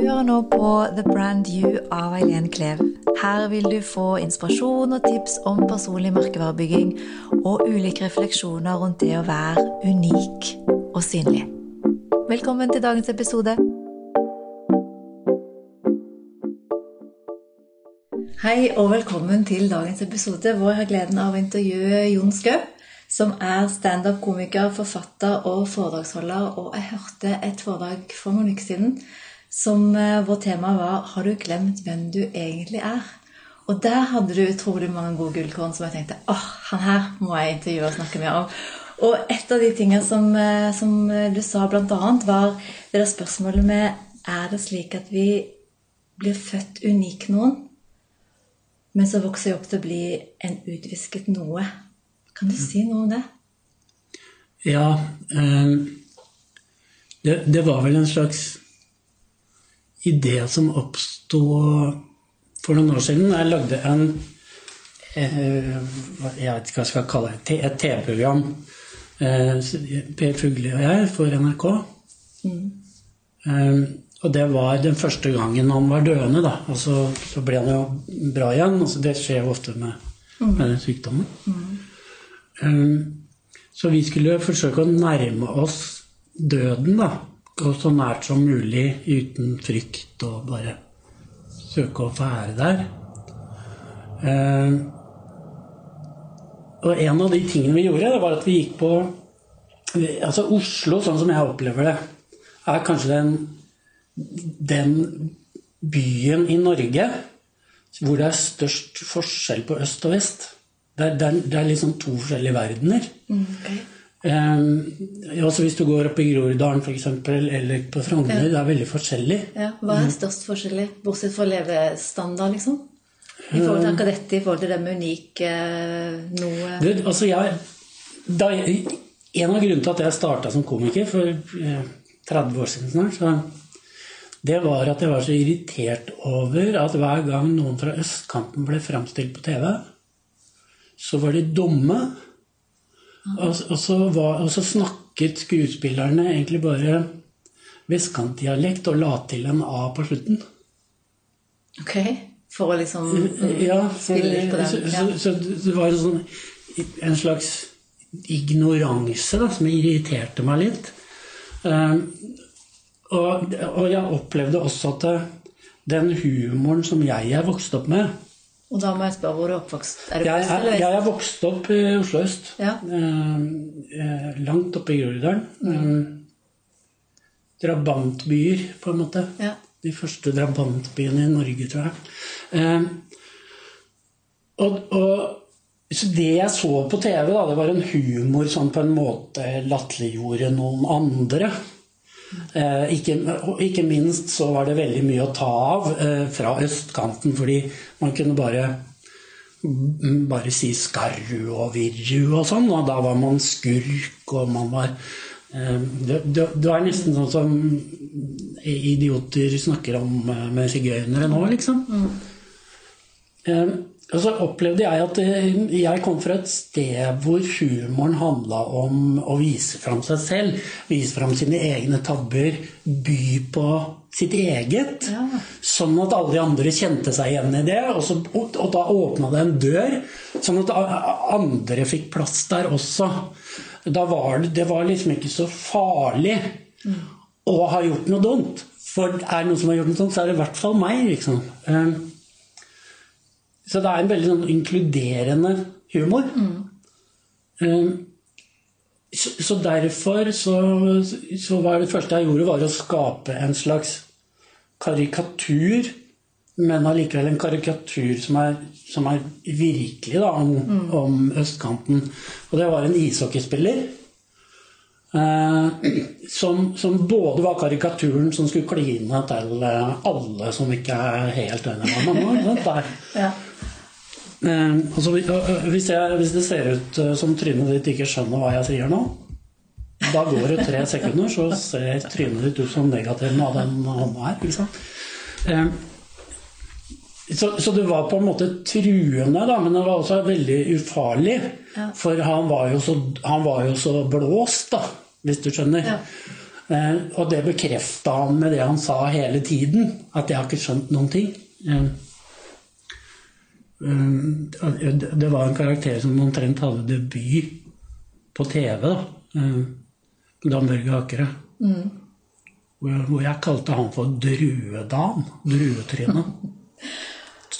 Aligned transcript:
Hører 0.00 0.22
nå 0.24 0.38
på 0.48 0.68
The 0.96 1.02
Brand 1.04 1.48
You 1.52 1.74
av 1.92 2.14
Eileen 2.16 2.46
Klev. 2.48 2.78
Her 3.20 3.42
vil 3.52 3.66
du 3.68 3.82
få 3.84 4.14
inspirasjon 4.16 4.96
og 4.96 5.02
tips 5.04 5.34
om 5.44 5.60
personlig 5.68 6.14
merkevarebygging 6.16 6.94
og 7.42 7.66
ulike 7.66 8.06
refleksjoner 8.06 8.80
rundt 8.80 9.04
det 9.04 9.10
å 9.18 9.26
være 9.28 9.66
unik 9.84 10.48
og 10.94 11.04
synlig. 11.04 11.44
Velkommen 12.32 12.72
til 12.72 12.80
dagens 12.86 13.12
episode. 13.12 13.58
Hei 18.40 18.70
og 18.80 18.94
velkommen 18.96 19.44
til 19.44 19.68
dagens 19.68 20.00
episode 20.08 20.56
hvor 20.56 20.72
jeg 20.72 20.80
har 20.80 20.92
gleden 20.96 21.20
av 21.20 21.36
å 21.36 21.44
intervjue 21.44 22.06
Jon 22.14 22.32
Skau, 22.32 22.56
som 23.04 23.36
er 23.36 23.68
standup-komiker, 23.68 24.72
forfatter 24.72 25.44
og 25.44 25.66
foredragsholder. 25.68 26.54
Og 26.56 26.78
jeg 26.78 26.94
hørte 26.94 27.40
et 27.44 27.60
foredrag 27.60 28.14
for 28.16 28.32
noen 28.32 28.54
uker 28.54 28.72
siden 28.72 29.02
som 29.50 29.92
vårt 29.92 30.26
hvor 30.26 30.40
temaet 30.40 30.78
var 30.78 31.06
'Har 31.06 31.24
du 31.24 31.34
glemt 31.34 31.82
hvem 31.84 32.10
du 32.10 32.22
egentlig 32.34 32.80
er?' 32.80 33.20
Og 33.70 33.82
der 33.82 34.00
hadde 34.00 34.34
du 34.34 34.52
utrolig 34.52 34.90
mange 34.90 35.16
gode 35.16 35.34
gullkorn 35.34 35.74
som 35.74 35.84
jeg 35.84 35.92
tenkte 35.92 36.16
åh, 36.28 36.46
han 36.70 36.78
her 36.78 37.16
må 37.20 37.36
jeg 37.36 37.52
intervjue 37.52 37.86
og 37.86 37.92
snakke 37.94 38.18
mer 38.18 38.30
om. 38.30 38.48
Og 39.06 39.16
et 39.30 39.52
av 39.52 39.60
de 39.62 39.70
tingene 39.76 40.04
som, 40.04 40.36
eh, 40.36 40.72
som 40.74 41.08
du 41.08 41.40
sa 41.42 41.68
annet, 41.68 42.26
var 42.26 42.60
det 42.92 43.00
der 43.00 43.04
spørsmålet 43.04 43.64
med 43.64 43.92
Er 44.28 44.48
det 44.50 44.60
slik 44.60 44.94
at 44.94 45.06
vi 45.10 45.46
blir 46.18 46.34
født 46.34 46.84
unik 46.84 47.28
noen, 47.28 47.54
men 48.92 49.06
så 49.06 49.22
vokser 49.22 49.50
vi 49.50 49.54
opp 49.56 49.68
til 49.68 49.78
å 49.78 49.82
bli 49.82 50.02
en 50.44 50.58
utvisket 50.68 51.28
noe? 51.32 51.64
Kan 52.36 52.50
du 52.50 52.56
si 52.56 52.84
noe 52.84 53.04
om 53.04 53.10
det? 53.10 53.22
Ja 54.68 54.92
eh, 55.32 55.72
det, 57.24 57.38
det 57.46 57.64
var 57.66 57.80
vel 57.86 57.96
en 57.96 58.06
slags 58.06 58.58
idé 60.02 60.48
som 60.48 60.70
oppsto 60.70 61.40
for 62.64 62.76
noen 62.76 62.94
år 62.96 63.04
siden. 63.04 63.32
Jeg 63.34 63.48
lagde 63.50 63.80
en 63.88 64.04
eh, 65.16 65.72
Jeg 66.38 66.52
vet 66.54 66.68
ikke 66.68 66.78
hva 66.78 66.84
jeg 66.84 66.90
skal 66.92 67.08
kalle 67.10 67.32
det. 67.34 67.58
Et 67.60 67.80
TV-program. 67.84 68.44
Eh, 69.20 69.56
per 70.16 70.36
Fugli 70.40 70.72
og 70.72 70.84
jeg 70.84 71.08
for 71.12 71.40
NRK. 71.44 71.66
Mm. 72.48 72.66
Eh, 73.46 73.82
og 74.20 74.34
det 74.36 74.44
var 74.52 74.82
den 74.84 74.98
første 75.00 75.32
gangen 75.32 75.70
han 75.72 75.88
var 75.88 76.04
døende. 76.04 76.42
da, 76.44 76.58
og 76.68 76.76
Så, 76.76 77.06
så 77.32 77.44
ble 77.44 77.60
han 77.60 77.72
jo 77.72 78.32
bra 78.34 78.52
igjen. 78.56 78.80
Altså, 78.80 79.00
det 79.04 79.16
skjer 79.16 79.44
jo 79.44 79.54
ofte 79.54 79.76
med, 79.76 79.96
mm. 80.40 80.52
med 80.52 80.66
den 80.66 80.80
sykdommen. 80.80 81.26
Mm. 81.46 83.16
Så 83.72 83.88
vi 83.88 84.02
skulle 84.04 84.36
forsøke 84.44 84.82
å 84.84 84.92
nærme 84.92 85.48
oss 85.62 85.78
døden, 86.36 86.98
da 87.00 87.29
og 87.66 87.76
så 87.80 87.92
nært 87.94 88.26
som 88.28 88.40
mulig 88.42 88.86
uten 89.06 89.58
frykt, 89.64 90.22
og 90.26 90.46
bare 90.48 90.76
søke 91.50 92.06
å 92.06 92.14
være 92.16 92.56
der. 92.58 92.82
Eh, 94.20 94.74
og 96.80 97.00
en 97.04 97.22
av 97.24 97.32
de 97.32 97.40
tingene 97.48 97.76
vi 97.76 97.86
gjorde, 97.86 98.12
det 98.14 98.22
var 98.22 98.38
at 98.38 98.46
vi 98.48 98.60
gikk 98.60 98.76
på 98.80 98.92
Altså 99.90 100.44
Oslo, 100.54 101.00
sånn 101.02 101.16
som 101.18 101.30
jeg 101.32 101.42
opplever 101.50 101.88
det, 101.88 101.94
er 102.70 102.82
kanskje 102.86 103.08
den, 103.10 103.30
den 104.70 104.92
byen 105.82 106.44
i 106.46 106.60
Norge 106.62 107.08
hvor 107.98 108.20
det 108.20 108.28
er 108.28 108.36
størst 108.38 109.02
forskjell 109.02 109.64
på 109.66 109.80
øst 109.82 110.06
og 110.06 110.14
vest. 110.14 110.46
Det 110.94 111.08
er, 111.08 111.16
det 111.18 111.26
er, 111.26 111.40
det 111.42 111.58
er 111.58 111.66
liksom 111.72 111.96
to 111.98 112.14
forskjellige 112.14 112.54
verdener. 112.54 113.08
Mm, 113.26 113.42
okay. 113.56 113.80
Um, 114.20 114.84
også 115.46 115.64
hvis 115.64 115.78
du 115.78 115.86
går 115.88 116.10
opp 116.10 116.18
i 116.20 116.26
Groruddalen 116.28 116.82
f.eks., 116.84 117.06
eller 117.24 117.86
på 117.92 118.02
Frogner, 118.04 118.42
ja. 118.42 118.48
det 118.52 118.58
er 118.60 118.66
veldig 118.68 118.88
forskjellig. 118.88 119.38
Ja. 119.56 119.70
Hva 119.80 119.96
er 120.02 120.10
størst 120.12 120.44
forskjellig, 120.48 120.86
bortsett 121.04 121.32
fra 121.32 121.46
levestandard, 121.48 122.52
liksom? 122.52 122.82
I 123.50 123.62
forhold 123.62 123.80
til 123.80 123.88
akkurat 123.88 124.10
dette, 124.12 124.36
i 124.36 124.42
forhold 124.44 124.60
til 124.60 124.74
det 124.74 124.80
med 124.82 124.98
unik 125.00 125.40
uh, 125.48 126.18
noe 126.36 126.74
du, 126.84 126.90
altså 127.08 127.30
jeg, 127.30 127.54
da, 128.28 128.50
En 128.52 129.54
av 129.54 129.62
grunnene 129.62 129.80
til 129.86 129.94
at 129.94 130.04
jeg 130.04 130.18
starta 130.18 130.52
som 130.52 130.66
komiker 130.68 131.08
for 131.08 131.32
uh, 131.32 131.80
30 132.28 132.60
år 132.60 132.70
siden 132.70 132.92
snart, 132.92 133.16
så, 133.16 133.32
det 134.46 134.60
var 134.64 134.88
at 134.88 135.00
jeg 135.00 135.10
var 135.10 135.24
så 135.24 135.32
irritert 135.36 136.12
over 136.28 136.76
at 136.80 136.94
hver 136.96 137.24
gang 137.26 137.48
noen 137.56 137.80
fra 137.80 137.96
østkanten 138.00 138.68
ble 138.68 138.80
framstilt 138.84 139.32
på 139.36 139.48
TV, 139.48 139.66
så 141.00 141.20
var 141.20 141.36
de 141.36 141.48
dumme 141.56 141.98
og, 143.26 143.50
og, 143.68 143.78
så 143.78 143.96
var, 144.14 144.40
og, 144.40 144.50
så 144.52 144.62
snakket 144.64 145.44
skuespillerne 145.44 146.28
egentlig 146.32 146.62
bare 146.64 147.02
vestkantdialekt 147.90 148.88
og 148.90 149.00
la 149.00 149.12
til 149.30 149.48
en 149.50 149.62
A 149.66 149.88
på 149.94 150.06
slutten. 150.08 150.40
Ok. 151.82 151.96
For 152.50 152.72
å 152.72 152.78
liksom 152.80 153.10
ja, 153.62 153.82
spille 153.94 154.30
litt 154.32 154.50
på 154.50 154.58
den? 154.58 154.88
Ja. 154.90 155.04
Så, 155.12 155.18
så, 155.18 155.34
så, 155.38 155.66
det 155.68 155.74
var 155.76 155.90
en, 155.90 156.00
sånn, 156.00 156.86
en 157.06 157.18
slags 157.18 157.50
ignoranse 158.30 159.38
da, 159.38 159.50
som 159.54 159.68
irriterte 159.70 160.46
meg 160.46 160.64
litt. 160.64 160.90
Um, 161.62 162.08
og, 163.10 163.52
og, 163.52 163.84
jeg 163.90 164.16
opplevde 164.16 164.62
også 164.62 164.94
at 164.96 165.06
den 165.90 166.12
humoren 166.18 166.82
som 166.86 167.02
jeg 167.04 167.32
er 167.36 167.46
vokst 167.46 167.74
opp 167.78 167.88
med, 167.90 168.10
og 168.70 168.78
da 168.78 168.92
må 168.94 169.06
jeg 169.08 169.16
spørre 169.16 169.34
hvor 169.34 169.50
du 169.50 169.54
er 169.54 169.58
oppvokst? 169.58 170.02
Er 170.14 170.22
du 170.22 170.28
jeg, 170.28 170.46
er, 170.46 170.66
jeg 170.78 170.96
er 171.00 171.02
vokst 171.02 171.42
opp 171.48 171.66
i 171.74 171.80
Oslo 171.98 172.22
øst. 172.22 172.52
Ja. 172.62 172.76
Eh, 172.86 173.40
eh 173.98 174.38
langt 174.46 174.78
oppe 174.78 174.94
i 174.94 175.00
Groruddalen. 175.00 175.42
Mm. 175.58 175.74
Eh, 175.74 176.20
drabantbyer, 177.60 178.62
på 178.80 178.92
en 178.92 179.02
måte. 179.02 179.24
Ja. 179.42 179.56
De 179.82 179.92
første 179.96 180.32
drabantbyene 180.36 181.26
i 181.26 181.32
Norge, 181.32 181.66
tror 181.72 181.88
jeg. 181.88 182.14
Eh, 182.60 182.86
og, 184.62 184.78
og, 184.94 185.36
så 185.90 186.12
det 186.14 186.30
jeg 186.36 186.54
så 186.54 186.72
på 186.86 187.02
TV, 187.02 187.32
da, 187.34 187.44
det 187.50 187.58
var 187.58 187.72
en 187.72 187.82
humor 187.90 188.46
som 188.52 188.70
på 188.70 188.84
en 188.84 188.94
måte 188.94 189.48
latterliggjorde 189.66 190.52
noen 190.54 190.86
andre. 190.94 191.50
Eh, 192.30 192.92
ikke, 192.94 193.16
ikke, 193.58 193.82
minst 193.82 194.30
så 194.30 194.52
var 194.54 194.68
det 194.68 194.76
veldig 194.78 195.02
mye 195.02 195.24
å 195.24 195.32
ta 195.34 195.48
av 195.50 195.88
eh, 195.96 196.28
fra 196.30 196.54
østkanten, 196.62 197.34
fordi 197.34 197.64
man 198.02 198.14
kunne 198.14 198.38
bare 198.38 198.68
bare 200.30 200.48
si 200.54 200.70
skarru 200.72 201.50
og 201.52 201.74
virru 201.74 202.38
og 202.38 202.46
sånn, 202.48 202.70
og 202.72 202.86
da 202.88 202.94
var 203.04 203.18
man 203.20 203.36
skurk, 203.44 204.22
og 204.32 204.48
man 204.54 204.70
var 204.72 204.94
eh, 204.94 205.82
det, 206.06 206.22
det 206.32 206.70
er 206.70 206.86
nesten 206.86 207.18
sånn 207.18 207.28
som 207.34 207.52
idioter 208.64 209.58
snakker 209.60 209.98
om 210.00 210.30
med 210.54 210.70
sigøynere 210.72 211.28
nå, 211.28 211.42
liksom. 211.50 211.82
Mm. 211.90 212.29
Og 214.10 214.18
så 214.18 214.32
opplevde 214.42 214.82
jeg 214.82 215.02
at 215.04 215.18
eh, 215.22 215.58
jeg 215.84 216.02
kom 216.02 216.18
fra 216.22 216.40
et 216.40 216.50
sted 216.50 217.20
hvor 217.22 217.44
humoren 217.46 218.16
handla 218.18 218.64
om 218.80 219.20
å 219.22 219.36
vise 219.38 219.78
fram 219.78 220.02
seg 220.02 220.18
selv. 220.24 220.70
Vise 220.90 221.14
fram 221.14 221.34
sine 221.38 221.60
egne 221.70 222.00
tabber. 222.02 222.58
By 222.82 223.22
på 223.54 223.66
sitt 224.14 224.34
eget. 224.34 225.06
Ja. 225.12 225.22
Sånn 225.62 225.94
at 226.02 226.16
alle 226.16 226.34
de 226.34 226.42
andre 226.42 226.74
kjente 226.74 227.14
seg 227.14 227.36
igjen 227.36 227.54
i 227.60 227.62
det. 227.68 227.78
Og, 227.92 228.02
så, 228.06 228.18
og, 228.34 228.58
og 228.58 228.74
da 228.74 228.84
åpna 228.90 229.30
det 229.30 229.44
en 229.44 229.54
dør, 229.62 229.96
sånn 230.40 230.62
at 230.64 230.74
andre 231.36 231.86
fikk 231.88 232.10
plass 232.16 232.42
der 232.50 232.70
også. 232.74 233.08
Da 233.86 234.04
var 234.10 234.42
det, 234.42 234.52
det 234.58 234.66
var 234.68 234.90
liksom 234.90 235.14
ikke 235.14 235.30
så 235.30 235.46
farlig 235.50 236.34
mm. 236.82 237.00
å 237.48 237.56
ha 237.70 237.84
gjort 237.86 238.10
noe 238.10 238.26
dumt. 238.26 238.66
For 238.90 239.20
er 239.22 239.44
det 239.44 239.52
noen 239.52 239.60
som 239.60 239.70
har 239.70 239.78
gjort 239.78 239.92
noe 239.92 240.02
sånt, 240.02 240.16
så 240.16 240.24
er 240.24 240.32
det 240.32 240.34
i 240.34 240.42
hvert 240.42 240.58
fall 240.58 240.74
meg. 240.82 241.04
liksom. 241.12 241.38
Um, 241.70 242.09
så 243.70 243.78
det 243.78 243.90
er 243.90 244.02
en 244.02 244.10
veldig 244.10 244.30
sånn 244.32 244.48
inkluderende 244.50 245.52
humor. 245.94 246.26
Mm. 246.34 246.54
Um, 247.60 247.90
så, 249.14 249.30
så, 249.42 249.56
derfor 249.62 250.30
så, 250.34 250.56
så, 251.38 251.60
var 251.62 251.78
det 251.78 251.90
første 251.90 252.18
jeg 252.18 252.26
gjorde, 252.26 252.48
var 252.48 252.64
å 252.66 252.70
skape 252.70 253.36
en 253.38 253.54
slags 253.54 254.00
karikatur. 254.82 255.86
Men 256.60 256.84
allikevel 256.84 257.30
en 257.30 257.38
karikatur 257.40 258.18
som 258.20 258.36
er, 258.42 258.58
som 258.74 259.06
er 259.08 259.22
virkelig 259.46 260.18
da, 260.18 260.32
om, 260.34 260.50
mm. 260.58 260.82
om, 260.96 261.20
østkanten. 261.40 262.02
Og 262.50 262.58
det 262.58 262.66
var 262.68 262.84
en 262.84 262.96
ishockeyspiller. 262.98 263.84
Eh, 265.14 265.92
som, 266.30 266.72
som, 266.78 266.98
både 267.10 267.46
var 267.46 267.58
karikaturen 267.58 268.28
som 268.34 268.50
skulle 268.50 268.68
kline 268.70 269.22
til 269.30 269.64
alle 269.64 270.50
som 270.54 270.74
ikke 270.74 270.98
er 271.14 271.32
helt 271.38 271.70
enig 271.70 271.94
med 272.10 272.20
meg. 272.20 272.92
ja. 273.14 273.30
Eh, 274.40 274.76
altså, 274.96 275.12
hvis, 275.12 275.90
jeg, 275.92 276.16
hvis, 276.16 276.32
det 276.36 276.44
ser 276.46 276.70
ut 276.72 277.00
eh, 277.02 277.12
som 277.18 277.36
trynet 277.36 277.74
ditt 277.74 277.92
ikke 277.92 278.08
skjønner 278.08 278.40
hva 278.40 278.54
jeg 278.56 278.70
sier 278.70 278.88
nå, 278.88 279.02
da 280.00 280.24
går 280.24 280.54
det 280.54 280.64
tre 280.64 280.80
sekunder, 280.88 281.28
så 281.28 281.50
ser 281.58 282.00
trynet 282.08 282.46
ditt 282.48 282.62
ut 282.64 282.72
som 282.72 282.88
negativen 282.88 283.40
av 283.44 283.58
den 283.58 283.78
hånda 283.84 284.30
her. 284.30 284.66
Eh, 285.52 285.66
så, 287.30 287.52
så, 287.60 287.72
det 287.72 287.84
var 287.86 288.08
på 288.10 288.16
en 288.16 288.26
måte 288.26 288.48
truende, 288.66 289.44
da, 289.46 289.60
men 289.60 289.76
det 289.76 289.84
var 289.84 290.00
også 290.00 290.22
veldig 290.26 290.58
ufarlig. 290.74 291.36
Ja. 291.76 291.90
For 291.94 292.18
han 292.26 292.48
var, 292.50 292.72
så, 292.82 292.96
han 293.22 293.44
var, 293.44 293.64
jo 293.68 293.76
så, 293.78 293.94
blåst, 294.10 294.72
da, 294.72 294.82
hvis 295.26 295.42
du 295.44 295.50
skjønner. 295.54 295.86
Ja. 295.86 295.98
Eh, 296.70 296.96
og 297.18 297.30
det 297.30 297.44
bekrefta 297.46 298.16
han 298.24 298.40
med 298.40 298.54
det 298.54 298.64
han 298.64 298.78
sa 298.78 299.04
hele 299.10 299.42
tiden, 299.46 299.92
at 300.14 300.30
jeg 300.30 300.38
har 300.40 300.48
ikke 300.48 300.64
skjønt 300.64 300.90
noen 300.94 301.10
ting. 301.12 301.30
Eh, 301.66 301.76
eh, 301.76 302.09
det 303.80 305.28
var 305.32 305.48
en 305.48 305.56
karakter 305.56 306.00
som 306.00 306.18
omtrent 306.20 306.60
hadde 306.60 306.84
debut 306.88 307.54
på 308.36 308.44
TV. 308.44 308.80
da, 309.32 309.64
Dan 310.42 310.66
Børge 310.68 310.96
Akere. 310.96 311.26
Mm. 311.60 311.90
Hvor 312.80 313.20
jeg 313.20 313.40
kalte 313.44 313.76
han 313.76 313.92
for 313.92 314.04
Druedan. 314.20 315.24
Druetryne. 315.44 316.24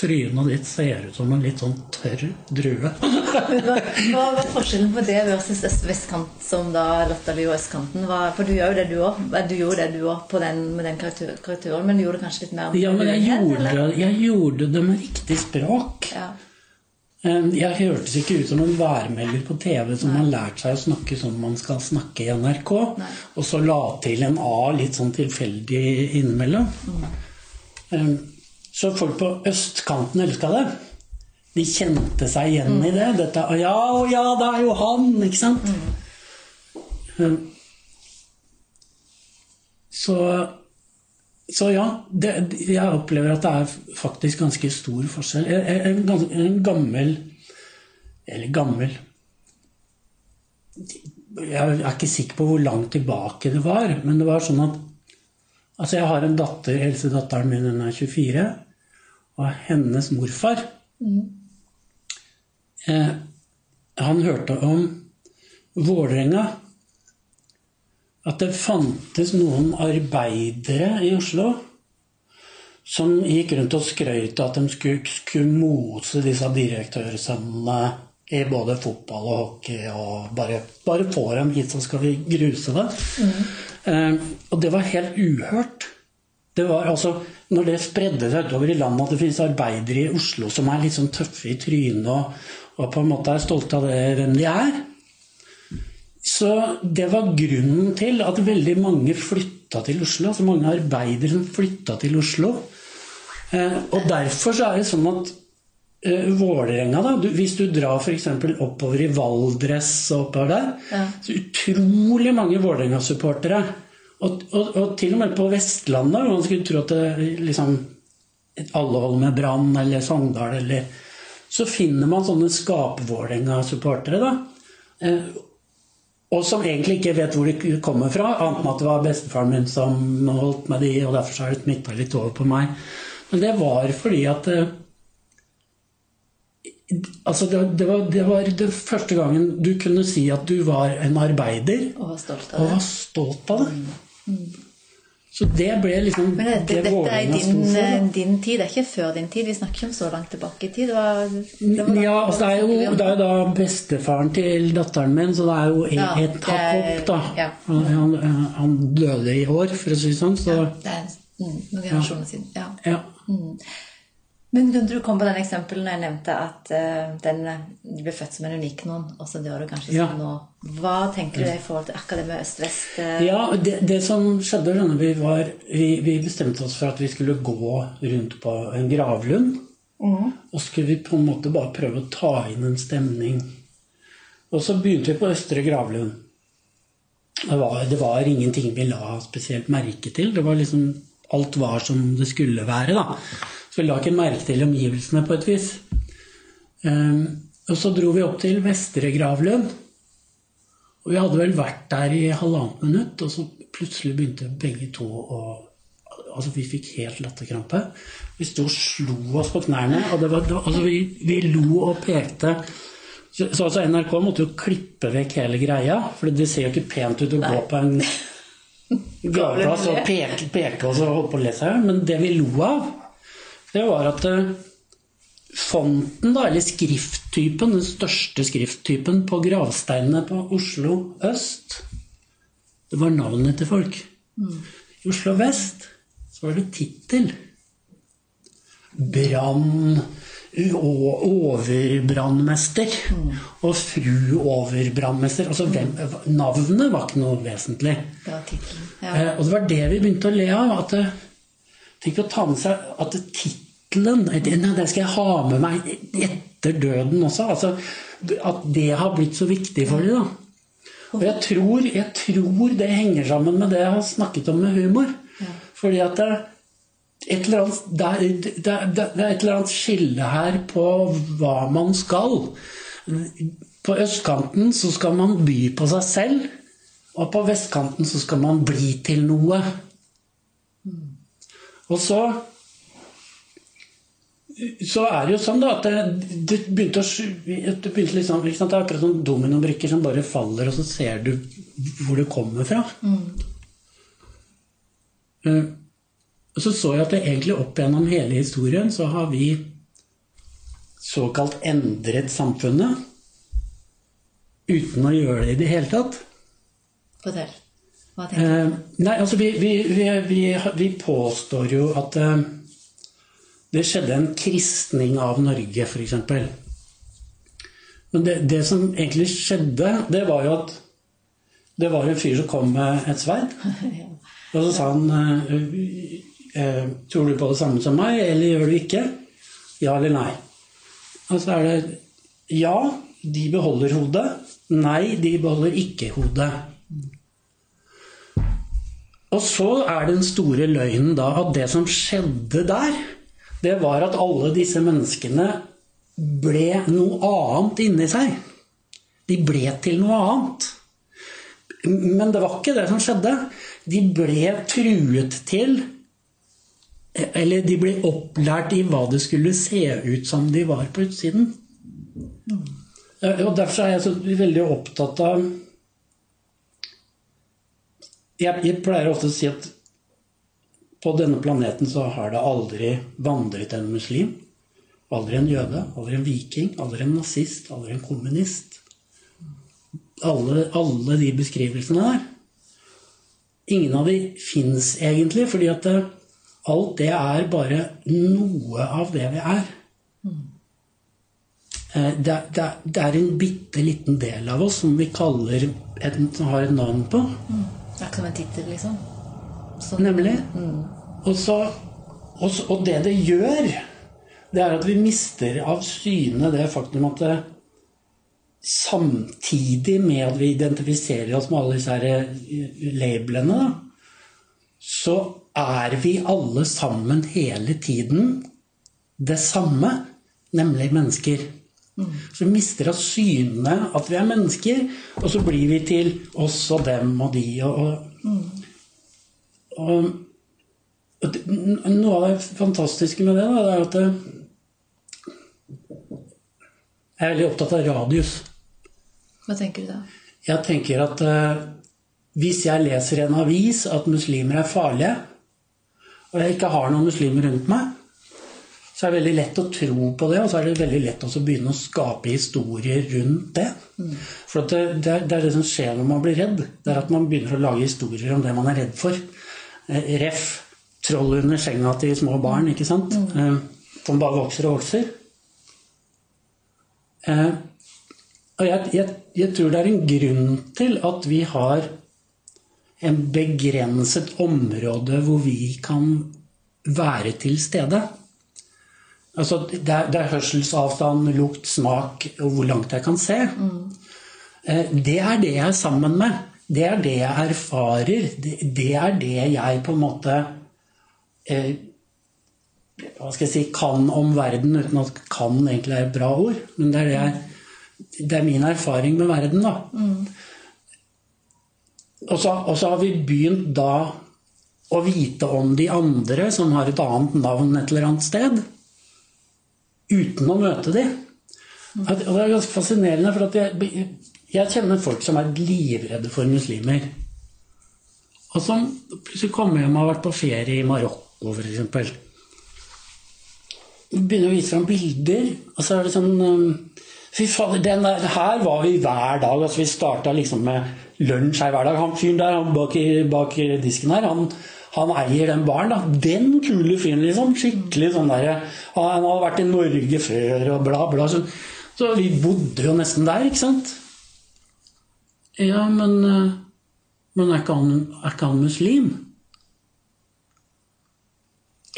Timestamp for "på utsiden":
360.94-361.48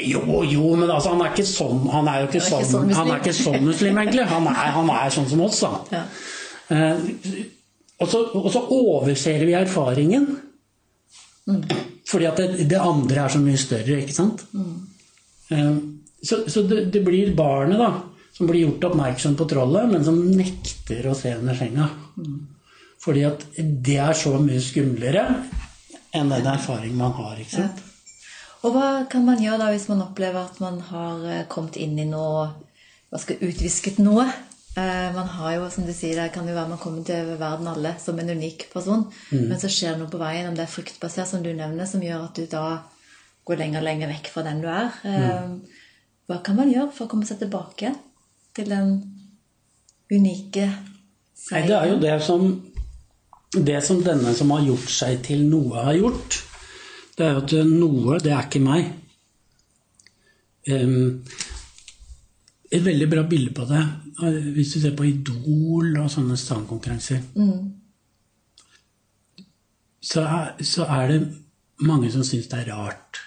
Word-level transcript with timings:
Jo, 0.02 0.42
jo, 0.48 0.74
men 0.74 0.90
altså, 0.90 1.12
han 1.12 1.20
er 1.20 1.34
ikke 1.34 1.44
sånn 1.46 1.82
Han 1.92 2.06
er 2.08 2.22
jo 2.22 2.28
ikke, 2.30 2.40
sånn, 2.40 2.64
sånn 2.64 2.94
han 2.96 3.10
er 3.12 3.20
ikke 3.20 3.34
sånn 3.36 3.66
muslim, 3.66 3.98
egentlig. 4.00 4.24
Han 4.30 4.48
er, 4.50 4.70
han 4.76 4.92
er 4.94 5.12
sånn 5.14 5.28
som 5.30 5.44
oss, 5.44 5.60
da. 5.64 5.72
Ja. 5.92 6.04
Eh, 6.72 7.10
og, 8.02 8.08
så, 8.08 8.22
og, 8.34 8.48
så, 8.52 8.62
overser 8.72 9.44
vi 9.46 9.54
erfaringen. 9.56 10.28
Mm. 11.46 11.62
Fordi 12.12 12.28
at 12.28 12.40
det, 12.40 12.68
det, 12.68 12.78
andre 12.80 13.24
er 13.24 13.32
så 13.32 13.40
mye 13.40 13.60
større, 13.60 13.98
ikke 14.02 14.16
sant? 14.16 14.44
Mm. 14.52 15.76
Så, 16.22 16.42
så 16.50 16.62
det, 16.68 16.84
det, 16.92 17.00
blir 17.04 17.32
barnet 17.36 17.80
da, 17.80 17.90
som 18.36 18.48
blir 18.50 18.66
gjort 18.66 18.90
oppmerksom 18.90 19.36
på 19.38 19.46
trollet, 19.48 19.88
men 19.90 20.04
som 20.04 20.18
nekter 20.36 21.08
å 21.08 21.16
se 21.16 21.32
under 21.38 21.56
senga. 21.56 21.88
Mm. 22.20 22.36
Fordi 23.02 23.24
at 23.26 23.46
det 23.56 23.96
er 23.98 24.18
så 24.18 24.36
mye 24.38 24.60
skumlere 24.62 25.24
enn 26.12 26.30
den 26.30 26.46
erfaringen 26.52 27.00
man 27.00 27.16
har. 27.16 27.40
ikke 27.40 27.56
sant? 27.56 27.80
Ja. 27.80 27.88
Og 28.62 28.76
hva 28.76 28.88
kan 29.10 29.24
man 29.26 29.40
gjøre 29.42 29.58
da 29.64 29.72
hvis 29.72 29.88
man 29.90 30.04
opplever 30.04 30.44
at 30.44 30.60
man 30.62 30.78
har 30.86 31.24
eh, 31.26 31.46
kommet 31.50 31.80
inn 31.82 31.96
i 31.98 32.06
noe 32.06 32.44
hva 33.12 33.18
skal 33.20 33.42
Utvisket 33.44 33.98
noe? 34.00 34.24
Eh, 34.76 35.08
man 35.14 35.28
har 35.28 35.54
jo, 35.56 35.66
som 35.70 35.84
du 35.84 35.92
sier, 35.92 36.16
Det 36.16 36.32
kan 36.32 36.48
jo 36.48 36.54
være 36.54 36.68
man 36.70 36.80
kommer 36.80 37.04
til 37.04 37.34
verden 37.40 37.68
alle 37.68 37.94
som 38.00 38.18
en 38.18 38.30
unik 38.30 38.70
person. 38.72 39.04
Mm. 39.30 39.48
Men 39.50 39.60
så 39.60 39.68
skjer 39.68 39.94
det 39.94 40.00
noe 40.00 40.12
på 40.12 40.20
veien, 40.22 40.48
om 40.48 40.56
det 40.56 40.64
er 40.64 40.72
fryktbasert, 40.72 41.28
som 41.28 41.42
du 41.44 41.52
nevner, 41.52 41.86
som 41.86 42.02
gjør 42.02 42.28
at 42.28 42.36
du 42.36 42.46
da 42.46 42.82
går 43.44 43.58
lenger 43.58 43.82
og 43.82 43.88
lenger 43.88 44.12
vekk 44.14 44.30
fra 44.32 44.44
den 44.46 44.62
du 44.62 44.68
er. 44.70 44.94
Mm. 45.04 45.58
Hva 46.30 46.38
kan 46.46 46.56
man 46.56 46.70
gjøre 46.70 46.92
for 46.94 47.06
å 47.06 47.10
komme 47.10 47.28
seg 47.28 47.42
tilbake 47.42 47.90
til 48.56 48.70
den 48.70 48.94
unike 50.12 50.68
seieren? 51.36 51.58
Nei, 51.58 51.66
det 51.68 51.76
er 51.80 51.90
jo 51.90 51.98
det 52.00 52.16
som, 52.24 52.48
det 53.58 53.82
som 53.84 54.00
denne 54.06 54.32
som 54.38 54.54
har 54.54 54.64
gjort 54.70 54.94
seg 54.94 55.20
til 55.26 55.44
noe, 55.50 55.84
har 55.90 55.98
gjort 55.98 56.40
det 57.12 57.26
er 57.26 57.34
jo 57.36 57.40
at 57.42 57.52
noe, 57.68 58.18
det 58.24 58.32
er 58.32 58.46
ikke 58.46 58.62
meg. 58.64 58.86
Um, 60.70 61.20
et 62.72 62.84
veldig 62.84 63.08
bra 63.10 63.22
bilde 63.28 63.52
på 63.54 63.66
det 63.68 63.82
hvis 64.54 64.74
du 64.74 64.80
ser 64.80 64.96
på 64.96 65.06
Idol 65.08 65.96
og 66.00 66.10
sånne 66.12 66.36
sangkonkurranser. 66.40 67.20
Mm. 67.36 67.70
Så, 70.02 70.24
så, 70.60 70.84
er 70.84 71.12
det 71.12 71.20
mange 71.86 72.10
som 72.12 72.24
syns 72.26 72.48
det 72.50 72.58
er 72.62 72.72
rart 72.74 73.20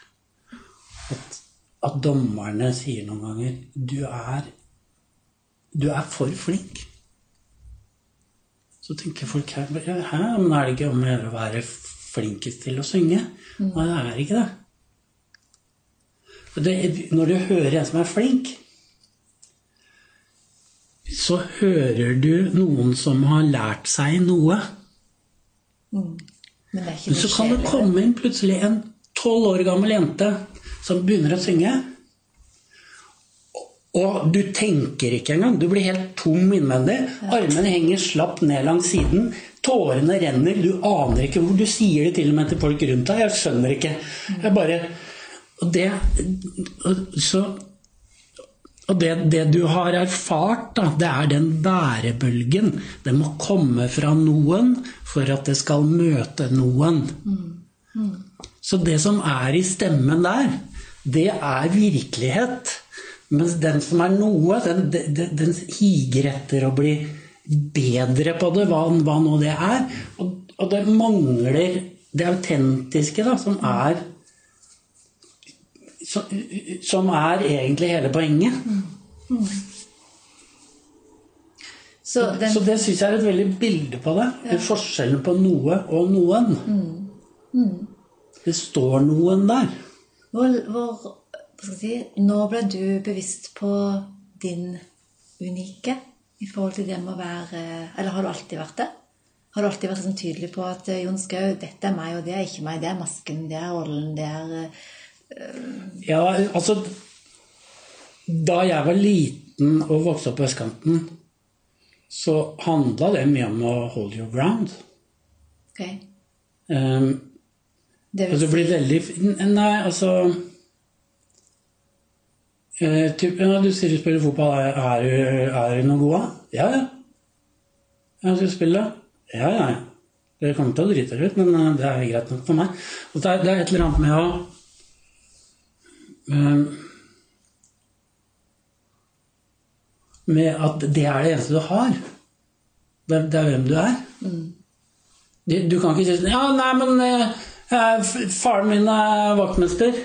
at, 1.13 1.39
at, 1.87 1.95
dommerne 2.03 2.71
sier 2.75 3.05
noen 3.07 3.21
ganger 3.23 3.55
du 3.73 4.01
er, 4.09 4.49
du 5.71 5.87
er 5.93 6.03
for 6.11 6.31
flink. 6.35 6.83
Så 8.83 8.93
tenker 8.99 9.29
folk 9.29 9.49
her 9.55 9.71
Hæ, 9.71 10.19
men 10.41 10.51
er 10.51 10.65
det 10.65 10.75
ikke 10.75 10.91
om 10.91 11.01
å 11.01 11.09
gjøre 11.09 11.31
å 11.31 11.37
være 11.37 11.63
flinkest 11.65 12.65
til 12.67 12.81
å 12.81 12.85
synge. 12.85 13.21
Mm. 13.57 13.71
Nei, 13.71 13.87
det 13.87 13.95
er 14.11 14.21
ikke 14.25 14.41
det. 14.41 14.49
det. 16.67 16.75
Når 17.15 17.31
du 17.31 17.35
hører 17.49 17.79
en 17.79 17.87
som 17.87 18.01
er 18.03 18.09
flink, 18.09 18.51
så 21.05 21.37
hører 21.59 22.15
du 22.17 22.49
noen 22.55 22.95
som 22.97 23.23
har 23.29 23.45
lært 23.45 23.89
seg 23.89 24.19
noe. 24.25 24.57
Mm. 25.93 26.15
Men, 26.75 26.87
Men 26.91 27.17
så 27.17 27.29
kan 27.31 27.51
det 27.53 27.65
komme 27.67 28.01
inn 28.01 28.15
plutselig 28.17 28.57
en 28.65 28.79
tolv 29.15 29.51
år 29.53 29.63
gammel 29.67 29.93
jente 29.95 30.31
som 30.85 31.03
begynner 31.05 31.37
å 31.37 31.41
synge. 31.41 31.75
Og 33.95 34.25
du 34.33 34.41
tenker 34.51 35.13
ikke 35.15 35.37
engang. 35.37 35.55
Du 35.59 35.69
blir 35.71 35.85
helt 35.87 36.15
tom 36.19 36.51
innvendig. 36.51 36.97
Armene 37.31 37.71
henger 37.71 38.01
slapt 38.01 38.43
ned 38.43 38.65
langs 38.67 38.89
siden. 38.91 39.29
Tårene 39.63 40.17
renner. 40.19 40.57
Du 40.59 40.83
aner 40.83 41.29
ikke 41.29 41.45
hvor. 41.45 41.55
Du 41.55 41.63
sier 41.69 42.09
det 42.09 42.17
til 42.17 42.33
og 42.33 42.39
med 42.41 42.51
til 42.51 42.59
folk 42.59 42.83
rundt 42.89 43.07
deg. 43.07 43.21
Jeg 43.23 43.37
skjønner 43.39 43.77
ikke. 43.77 43.93
Jeg 44.43 44.55
bare 44.55 44.81
Og 45.63 45.71
det 45.71 45.87
Så 47.23 47.45
og 48.85 48.99
det, 49.01 49.11
det, 49.33 49.47
du 49.53 49.63
har 49.65 49.95
erfart, 49.97 50.75
da, 50.77 50.91
det 50.99 51.09
er 51.09 51.29
den 51.31 51.47
bærebølgen. 51.65 52.75
Det 53.05 53.15
må 53.17 53.31
komme 53.41 53.87
fra 53.89 54.13
noen 54.17 54.75
for 55.09 55.25
at 55.33 55.49
det 55.49 55.57
skal 55.57 55.87
møte 55.89 56.51
noen. 56.53 57.01
Mm. 57.25 57.43
Mm. 57.95 58.13
Så 58.61 58.77
det 58.85 58.99
som 59.01 59.21
er 59.25 59.57
i 59.57 59.63
stemmen 59.65 60.25
der, 60.25 60.53
det 61.01 61.31
er 61.33 61.69
virkelighet. 61.73 62.75
Mens 63.33 63.57
den 63.61 63.81
som 63.81 64.03
er 64.05 64.13
noe, 64.13 64.61
den, 64.65 64.87
den, 64.93 65.33
den 65.33 65.53
higer 65.79 66.29
etter 66.35 66.67
å 66.67 66.73
bli 66.77 66.99
bedre 67.45 68.35
på 68.37 68.51
det, 68.53 68.67
hva, 68.69 68.85
hva 69.05 69.17
nå 69.21 69.39
det 69.41 69.53
er. 69.53 69.85
Og, 70.21 70.51
og, 70.57 70.67
det 70.71 70.83
mangler 70.89 71.57
det 72.15 72.29
autentiske, 72.29 73.25
da, 73.25 73.35
som 73.41 73.57
er 73.65 73.97
som, 76.85 77.09
er 77.09 77.43
egentlig 77.45 77.89
hele 77.91 78.11
poenget. 78.13 78.53
Mm. 78.65 78.83
Mm. 79.29 79.47
Så, 82.05 82.25
den, 82.39 82.51
så, 82.53 82.61
det 82.61 82.77
syns 82.79 83.01
jeg 83.01 83.09
er 83.09 83.17
et 83.17 83.25
veldig 83.25 83.47
bilde 83.59 83.99
på 84.03 84.13
det. 84.19 84.27
Ja. 84.45 84.57
Forskjellen 84.61 85.23
på 85.25 85.33
noe 85.39 85.81
og 85.89 86.11
noen. 86.13 86.51
Mm. 87.55 87.87
Det 88.45 88.53
står 88.55 88.99
noen 89.07 89.47
der. 89.49 89.71
Hvor, 90.35 90.59
hvor 90.69 91.15
si, 91.63 91.95
Når 92.21 92.51
ble 92.51 92.61
du 92.69 92.83
bevisst 93.05 93.53
på 93.57 93.71
din 94.41 94.75
unike 95.41 95.95
i 96.43 96.47
forhold 96.51 96.75
til 96.77 96.87
det 96.87 96.97
med 96.99 97.15
å 97.15 97.19
være 97.19 97.61
Eller 97.95 98.11
har 98.11 98.23
du 98.23 98.29
alltid 98.29 98.59
vært 98.59 98.77
det? 98.83 98.87
Har 99.55 99.63
du 99.63 99.69
alltid 99.69 99.89
vært 99.89 100.03
sånn 100.03 100.17
tydelig 100.19 100.49
på 100.51 100.65
at 100.67 100.89
Jon 100.91 101.17
Skau, 101.19 101.53
dette 101.55 101.87
er 101.87 101.95
meg, 101.95 102.17
og 102.17 102.25
det 102.25 102.33
er 102.35 102.43
ikke 102.43 102.65
meg. 102.65 102.81
Det 102.83 102.89
er 102.89 102.97
masken, 102.99 103.45
det 103.47 103.55
er 103.55 103.69
rollen, 103.71 104.09
det 104.17 104.25
er. 104.27 104.65
Ja, 106.05 106.21
altså 106.53 106.75
Da 108.27 108.61
jeg 108.65 108.85
var 108.85 108.97
liten 108.97 109.81
og 109.85 110.05
vokste 110.05 110.31
opp 110.31 110.37
på 110.39 110.45
østkanten, 110.47 110.99
så 112.09 112.55
handla 112.65 113.11
det 113.13 113.25
mye 113.29 113.47
om 113.47 113.61
å 113.65 113.73
hold 113.93 114.15
your 114.17 114.29
ground. 114.33 114.73
Okay. 115.71 115.99
Um, 116.69 117.21
det 118.15 118.29
vil 118.31 118.39
si... 118.41 118.47
blir 118.49 118.69
veldig 118.71 118.99
Nei, 119.51 119.73
altså 119.85 120.09
uh, 122.81 123.07
typ, 123.19 123.39
ja, 123.39 123.59
du 123.61 123.69
sier 123.69 123.91
du 123.93 123.97
spiller 124.01 124.23
fotball. 124.23 124.57
Er, 124.59 124.73
er, 124.79 125.01
er 125.51 125.81
du 125.81 125.89
noe 125.89 126.01
god, 126.01 126.13
da? 126.15 126.21
Ja, 126.55 126.67
ja. 126.73 126.83
Jeg 128.25 128.37
skal 128.39 128.53
spille. 128.55 128.81
Ja, 129.35 129.49
ja. 129.53 129.67
Dere 130.41 130.55
kommer 130.57 130.73
til 130.75 130.87
å 130.87 130.91
drite 130.91 131.15
dere 131.15 131.29
ut, 131.29 131.37
men 131.39 131.53
eh, 131.53 131.75
det 131.79 131.85
er 131.87 132.07
greit 132.09 132.31
nok 132.33 132.43
for 132.47 132.57
meg. 132.57 132.67
Og 133.13 133.21
det, 133.21 133.29
er, 133.31 133.43
det 133.43 133.51
er 133.51 133.61
et 133.61 133.71
eller 133.71 133.85
annet 133.85 134.01
med 134.03 134.13
å 134.17 134.25
Med 140.25 140.51
at 140.67 140.81
det 140.81 141.05
er 141.05 141.23
det 141.23 141.33
eneste 141.35 141.53
du 141.53 141.61
har. 141.61 141.91
Det, 143.05 143.19
det 143.31 143.39
er 143.39 143.49
hvem 143.51 143.65
du 143.67 143.75
er. 143.77 143.97
Mm. 144.25 144.45
Du, 145.45 145.55
du, 145.69 145.75
kan 145.77 145.93
ikke 145.93 146.07
si 146.07 146.15
sånn 146.17 146.31
Ja, 146.33 146.45
nei, 146.57 146.71
men 146.79 147.01
eh, 147.05 148.13
faren 148.33 148.71
min 148.71 148.87
er 148.89 149.35
vaktmester. 149.41 149.97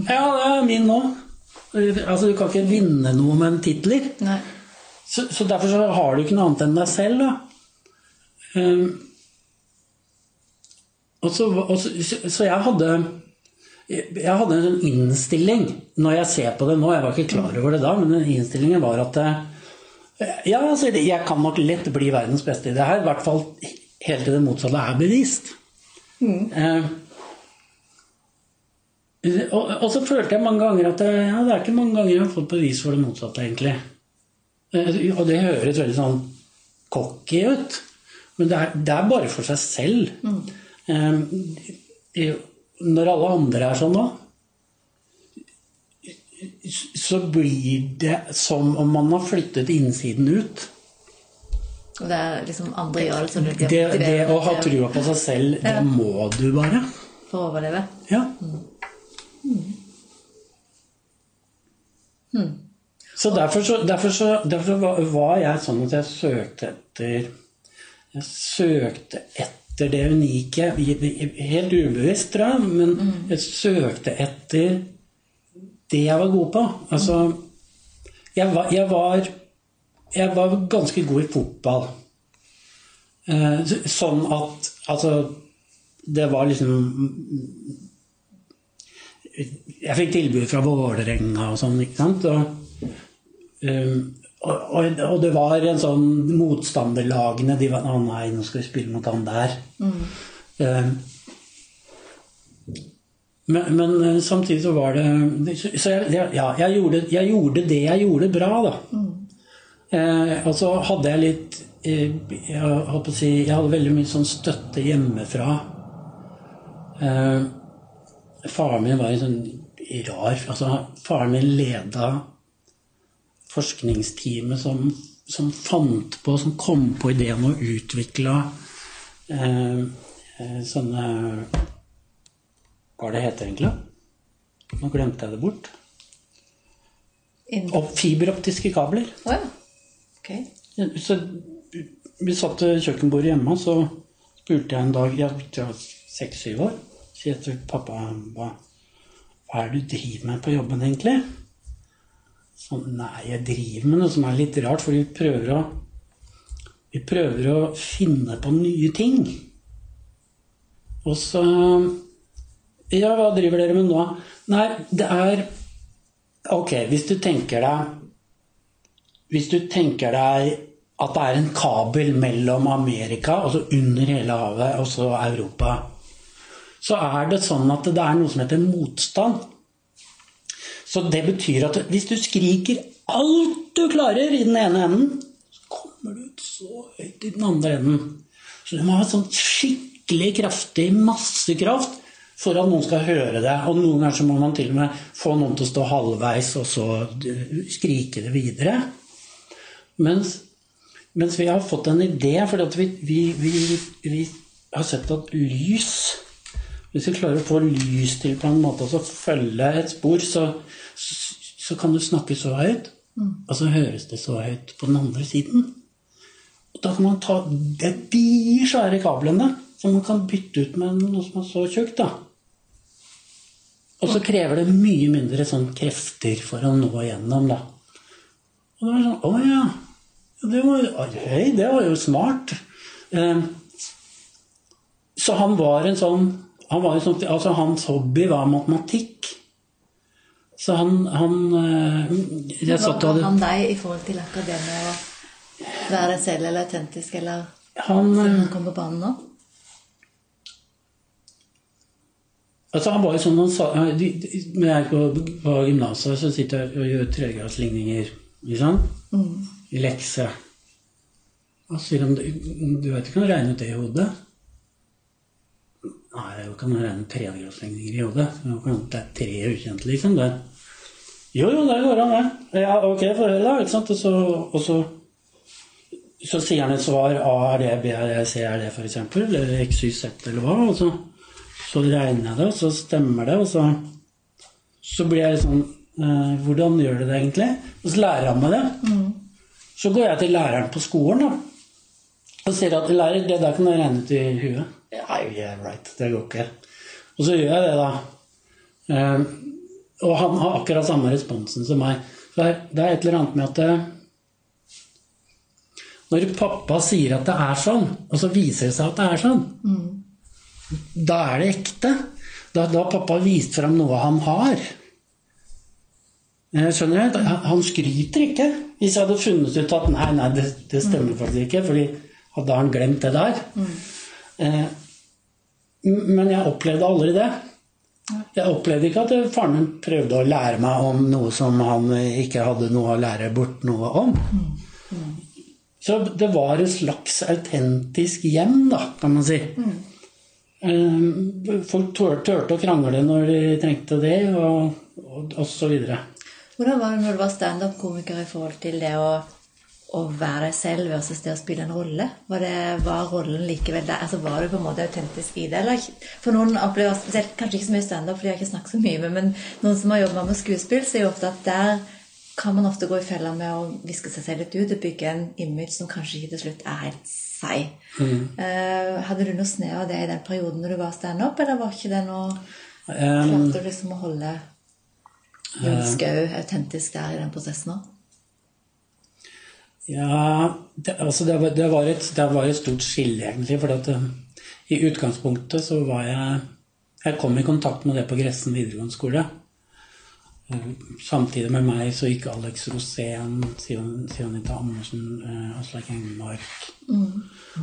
Ja, 0.00 0.22
det 0.32 0.42
er 0.46 0.64
min 0.64 0.86
nå. 0.86 0.96
Altså, 1.74 2.30
du 2.30 2.36
kan 2.38 2.48
ikke 2.48 2.68
vinne 2.70 3.10
noe 3.12 3.34
med 3.36 3.58
titler. 3.62 4.06
Så, 5.10 5.26
så, 5.34 5.44
derfor 5.44 5.68
så 5.68 5.88
har 5.92 6.14
du 6.14 6.22
ikke 6.22 6.36
noe 6.38 6.46
annet 6.48 6.62
enn 6.64 6.76
deg 6.78 6.88
selv. 6.88 7.24
Um, 8.54 8.84
og 11.20 11.34
så, 11.34 11.48
og 11.50 11.74
så, 11.78 11.90
så, 12.22 12.46
jeg 12.46 12.64
hadde 12.66 12.92
jeg 13.90 14.34
hadde 14.38 14.54
en 14.54 14.66
sånn 14.66 14.82
innstilling 14.86 15.64
når 15.98 16.20
jeg 16.20 16.30
ser 16.30 16.56
på 16.58 16.68
det 16.68 16.76
nå. 16.78 16.92
Jeg 16.94 17.02
var 17.04 17.16
ikke 17.16 17.32
klar 17.34 17.56
over 17.58 17.74
det 17.74 17.82
da, 17.82 17.94
men 17.98 18.12
den 18.14 18.28
innstillingen 18.36 18.82
var 18.84 19.02
at 19.02 19.18
eh, 19.18 19.38
ja, 20.52 20.60
altså, 20.60 20.92
jeg 20.94 21.26
kan 21.26 21.40
nok 21.42 21.58
lett 21.58 21.88
bli 21.90 22.12
verdens 22.14 22.44
beste 22.46 22.70
i 22.70 22.76
det 22.76 22.86
her. 22.86 23.02
I 23.02 23.08
hvert 23.08 23.24
fall 23.24 23.42
helt 24.06 24.26
til 24.26 24.36
det 24.36 24.42
motsatte 24.44 24.82
er 24.84 25.00
bevist. 25.00 25.54
Mm. 26.20 26.44
Eh, 26.54 26.90
og, 29.50 29.64
og, 29.80 29.88
så 29.92 30.04
følte 30.06 30.36
jeg 30.36 30.44
mange 30.44 30.62
ganger 30.62 30.92
at 30.92 31.02
ja, 31.04 31.40
det 31.44 31.52
er 31.52 31.64
ikke 31.64 31.76
mange 31.76 31.98
ganger 31.98 32.14
jeg 32.14 32.22
har 32.22 32.34
fått 32.36 32.52
bevis 32.54 32.84
for 32.84 32.94
det 32.94 33.02
motsatte, 33.02 33.42
egentlig. 33.42 33.74
Eh, 34.70 35.02
og 35.16 35.26
det 35.28 35.42
høres 35.42 35.82
veldig 35.82 35.98
sånn 35.98 36.20
cocky 36.94 37.42
ut, 37.50 37.80
men 38.38 38.50
det 38.50 38.56
er, 38.60 38.78
det 38.78 38.94
er, 38.94 39.10
bare 39.10 39.34
for 39.34 39.46
seg 39.46 39.58
selv. 39.60 40.14
Mm. 40.22 40.40
Um, 40.90 41.20
når 42.80 43.12
alle 43.12 43.30
andre 43.36 43.70
er 43.70 43.78
sånn 43.78 43.94
nå, 43.96 44.06
så 46.96 47.20
blir 47.32 47.88
det 48.00 48.20
som 48.36 48.76
om 48.80 48.92
man 48.94 49.10
har 49.12 49.24
flyttet 49.26 49.68
innsiden 49.72 50.28
ut. 50.28 50.68
Og 52.00 52.08
det 52.08 52.16
er 52.16 52.46
liksom 52.48 52.72
andre 52.80 53.04
gjør 53.04 53.28
det, 53.28 53.42
det, 53.58 53.68
det, 53.68 53.98
det 54.00 54.16
å 54.32 54.38
ha 54.46 54.56
trua 54.62 54.88
på 54.92 55.02
seg 55.10 55.18
selv, 55.20 55.60
det 55.60 55.76
må 55.84 56.30
du 56.38 56.48
bare. 56.56 56.80
For 57.28 57.42
å 57.42 57.50
overleve. 57.50 57.84
Ja. 58.08 58.24
Mm. 58.40 58.64
Mm. 62.30 62.50
Så 63.16 63.30
derfor, 63.34 63.62
så, 63.62 63.82
derfor, 63.82 64.10
så, 64.14 64.28
derfor 64.48 65.04
var 65.12 65.40
jeg 65.42 65.60
sånn 65.64 65.82
at 65.84 65.96
jeg 65.98 66.08
søkte 66.08 66.68
etter 66.70 67.30
Jeg 68.14 68.26
søkte 68.26 69.24
etter 69.34 69.59
det 69.88 70.12
unike. 70.12 70.70
Helt 70.76 71.72
ubevisst, 71.72 72.32
tror 72.34 72.54
jeg, 72.54 72.60
men 72.68 72.94
mm. 72.98 73.12
jeg 73.30 73.40
søkte 73.44 74.14
etter 74.20 74.80
det 75.90 76.02
jeg 76.04 76.18
var 76.20 76.30
god 76.30 76.52
på. 76.52 76.64
Altså 76.90 77.20
Jeg 78.36 78.54
var, 78.54 78.68
jeg 78.72 78.90
var, 78.90 79.28
jeg 80.14 80.36
var 80.36 80.66
ganske 80.70 81.04
god 81.04 81.22
i 81.22 81.30
fotball. 81.32 81.88
Eh, 83.30 83.72
sånn 83.86 84.22
at 84.32 84.68
Altså 84.90 85.10
Det 86.06 86.24
var 86.32 86.46
liksom 86.48 86.70
jeg 89.80 89.96
fikk 89.96 90.10
tilbud 90.12 90.46
fra 90.50 90.60
Vålerenga 90.64 91.50
og 91.52 91.58
sånn, 91.60 91.78
ikke 91.80 91.96
sant. 91.96 92.26
Og, 92.28 92.88
um, 93.62 94.00
og, 94.40 94.84
og, 95.04 95.16
det 95.20 95.30
var 95.34 95.60
en 95.60 95.80
sånn 95.80 96.04
motstanderlagene 96.32 97.58
De 97.60 97.66
var 97.68 97.84
'Å 97.84 97.98
nei, 98.00 98.30
nå 98.32 98.40
skal 98.46 98.62
vi 98.62 98.68
spille 98.70 98.92
mot 98.92 99.04
han 99.04 99.26
der'. 99.26 99.56
Mm. 99.84 99.98
Uh, 100.60 100.88
men, 103.50 103.76
men, 103.76 103.94
eh, 104.04 104.20
samtidig 104.20 104.62
så 104.62 104.72
var 104.72 104.94
det 104.94 105.56
Så 105.56 105.90
jeg, 105.90 106.28
ja, 106.34 106.54
jeg 106.58 106.76
gjorde, 106.76 107.02
jeg 107.10 107.30
gjorde, 107.30 107.64
det 107.68 107.82
jeg 107.82 108.04
gjorde 108.04 108.28
bra, 108.32 108.50
da. 108.62 108.72
Mm. 108.92 109.08
Eh, 109.90 110.34
og 110.46 110.54
så 110.54 110.70
hadde 110.86 111.10
jeg 111.10 111.22
litt 111.24 111.56
eh, 111.82 112.12
jeg, 112.30 112.60
holdt 112.62 113.10
si, 113.10 113.30
jeg 113.42 113.54
hadde 113.56 113.72
veldig 113.72 113.94
mye 113.96 114.06
sånn 114.06 114.28
støtte 114.28 114.84
hjemmefra. 114.84 115.56
Eh, 117.02 117.40
faren 118.46 118.86
min 118.86 119.00
var 119.00 119.10
en 119.10 119.24
sånn 119.24 119.40
rar 120.06 120.36
altså, 120.52 120.68
Faren 121.02 121.32
min 121.32 121.48
leda 121.58 122.10
forskningsteamet 123.50 124.60
som, 124.60 124.84
som, 125.26 125.50
fant 125.52 126.22
på, 126.22 126.36
som 126.38 126.56
kom 126.60 126.92
på 127.00 127.10
ideen 127.14 127.44
og 127.48 127.62
utvikla 127.62 128.36
eh, 129.34 129.82
eh, 130.38 130.60
sånne 130.66 131.06
hva 133.00 133.08
er 133.08 133.16
det 133.16 133.22
heter 133.24 133.48
egentlig? 133.48 133.70
Nå 134.76 134.88
glemte 134.92 135.24
jeg 135.24 135.32
det 135.32 135.40
bort. 135.40 135.70
Og 137.72 137.86
fiberoptiske 137.96 138.72
kabler. 138.74 139.08
Oh, 139.24 139.32
ja. 139.32 139.40
okay. 140.20 140.44
Så 141.00 141.16
vi 142.20 142.36
satt 142.36 142.60
ved 142.62 142.82
kjøkkenbordet 142.84 143.32
hjemme, 143.32 143.56
så 143.56 143.78
spurte 144.42 144.76
jeg 144.76 144.84
en 144.84 144.92
dag 144.94 145.16
Jeg 145.16 145.32
var 145.56 145.72
seks-syv 145.80 146.60
år. 146.68 146.76
Så 147.14 147.30
jeg 147.30 147.40
til 147.44 147.56
pappa 147.68 147.96
hva, 148.36 148.50
hva 149.48 149.64
er 149.64 149.72
det 149.72 149.80
du 149.80 149.96
driver 149.96 150.28
med 150.34 150.44
på 150.44 150.54
jobben, 150.58 150.84
egentlig? 150.84 151.16
Så 152.60 152.76
nei, 152.84 153.30
jeg 153.30 153.44
driver 153.48 153.88
med 153.88 154.02
noe 154.02 154.12
som 154.12 154.26
er 154.28 154.36
litt 154.36 154.58
rart, 154.60 154.82
for 154.84 154.92
vi 154.96 155.04
prøver 155.04 155.54
å 155.56 155.60
Vi 156.90 156.98
prøver 157.06 157.46
å 157.46 157.58
finne 157.78 158.34
på 158.42 158.50
nye 158.50 158.88
ting. 158.90 159.20
Og 161.06 161.14
så 161.16 161.42
ja, 162.90 163.12
hva 163.14 163.28
driver 163.36 163.60
dere 163.62 163.76
med 163.76 163.86
nå? 163.86 164.02
Nei, 164.50 164.66
det 164.90 165.06
er 165.06 165.44
Ok, 166.50 166.72
hvis 166.90 167.06
du 167.06 167.14
tenker 167.22 167.62
deg 167.62 167.92
Hvis 169.30 169.46
du 169.52 169.60
tenker 169.70 170.16
deg 170.16 170.50
at 171.00 171.14
det 171.14 171.22
er 171.24 171.38
en 171.38 171.52
kabel 171.56 172.10
mellom 172.20 172.66
Amerika, 172.68 173.38
altså 173.46 173.62
under 173.72 174.10
hele 174.10 174.34
havet, 174.36 174.74
og 174.82 174.88
så 174.90 175.06
Europa, 175.16 175.70
så 176.76 176.98
er 177.00 177.30
det 177.30 177.38
sånn 177.40 177.72
at 177.72 177.88
det 177.88 178.02
er 178.04 178.18
noe 178.18 178.28
som 178.28 178.42
heter 178.42 178.60
motstand. 178.60 179.46
Så 180.90 181.04
det 181.06 181.22
betyr 181.28 181.68
at 181.68 181.78
hvis 181.90 182.08
du 182.10 182.16
skriker 182.18 182.82
alt 183.10 183.70
du 183.76 183.84
klarer 183.92 184.32
i 184.34 184.42
den 184.42 184.56
ene 184.58 184.84
enden, 184.86 185.20
så 185.54 185.62
kommer 185.70 186.16
du 186.16 186.26
ut 186.26 186.42
så 186.42 186.84
høyt 186.98 187.26
i 187.26 187.32
den 187.36 187.46
andre 187.46 187.76
enden. 187.78 188.00
Så 188.66 188.78
du 188.78 188.86
må 188.86 188.98
ha 188.98 189.06
sånn 189.06 189.28
skikkelig 189.30 190.32
kraftig, 190.40 190.90
masse 190.94 191.54
kraft 191.58 192.00
for 192.40 192.56
at 192.56 192.70
noen 192.70 192.84
skal 192.84 193.04
høre 193.06 193.42
det. 193.42 193.56
Og 193.68 193.78
noen 193.78 194.02
ganger 194.02 194.16
så 194.18 194.26
må 194.26 194.38
man 194.40 194.54
til 194.56 194.72
og 194.72 194.78
med 194.80 195.02
få 195.16 195.34
noen 195.38 195.56
til 195.58 195.66
å 195.66 195.70
stå 195.70 195.86
halvveis 195.90 196.54
og 196.60 196.66
så 196.68 196.86
skrike 197.70 198.24
det 198.24 198.32
videre. 198.34 198.78
Mens, 200.00 200.38
mens 201.18 201.36
vi 201.38 201.50
har 201.50 201.60
fått 201.64 201.90
en 201.92 202.00
idé, 202.04 202.38
for 202.48 202.62
vi, 202.78 202.88
vi, 203.04 203.20
vi, 203.36 203.52
vi, 204.06 204.24
har 204.74 204.86
sett 204.86 205.10
at 205.12 205.32
lys 205.34 205.92
Hvis 206.90 207.06
vi 207.06 207.16
klarer 207.20 207.38
å 207.38 207.46
få 207.46 207.60
lys 207.62 208.16
til 208.22 208.38
på 208.38 208.48
en 208.50 208.62
måte 208.62 208.86
og 208.86 208.90
så 208.92 209.00
følge 209.04 209.68
et 209.78 209.92
spor, 209.92 210.22
så, 210.24 210.46
så, 210.98 211.18
så, 211.54 211.76
kan 211.78 211.94
du 211.94 212.00
snakke 212.02 212.34
så 212.38 212.56
høyt, 212.58 212.90
mm. 213.14 213.34
og 213.46 213.52
så 213.56 213.68
høres 213.70 214.08
det 214.10 214.18
så 214.22 214.40
høyt 214.42 214.74
på 214.78 214.88
den 214.90 214.98
andre 214.98 215.26
siden. 215.26 215.68
Og 216.74 216.82
da 216.82 216.94
kan 216.96 217.06
man 217.06 217.20
ta 217.22 217.42
de 217.46 218.24
svære 218.66 218.98
kablene 219.02 219.52
som 219.80 219.94
man 219.94 220.04
kan 220.04 220.26
bytte 220.28 220.66
ut 220.66 220.80
med 220.80 220.98
noe 221.00 221.22
som 221.24 221.40
er 221.40 221.46
så 221.48 221.64
tjukt. 221.70 222.02
da. 222.02 222.10
Og 224.00 224.08
så 224.08 224.20
krever 224.24 224.60
det 224.60 224.72
mye 224.72 225.10
mindre 225.12 225.44
sånn 225.46 225.70
krefter 225.76 226.40
for 226.44 226.64
å 226.64 226.72
nå 226.76 226.90
igjennom, 227.02 227.50
da. 227.52 227.60
Og 228.80 228.86
da 228.86 228.90
var 228.90 228.98
det 228.98 229.06
sånn 229.06 229.24
Å 229.28 229.32
ja. 229.44 229.62
Det 230.40 230.60
var, 230.64 231.16
hei, 231.28 231.50
det 231.52 231.66
var 231.68 231.84
jo 231.84 231.96
smart. 232.00 232.54
Eh, 233.12 233.42
så 235.20 235.34
han 235.36 235.56
var 235.58 235.84
en 235.84 235.98
sånn, 236.00 236.30
han 236.70 236.82
var 236.84 236.96
jo 236.96 237.04
sånn 237.04 237.22
altså 237.26 237.54
Hans 237.58 237.86
hobby 237.90 238.26
var 238.30 238.46
matematikk. 238.50 239.26
Så 240.60 240.76
han, 240.76 241.06
han 241.08 241.38
eh, 241.56 242.12
jeg 242.60 242.76
Hva 242.76 242.92
var 243.00 243.22
han 243.24 243.40
deg 243.40 243.72
i 243.72 243.78
forhold 243.80 244.04
til 244.06 244.20
akkurat 244.20 244.50
det 244.52 244.58
med 244.66 244.90
å 244.90 244.92
være 245.90 246.12
deg 246.12 246.22
selv 246.22 246.46
eller 246.50 246.66
autentisk, 246.66 247.16
eller 247.18 247.48
han, 247.88 248.12
han 248.18 248.46
kom 248.52 248.68
på 248.68 248.76
banen 248.76 249.02
nå? 249.02 249.12
Altså 252.70 252.92
han 252.94 253.02
var 253.02 253.16
jo 253.16 253.22
sånn 253.24 253.40
han 253.40 253.50
sa, 253.50 253.70
Når 253.74 254.68
jeg 254.68 254.88
på, 254.92 255.00
på 255.42 255.54
gymnaset, 255.66 256.18
så 256.20 256.30
sitter 256.30 256.68
jeg 256.68 256.76
og 256.78 256.92
gjør 256.92 257.12
tregradsligninger 257.16 258.12
liksom, 258.46 258.78
mm. 259.10 259.32
i 259.74 259.82
lekse. 259.82 260.28
Og 261.70 261.78
så 261.78 261.84
sier 261.86 262.06
han 262.06 262.14
du 262.14 262.92
vet 262.92 263.08
ikke 263.08 263.22
om 263.22 263.26
du 263.26 263.32
regner 263.32 263.56
ut 263.56 263.62
det 263.64 263.72
i 263.72 263.78
hodet? 263.78 264.10
Nei, 266.10 266.30
det 266.38 266.46
kan 266.58 266.72
regne 266.74 267.06
tredjegradsligninger 267.10 267.98
i 267.98 268.02
hodet. 268.02 268.28
Det 268.42 268.98
er 268.98 269.10
tre 269.14 269.34
ukjente, 269.52 269.86
liksom. 269.86 270.16
det. 270.18 270.30
Jo, 271.38 271.50
jo, 271.54 271.66
det 271.68 271.76
går 271.84 272.00
an, 272.02 272.16
det. 272.16 272.64
Ja, 272.64 272.80
ok, 272.86 273.04
få 273.14 273.28
høre, 273.28 273.44
da. 273.44 273.58
ikke 273.62 273.74
sant? 273.76 273.92
Og 273.94 274.00
så, 274.00 274.14
og 274.50 274.64
så, 274.64 274.80
så 276.32 276.40
sier 276.42 276.64
han 276.66 276.74
et 276.74 276.82
svar. 276.82 277.14
A 277.14 277.36
er 277.52 277.62
det, 277.62 277.76
B 277.84 277.94
er 277.94 278.08
det, 278.10 278.24
C 278.26 278.42
er 278.42 278.58
det, 278.58 278.72
f.eks. 278.74 278.98
Eller 279.22 279.54
X, 279.68 279.84
Y, 279.86 279.92
Z, 279.94 280.26
eller 280.32 280.42
hva. 280.42 280.58
og 280.72 280.74
så 280.80 280.90
så 281.70 281.82
regner 281.84 282.32
jeg 282.32 282.38
det, 282.38 282.48
og 282.48 282.56
så 282.56 282.70
stemmer 282.74 283.28
det, 283.28 283.36
og 283.38 283.46
så, 283.46 283.62
så 284.82 285.06
blir 285.06 285.22
jeg 285.22 285.36
litt 285.36 285.44
sånn 285.44 285.60
eh, 285.62 286.32
Hvordan 286.42 286.80
gjør 286.82 286.98
du 286.98 287.04
det 287.04 287.18
egentlig? 287.20 287.48
Og 287.84 287.92
så 287.92 288.02
lærer 288.02 288.26
han 288.32 288.42
meg 288.42 288.56
det. 288.56 288.62
Mm. 288.88 289.06
Så 289.78 289.92
går 289.94 290.08
jeg 290.08 290.20
til 290.24 290.34
læreren 290.34 290.68
på 290.74 290.82
skolen 290.82 291.22
da, 291.24 291.30
og 292.40 292.56
sier 292.56 292.74
at 292.76 292.90
lærer, 292.90 293.26
det 293.28 293.38
der 293.42 293.54
kan 293.56 293.68
du 293.68 293.70
regne 293.70 294.02
ut 294.02 294.12
i 294.16 294.24
huet. 294.40 294.79
Ja, 294.90 295.20
yeah, 295.22 295.54
right, 295.62 295.86
det 295.98 296.10
går 296.10 296.24
ikke. 296.26 296.46
Og 297.18 297.26
så 297.26 297.36
gjør 297.36 297.52
jeg 297.52 297.62
det, 297.66 297.76
da. 297.78 297.90
Eh, 298.90 299.20
og 300.08 300.16
han 300.18 300.36
har 300.40 300.58
akkurat 300.58 300.88
samme 300.88 301.12
responsen 301.12 301.66
som 301.68 301.78
meg. 301.82 302.00
Så 302.34 302.46
det 302.72 302.82
er 302.82 302.94
et 302.96 303.04
eller 303.04 303.20
annet 303.20 303.36
med 303.38 303.50
at 303.50 303.60
eh, 303.64 303.88
når 306.10 306.32
pappa 306.34 306.80
sier 306.82 307.14
at 307.20 307.28
det 307.28 307.36
er 307.38 307.58
sånn, 307.60 307.86
og 308.10 308.18
så 308.18 308.32
viser 308.34 308.70
det 308.70 308.74
seg 308.74 308.90
at 308.90 308.98
det 308.98 309.08
er 309.12 309.24
sånn, 309.28 309.42
mm. 309.62 309.88
Da 310.94 311.16
er 311.32 311.40
det 311.42 311.48
ekte. 311.50 311.90
Da 312.54 312.68
har 312.70 312.90
pappa 312.92 313.16
vist 313.22 313.56
fram 313.58 313.72
noe 313.78 313.96
han 313.98 314.20
har. 314.22 314.60
Eh, 316.54 316.68
skjønner 316.74 317.10
du? 317.14 317.18
Han 317.46 317.62
skryter 317.66 318.26
ikke. 318.28 318.46
Hvis 318.78 318.96
jeg 318.96 319.02
hadde 319.02 319.16
funnet 319.18 319.56
ut 319.58 319.74
at 319.76 319.88
nei, 319.90 320.10
nei, 320.18 320.28
det, 320.36 320.44
det 320.70 320.82
stemmer 320.84 321.18
faktisk 321.18 321.42
ikke, 321.48 321.64
fordi 321.66 321.88
hadde 322.36 322.60
han 322.60 322.70
glemt 322.74 323.02
det 323.02 323.12
der. 323.16 323.42
Mm. 323.58 323.74
Eh, 324.46 324.62
men 325.86 326.30
jeg 326.30 326.46
opplevde 326.46 326.86
aldri 326.86 327.14
det. 327.16 327.30
Jeg 328.34 328.50
opplevde 328.50 328.88
ikke 328.88 329.04
at 329.06 329.32
faren 329.34 329.54
min 329.54 329.68
prøvde 329.82 330.18
å 330.18 330.26
lære 330.26 330.58
meg 330.62 330.86
om 330.88 331.04
noe 331.12 331.30
som 331.34 331.60
han 331.62 331.88
ikke 331.94 332.44
hadde 332.48 332.72
noe 332.74 332.96
å 332.96 333.00
lære 333.00 333.30
bort 333.34 333.62
noe 333.68 333.92
om. 334.02 334.14
Så 335.80 336.02
det 336.18 336.28
var 336.34 336.60
et 336.60 336.72
slags 336.72 337.22
autentisk 337.24 338.26
hjem, 338.28 338.66
da, 338.72 338.82
kan 339.00 339.14
man 339.14 339.24
si. 339.24 339.38
Mm. 339.56 339.76
Eh, 340.60 341.60
folk 341.64 341.94
turte 341.96 342.36
å 342.36 342.60
krangle 342.60 343.00
når 343.06 343.26
de 343.30 343.40
trengte 343.62 343.96
det, 344.02 344.18
og, 344.36 344.74
og, 345.00 345.36
og 345.38 345.46
så 345.48 345.70
videre. 345.70 346.02
Hvordan 346.58 346.82
var 346.82 346.92
det 346.92 347.04
når 347.06 347.16
du 347.16 347.22
var 347.22 347.32
standup-komiker 347.32 348.20
i 348.20 348.28
forhold 348.28 348.58
til 348.60 348.76
det 348.82 348.92
å, 349.00 349.22
å 349.96 350.04
være 350.14 350.48
deg 350.48 350.54
selv 350.54 350.90
versus 350.92 351.22
det 351.24 351.32
å 351.32 351.38
spille 351.38 351.64
en 351.66 351.72
rolle? 351.74 352.06
Var, 352.30 352.44
det, 352.44 352.82
var 352.86 353.08
rollen 353.10 353.46
likevel 353.48 353.86
der? 353.88 354.04
Altså, 354.04 354.20
var 354.22 354.42
du 354.42 354.52
på 354.52 354.60
en 354.60 354.66
måte 354.68 354.84
autentisk 354.86 355.38
i 355.42 355.48
det? 355.50 355.62
Eller? 355.64 355.86
For 356.22 356.36
noen 356.36 356.58
opplever 356.60 356.94
spesielt, 356.98 357.32
kanskje 357.38 357.58
ikke 357.58 357.68
så 357.68 357.76
mye 357.76 357.86
standup, 357.86 358.18
for 358.18 358.26
de 358.26 358.32
har 358.32 358.38
ikke 358.38 358.52
snakket 358.52 358.74
så 358.76 358.82
mye 358.82 359.00
med, 359.02 359.16
men 359.16 359.32
noen 359.64 359.80
som 359.80 359.94
har 359.94 360.04
jobbet 360.04 360.30
med 360.30 360.38
skuespill, 360.38 360.86
sier 360.86 361.08
ofte 361.10 361.32
at 361.32 361.42
der 361.48 361.82
kan 362.40 362.54
man 362.56 362.68
ofte 362.70 362.88
gå 362.88 362.96
i 362.96 363.04
fella 363.04 363.34
med 363.36 363.52
å 363.52 363.66
viske 363.84 364.08
seg 364.12 364.24
selv 364.24 364.44
litt 364.44 364.54
ut 364.56 364.70
og 364.72 364.80
bygge 364.80 365.10
en 365.10 365.26
image 365.44 365.74
som 365.74 365.90
kanskje 365.90 366.20
ikke 366.20 366.32
til 366.34 366.42
slutt 366.44 366.62
er 366.64 366.78
helt 366.86 367.10
seg. 367.10 367.74
Mm. 367.98 368.22
Uh, 368.38 368.94
hadde 369.10 369.26
du 369.28 369.34
noe 369.34 369.48
snev 369.48 369.82
av 369.82 369.90
det 369.90 369.98
i 370.00 370.08
den 370.08 370.22
perioden 370.24 370.62
når 370.62 370.74
du 370.74 370.80
var 370.80 370.96
standup, 370.96 371.42
eller 371.42 371.60
var 371.60 371.74
ikke 371.76 371.92
det 371.92 372.04
noe 372.06 372.30
um, 372.30 372.94
Klarte 372.94 373.58
du 373.58 373.66
liksom 373.66 373.92
å 373.92 374.00
holde 374.06 374.34
Skau 375.50 376.28
autentisk 376.38 376.94
der 376.94 377.16
i 377.16 377.18
den 377.18 377.32
prosessen 377.34 377.74
òg? 377.74 377.88
Ja 379.90 380.54
det, 380.74 380.94
altså 381.02 381.24
det, 381.26 381.36
var, 381.40 381.50
det, 381.56 381.66
var 381.68 381.88
et, 381.90 382.12
det, 382.16 382.26
var, 382.34 382.46
et, 382.46 382.56
stort 382.56 382.84
skille, 382.84 383.26
egentlig. 383.26 383.58
For 383.60 383.74
at, 383.74 383.90
um, 383.94 384.08
i 384.70 384.80
utgangspunktet 384.86 385.64
så 385.64 385.82
var 385.84 386.06
jeg 386.06 386.40
Jeg 387.00 387.16
kom 387.16 387.38
i 387.38 387.42
kontakt 387.42 387.86
med 387.88 387.96
det 387.96 388.02
på 388.08 388.16
Gressen 388.18 388.52
videregående 388.52 388.92
skole. 388.92 389.22
Samtidig 391.00 391.48
med 391.54 391.64
meg 391.64 391.94
så 391.96 392.10
gikk 392.10 392.26
Alex 392.28 392.66
Rosén, 392.68 393.38
Sionita 393.56 394.58
Andersen, 394.58 395.06
uh, 395.24 395.60
Aslak 395.62 395.88
Engmark. 395.94 396.44
Mm. 396.90 397.22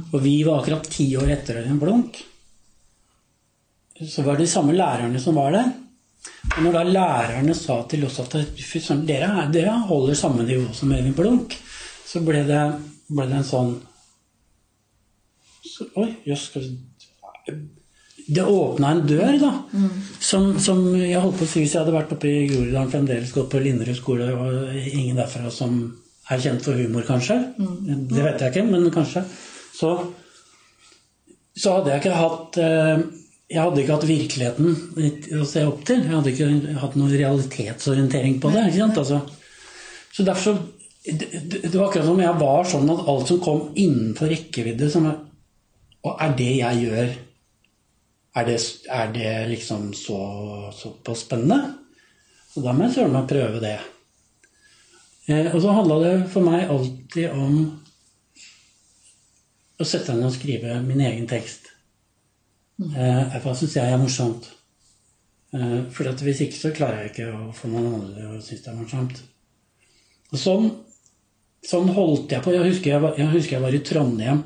Og 0.09 0.17
vi 0.23 0.39
var 0.47 0.63
akkurat 0.63 0.89
ti 0.89 1.11
år 1.19 1.35
etter 1.35 1.61
en 1.61 1.77
blunk. 1.77 2.17
Så 4.01 4.25
var 4.25 4.37
det 4.37 4.47
de 4.47 4.55
samme 4.55 4.73
lærerne 4.73 5.21
som 5.21 5.37
var 5.37 5.53
der. 5.53 5.69
Og 6.55 6.63
når 6.63 6.73
da 6.73 6.83
lærerne 6.83 7.53
sa 7.55 7.77
til 7.89 8.05
oss 8.07 8.19
at 8.23 8.35
dere, 9.07 9.47
dere 9.53 9.77
holder 9.85 10.17
samme 10.17 10.45
nivå 10.47 10.73
som 10.73 10.91
Øyvind 10.91 11.15
Blunk, 11.15 11.53
så 12.07 12.21
ble 12.23 12.43
det, 12.47 12.61
ble 13.11 13.27
det 13.29 13.41
en 13.41 13.47
sånn 13.47 13.73
så, 15.67 15.87
Oi, 15.99 16.07
jøss 16.25 16.47
Det 18.27 18.43
åpna 18.43 18.93
en 18.93 19.03
dør, 19.07 19.35
da. 19.41 19.51
Mm. 19.71 19.91
Som, 20.23 20.49
som, 20.63 20.81
jeg 20.95 21.21
holdt 21.23 21.39
på 21.39 21.47
å 21.47 21.49
si 21.51 21.63
hvis 21.63 21.75
jeg 21.75 21.83
hadde 21.83 21.95
vært 21.95 22.13
oppe 22.15 22.31
i 22.31 22.47
Groruddalen 22.49 22.91
fremdeles, 22.91 23.33
gått 23.35 23.51
på 23.51 23.61
Linderud 23.63 23.99
skole, 23.99 24.31
og 24.35 24.73
ingen 24.87 25.19
derfra 25.19 25.51
som 25.53 25.77
er 26.27 26.41
kjent 26.43 26.65
for 26.65 26.75
humor, 26.75 27.05
kanskje. 27.07 27.37
Mm. 27.55 28.07
Det 28.11 28.23
vet 28.25 28.43
jeg 28.43 28.51
ikke, 28.53 28.65
men 28.67 28.89
kanskje. 28.91 29.23
Så, 29.77 29.93
så 31.55 31.77
hadde 31.77 31.93
jeg 31.93 32.03
ikke 32.03 32.19
hatt 32.19 32.59
eh, 32.63 33.05
jeg 33.47 33.63
hadde 33.63 33.79
ikke 33.79 33.95
hatt 33.95 34.07
virkeligheten 34.09 35.37
å 35.39 35.45
se 35.47 35.61
opp 35.63 35.85
til. 35.87 36.01
Jeg 36.03 36.11
hadde 36.11 36.33
ikke 36.33 36.79
hatt 36.81 36.97
noen 36.99 37.13
realitetsorientering 37.13 38.41
på 38.43 38.51
det. 38.51 38.65
Altså, 38.89 39.21
så 40.11 40.25
derfor 40.27 40.59
det, 41.07 41.27
det, 41.63 41.75
var 41.75 41.87
akkurat 41.87 42.05
som 42.05 42.19
jeg 42.21 42.39
var 42.41 42.67
sånn 42.67 42.91
at 42.91 43.07
alt 43.11 43.31
som 43.31 43.41
kom 43.43 43.61
innenfor 43.79 44.31
rekkevidde 44.31 44.89
som, 44.91 45.07
Og 46.03 46.23
er 46.23 46.35
det 46.37 46.51
jeg 46.59 46.83
gjør 46.83 47.13
Er 48.37 48.45
det, 48.45 48.57
er 48.93 49.13
det 49.13 49.31
liksom 49.49 49.93
så 49.97 50.19
såpass 50.75 51.23
spennende? 51.25 51.73
Så 52.51 52.61
da 52.61 52.73
må 52.73 52.85
jeg 52.85 52.93
søren 52.95 53.15
meg 53.15 53.29
prøve 53.29 53.61
det. 53.61 53.77
Eh, 55.27 55.49
og 55.51 55.61
så 55.61 55.73
handla 55.73 55.97
det 56.03 56.13
for 56.31 56.45
meg 56.45 56.69
alltid 56.69 57.33
om 57.33 57.57
å 59.77 59.85
sette 59.85 60.13
meg 60.13 60.21
ned 60.21 60.29
og 60.29 60.35
skrive 60.35 60.77
min 60.85 61.01
egen 61.05 61.25
tekst. 61.29 61.71
Eh, 62.77 63.37
hva 63.41 63.55
syns 63.57 63.75
jeg 63.77 63.93
er 63.93 64.01
morsomt? 64.01 64.51
Eh, 65.53 65.79
for 65.93 66.23
hvis 66.25 66.43
ikke 66.45 66.59
så 66.59 66.73
klarer 66.75 67.03
jeg 67.03 67.13
ikke 67.13 67.29
å 67.33 67.51
få 67.55 67.69
noen 67.71 67.89
andre 67.89 68.29
å 68.31 68.39
synes 68.41 68.63
det 68.63 68.71
er 68.71 68.79
morsomt. 68.79 69.21
Og 70.31 70.41
sånn, 70.41 70.71
sånn 71.67 71.89
holdt 71.95 72.31
jeg 72.31 72.43
på. 72.43 72.53
Jeg 72.55 72.67
husker 72.69 72.93
jeg, 72.93 73.03
var, 73.03 73.15
jeg 73.19 73.31
husker 73.33 73.57
jeg 73.57 73.65
var 73.65 73.75
i 73.75 73.83
Trondheim, 73.85 74.43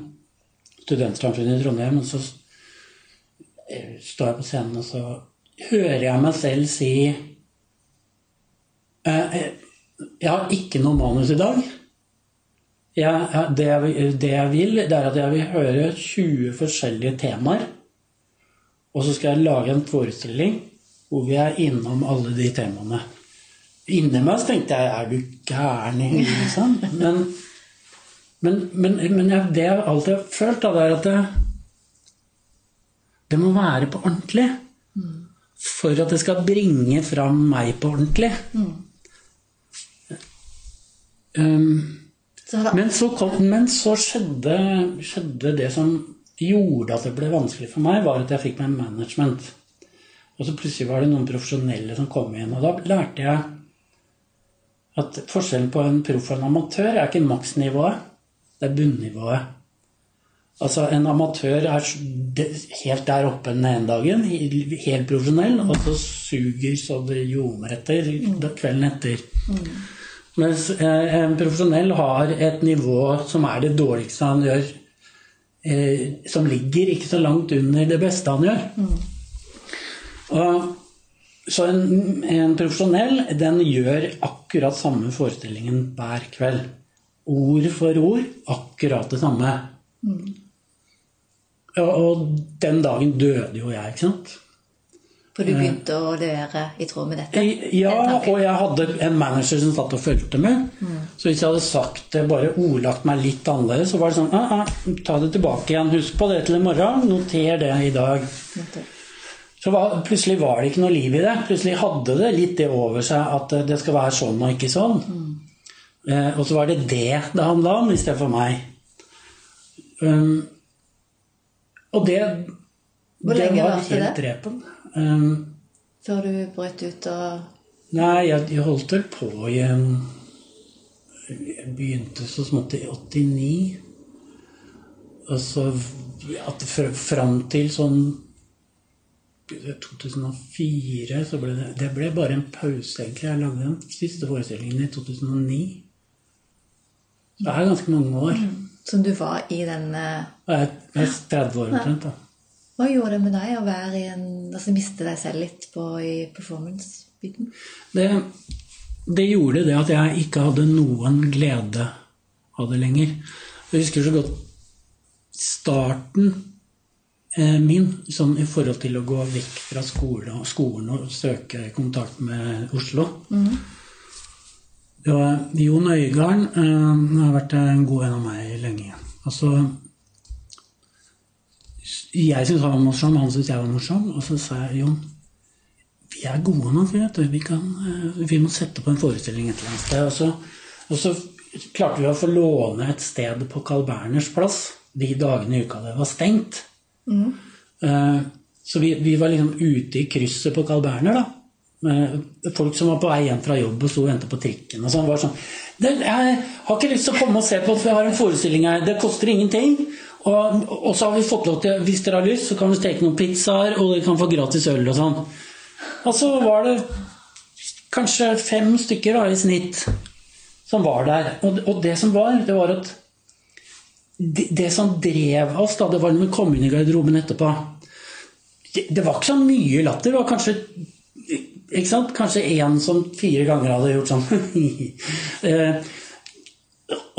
studentsamfunnet 0.82 1.60
i 1.60 1.64
Trondheim, 1.64 2.00
og 2.02 2.06
så 2.08 2.22
står 4.02 4.32
jeg 4.32 4.38
på 4.40 4.46
scenen, 4.46 4.80
og 4.82 4.86
så 4.86 5.02
hører 5.70 6.02
jeg 6.04 6.20
meg 6.20 6.34
selv 6.36 6.66
si 6.68 6.94
eh, 9.06 9.36
Jeg 10.20 10.28
har 10.28 10.50
ikke 10.52 10.80
noe 10.82 10.98
manus 10.98 11.30
i 11.32 11.38
dag. 11.38 11.60
Jeg, 12.98 13.44
det, 13.56 13.68
jeg, 13.70 14.16
det 14.20 14.32
jeg 14.34 14.50
vil, 14.52 14.74
det 14.82 14.96
er 14.96 15.06
at 15.08 15.16
jeg 15.16 15.32
vil 15.32 15.46
høre 15.54 15.86
20 15.96 16.58
forskjellige 16.58 17.14
temaer 17.22 17.62
og 18.92 19.04
så 19.06 19.14
skal 19.16 19.36
jeg 19.36 19.46
lage 19.46 19.72
en 19.72 19.86
forestilling 19.88 20.58
hvor 21.08 21.24
vi 21.28 21.36
er 21.40 21.58
innom 21.60 22.04
alle 22.08 22.32
de 22.36 22.48
temaene. 22.56 23.00
Inni 23.92 24.20
meg 24.24 24.40
så 24.40 24.48
tenkte 24.48 24.78
jeg 24.78 24.92
er 24.96 25.08
du 25.10 25.16
gæren 25.48 26.00
i 26.00 26.10
liksom? 26.24 26.76
Men, 26.96 27.22
men, 28.40 28.60
men, 28.72 28.98
men 29.16 29.30
jeg, 29.30 29.48
det 29.54 29.66
jeg 29.66 29.86
alltid 29.92 30.14
har 30.16 30.28
følt, 30.32 30.62
da, 30.62 30.72
det 30.72 30.84
er 30.84 30.94
at 30.96 31.08
det, 31.08 31.16
det 33.32 33.40
må 33.40 33.52
være 33.56 33.90
på 33.92 34.00
ordentlig. 34.04 34.48
For 35.62 35.94
at 35.94 36.10
det 36.10 36.20
skal 36.20 36.42
bringe 36.46 37.02
fram 37.06 37.38
meg 37.52 37.76
på 37.80 37.92
ordentlig. 37.94 38.32
Um, 41.38 42.00
men, 42.74 42.90
så 42.92 43.08
kom, 43.16 43.38
men 43.48 43.68
så 43.70 43.94
skjedde, 43.96 44.56
skjedde 45.04 45.54
det 45.56 45.70
som 45.72 45.94
gjorde 46.42 46.96
at 46.96 47.06
det 47.06 47.14
ble 47.16 47.30
vanskelig 47.32 47.70
for 47.72 47.84
meg, 47.84 48.02
var 48.04 48.24
at 48.24 48.34
jeg 48.34 48.42
fikk 48.48 48.60
meg 48.60 48.74
management. 48.74 49.46
Og 50.38 50.48
så 50.48 50.56
plutselig 50.58 50.90
var 50.90 51.04
det 51.04 51.12
noen 51.12 51.28
profesjonelle 51.28 51.96
som 51.96 52.10
kom 52.10 52.34
inn. 52.34 52.52
Og 52.56 52.64
da 52.64 52.74
lærte 52.90 53.24
jeg 53.24 53.42
at 55.00 55.22
forskjellen 55.30 55.70
på 55.72 55.82
en 55.86 56.02
proff 56.04 56.30
og 56.30 56.38
en 56.38 56.48
amatør 56.50 56.90
er 56.92 57.06
ikke 57.06 57.24
maksnivået, 57.24 58.00
det 58.60 58.68
er 58.68 58.76
bunnivået. 58.76 59.50
Altså 60.62 60.84
En 60.92 61.06
amatør 61.10 61.64
er 61.66 61.86
helt 62.84 63.06
der 63.06 63.26
oppe 63.26 63.50
den 63.50 63.64
ene 63.66 63.88
dagen, 63.88 64.22
helt 64.24 65.08
profesjonell, 65.08 65.58
og 65.64 65.76
så 65.84 65.96
suger 65.98 66.76
så 66.78 67.00
det 67.08 67.24
ljomer 67.30 67.72
etter 67.78 68.12
kvelden 68.58 68.84
etter. 68.90 69.24
Mm. 69.48 69.72
Mens 70.42 70.68
eh, 70.76 71.16
en 71.18 71.34
profesjonell 71.40 71.90
har 71.96 72.30
et 72.36 72.62
nivå 72.64 73.16
som 73.28 73.44
er 73.48 73.64
det 73.64 73.74
dårligste 73.80 74.28
han 74.28 74.44
gjør 74.46 74.62
eh, 75.64 76.04
som 76.28 76.46
ligger 76.46 76.94
ikke 76.94 77.08
så 77.08 77.20
langt 77.20 77.52
under 77.52 77.88
det 77.88 77.98
beste 78.00 78.30
han 78.30 78.46
gjør. 78.46 78.62
Mm. 78.76 78.94
Og, 80.38 80.70
så 81.52 81.66
en, 81.68 81.82
en, 82.24 82.54
profesjonell 82.58 83.24
den 83.38 83.60
gjør 83.66 84.08
akkurat 84.24 84.76
samme 84.76 85.12
forestillingen 85.14 85.90
hver 85.98 86.28
kveld. 86.32 86.62
Ord 87.32 87.68
for 87.76 87.98
ord 88.02 88.24
akkurat 88.50 89.12
det 89.12 89.20
samme. 89.22 89.52
Mm. 90.02 90.32
Og, 91.80 91.90
og 91.90 92.24
den 92.60 92.80
dagen 92.84 93.12
døde 93.20 93.60
jo 93.60 93.70
jeg, 93.72 93.92
ikke 93.92 94.06
sant. 94.06 94.38
For 95.32 95.48
du 95.48 95.54
begynte 95.56 95.94
å 95.96 96.10
levere 96.20 96.66
i 96.76 96.84
tråd 96.84 97.06
med 97.08 97.22
dette? 97.22 97.42
Ja, 97.72 97.94
og 98.18 98.34
jeg 98.36 98.52
hadde 98.52 98.84
en 99.06 99.14
manager 99.16 99.62
som 99.62 99.70
satt 99.72 99.94
og 99.96 100.02
fulgte 100.02 100.40
med. 100.42 100.66
Mm. 100.84 100.98
Så 101.16 101.30
hvis 101.30 101.40
jeg 101.40 101.48
hadde 101.48 101.62
sagt 101.64 102.02
det, 102.12 102.26
bare 102.28 102.50
ordlagt 102.52 103.06
meg 103.08 103.22
litt 103.24 103.48
annerledes, 103.48 103.94
så 103.94 104.00
var 104.02 104.12
det 104.12 104.18
sånn 104.18 104.34
ah, 104.36 104.58
ah, 104.58 104.74
Ta 105.08 105.16
det 105.22 105.30
tilbake 105.32 105.72
igjen. 105.72 105.92
Husk 105.94 106.18
på 106.20 106.28
det 106.28 106.42
til 106.48 106.58
i 106.58 106.64
morgen. 106.66 107.06
Noter 107.08 107.56
det 107.64 107.72
i 107.86 107.88
dag. 107.94 108.26
Okay. 108.66 108.84
Så 109.62 109.70
var, 109.70 110.00
plutselig 110.06 110.40
var 110.40 110.58
det 110.58 110.72
ikke 110.72 110.82
noe 110.82 110.90
liv 110.90 111.14
i 111.14 111.22
det. 111.22 111.36
Plutselig 111.46 111.78
hadde 111.78 112.16
det 112.18 112.30
litt 112.34 112.56
det 112.58 112.66
over 112.66 113.04
seg 113.06 113.22
at 113.36 113.52
det 113.68 113.78
skal 113.78 113.94
være 113.94 114.14
sånn 114.16 114.40
og 114.42 114.56
ikke 114.56 114.70
sånn. 114.72 114.96
Mm. 115.06 115.28
Eh, 116.10 116.30
og 116.34 116.46
så 116.48 116.56
var 116.56 116.66
det 116.66 116.80
det 116.90 117.20
det 117.30 117.44
handla 117.46 117.76
om, 117.84 117.92
i 117.94 117.98
stedet 118.00 118.18
for 118.18 118.32
meg. 118.32 118.58
Um, 120.02 120.48
og 121.94 122.06
det, 122.06 122.18
Hvor 123.22 123.38
det 123.38 123.50
var 123.54 123.78
helt 123.86 124.16
drepen. 124.16 124.62
Um, 124.96 125.54
Før 126.02 126.26
du 126.26 126.32
brøt 126.56 126.82
ut 126.82 127.06
og 127.06 127.40
Nei, 127.92 128.26
jeg, 128.26 128.48
jeg 128.50 128.64
holdt 128.64 128.92
vel 128.96 129.02
på 129.12 129.28
i 129.52 129.60
en 129.62 129.84
Jeg 131.28 131.74
begynte 131.76 132.26
så 132.26 132.42
smått 132.48 132.74
i 132.74 132.82
89. 132.88 133.76
Og 135.28 135.38
så 135.38 135.68
at 136.50 136.64
fram 136.98 137.44
til 137.52 137.70
sånn 137.70 138.00
2004 139.82 141.22
så 141.28 141.38
ble 141.42 141.54
det 141.56 141.68
Det 141.80 141.90
ble 141.94 142.10
bare 142.14 142.36
en 142.38 142.44
pause, 142.52 143.02
egentlig. 143.02 143.28
Jeg 143.28 143.40
lagde 143.40 143.64
den 143.64 143.78
siste 143.90 144.28
forestillingen 144.30 144.84
i 144.84 144.90
2009. 144.92 145.62
Så 147.38 147.46
det 147.46 147.54
er 147.54 147.70
ganske 147.70 147.94
mange 147.94 148.26
år. 148.26 148.42
Mm. 148.42 148.68
Som 148.84 149.02
du 149.06 149.12
var 149.14 149.46
i 149.50 149.62
den 149.66 149.94
Jeg 149.94 150.26
er 150.48 151.16
30 151.30 151.60
år 151.62 151.72
omtrent, 151.72 152.08
da. 152.08 152.12
Hva 152.78 152.88
gjorde 152.88 153.14
det 153.14 153.22
med 153.22 153.34
deg 153.36 153.56
å 153.58 153.64
være 153.66 153.98
i 153.98 154.06
en, 154.10 154.28
altså 154.50 154.72
miste 154.74 155.04
deg 155.06 155.18
selv 155.20 155.42
litt 155.42 155.68
på, 155.74 155.82
i 156.00 156.14
performance-biten? 156.34 157.50
Det, 157.92 158.06
det, 159.06 159.26
gjorde 159.28 159.66
det 159.68 159.76
at 159.76 159.92
jeg 159.92 160.24
ikke 160.24 160.46
hadde 160.48 160.64
noen 160.70 161.20
glede 161.34 161.86
av 162.58 162.72
det 162.72 162.80
lenger. 162.80 163.12
Jeg 163.70 163.84
husker 163.84 164.06
så 164.06 164.14
godt 164.16 164.32
starten 165.36 166.32
eh, 166.32 166.40
min 167.32 167.86
sånn 168.12 168.34
i 168.36 168.44
forhold 168.44 168.76
til 168.82 168.98
å 168.98 169.04
gå 169.08 169.22
vekk 169.32 169.54
fra 169.70 169.80
skole, 169.80 170.34
skolen 170.44 170.90
og 170.92 171.06
søke 171.08 171.70
kontakt 171.72 172.18
med 172.20 172.74
Oslo. 172.76 173.06
Mm. 173.32 173.54
Det 175.04 175.12
var 175.12 175.38
Jon 175.58 175.88
Øigarden 175.90 176.44
eh, 176.54 177.22
har 177.24 177.32
vært 177.34 177.56
en 177.58 177.86
god 177.88 178.04
venn 178.04 178.12
av 178.14 178.20
meg 178.22 178.50
lenge. 178.62 178.98
Altså, 179.26 179.48
jeg 182.14 182.46
syntes 182.46 182.62
han 182.62 182.76
var 182.76 182.84
morsom, 182.84 183.16
han 183.18 183.32
syntes 183.34 183.50
jeg 183.50 183.58
var 183.58 183.72
morsom. 183.72 184.04
Og 184.14 184.22
så 184.22 184.38
sa 184.38 184.60
jeg 184.68 184.84
Jon, 184.84 184.94
vi 186.12 186.22
er 186.30 186.44
gode 186.46 186.70
nok, 186.76 186.92
vet 186.94 187.18
du. 187.18 187.26
Vi, 187.32 187.42
kan, 187.42 187.64
eh, 187.82 188.22
vi 188.30 188.38
må 188.44 188.50
sette 188.52 188.84
på 188.84 188.92
en 188.92 189.00
forestilling 189.00 189.50
et 189.50 189.56
eller 189.56 189.72
annet 189.72 189.86
sted. 189.88 190.06
Og 190.06 190.14
så, 190.14 190.30
og 190.86 191.02
så, 191.02 191.16
klarte 191.74 192.00
vi 192.00 192.06
å 192.08 192.14
få 192.16 192.30
låne 192.30 192.86
et 192.88 193.02
sted 193.02 193.42
på 193.50 193.60
Carl 193.66 193.82
Berners 193.84 194.30
plass 194.32 194.60
de 194.96 195.10
dagene 195.20 195.58
i 195.58 195.66
uka 195.66 195.82
det 195.82 195.96
var 195.98 196.08
stengt. 196.08 196.62
Mm. 197.10 197.32
Uh, 197.82 198.20
så 198.64 198.78
vi, 198.82 198.94
vi, 199.02 199.16
var 199.18 199.32
liksom 199.32 199.54
ute 199.58 200.02
i 200.02 200.08
krysset 200.10 200.54
på 200.54 200.66
Carl 200.66 200.82
Berner, 200.84 201.18
da. 201.18 201.24
Folk 202.54 202.76
som 202.78 202.92
var 202.92 203.00
på 203.02 203.08
vei 203.10 203.24
hjem 203.26 203.40
fra 203.42 203.56
jobb 203.58 203.80
og 203.82 203.90
sto 203.90 204.04
og 204.04 204.12
ventet 204.12 204.30
på 204.30 204.38
trikken. 204.38 204.84
og 204.86 204.92
sånn, 204.92 205.08
var 205.08 205.18
sånn, 205.18 205.32
Jeg 205.82 205.96
har 206.06 206.76
ikke 206.76 206.92
lyst 206.92 207.08
til 207.08 207.16
å 207.16 207.18
komme 207.18 207.40
og 207.40 207.46
se 207.48 207.58
på, 207.64 207.74
for 207.74 207.90
jeg 207.90 207.98
har 207.98 208.06
en 208.06 208.14
forestilling 208.14 208.66
her. 208.68 208.84
Det 208.86 209.00
koster 209.02 209.32
ingenting. 209.32 209.74
Og, 210.22 210.62
og, 210.68 210.92
så 210.94 211.08
har 211.08 211.16
vi 211.16 211.26
fått 211.26 211.48
lov 211.50 211.58
til, 211.64 211.80
hvis 211.82 212.04
dere 212.06 212.20
har 212.20 212.28
lyst, 212.28 212.52
så 212.52 212.58
kan 212.58 212.70
vi 212.70 212.78
steke 212.78 213.02
noen 213.02 213.18
pizzaer, 213.18 213.74
og 213.80 213.96
dere 213.96 214.04
kan 214.06 214.20
få 214.20 214.30
gratis 214.30 214.68
øl 214.70 214.86
og 214.86 214.94
sånn. 214.94 215.18
Og 216.06 216.14
så 216.14 216.30
var 216.44 216.68
det 216.68 216.76
kanskje 217.92 218.30
fem 218.38 218.76
stykker 218.78 219.18
da, 219.18 219.26
i 219.26 219.38
snitt 219.38 219.82
som 220.68 220.86
var 220.86 221.08
der. 221.08 221.32
Og, 221.42 221.58
og, 221.66 221.80
det 221.84 221.96
som 222.00 222.14
var, 222.14 222.38
det 222.46 222.56
var 222.56 222.76
at 222.78 222.92
det, 224.18 224.48
det 224.50 224.70
som 224.74 224.96
drev 225.02 225.56
oss, 225.60 225.76
da, 225.80 225.88
det 225.90 226.02
var 226.02 226.12
når 226.14 226.26
vi 226.26 226.34
kom 226.34 226.52
inn 226.54 226.66
i 226.68 226.72
garderoben 226.72 227.16
etterpå 227.18 227.52
det, 228.72 228.86
det 228.90 229.04
var 229.04 229.18
ikke 229.18 229.32
så 229.32 229.38
mye 229.40 229.82
latter. 229.84 230.12
Det 230.12 230.18
var 230.18 230.28
kanskje 230.28 230.54
ikke 231.72 231.88
sant? 231.88 232.12
Kanskje 232.16 232.44
én 232.56 232.78
som 232.80 233.02
fire 233.16 233.44
ganger 233.48 233.74
hadde 233.74 233.92
gjort 233.94 234.12
sånn. 234.12 234.24
eh, 235.48 235.92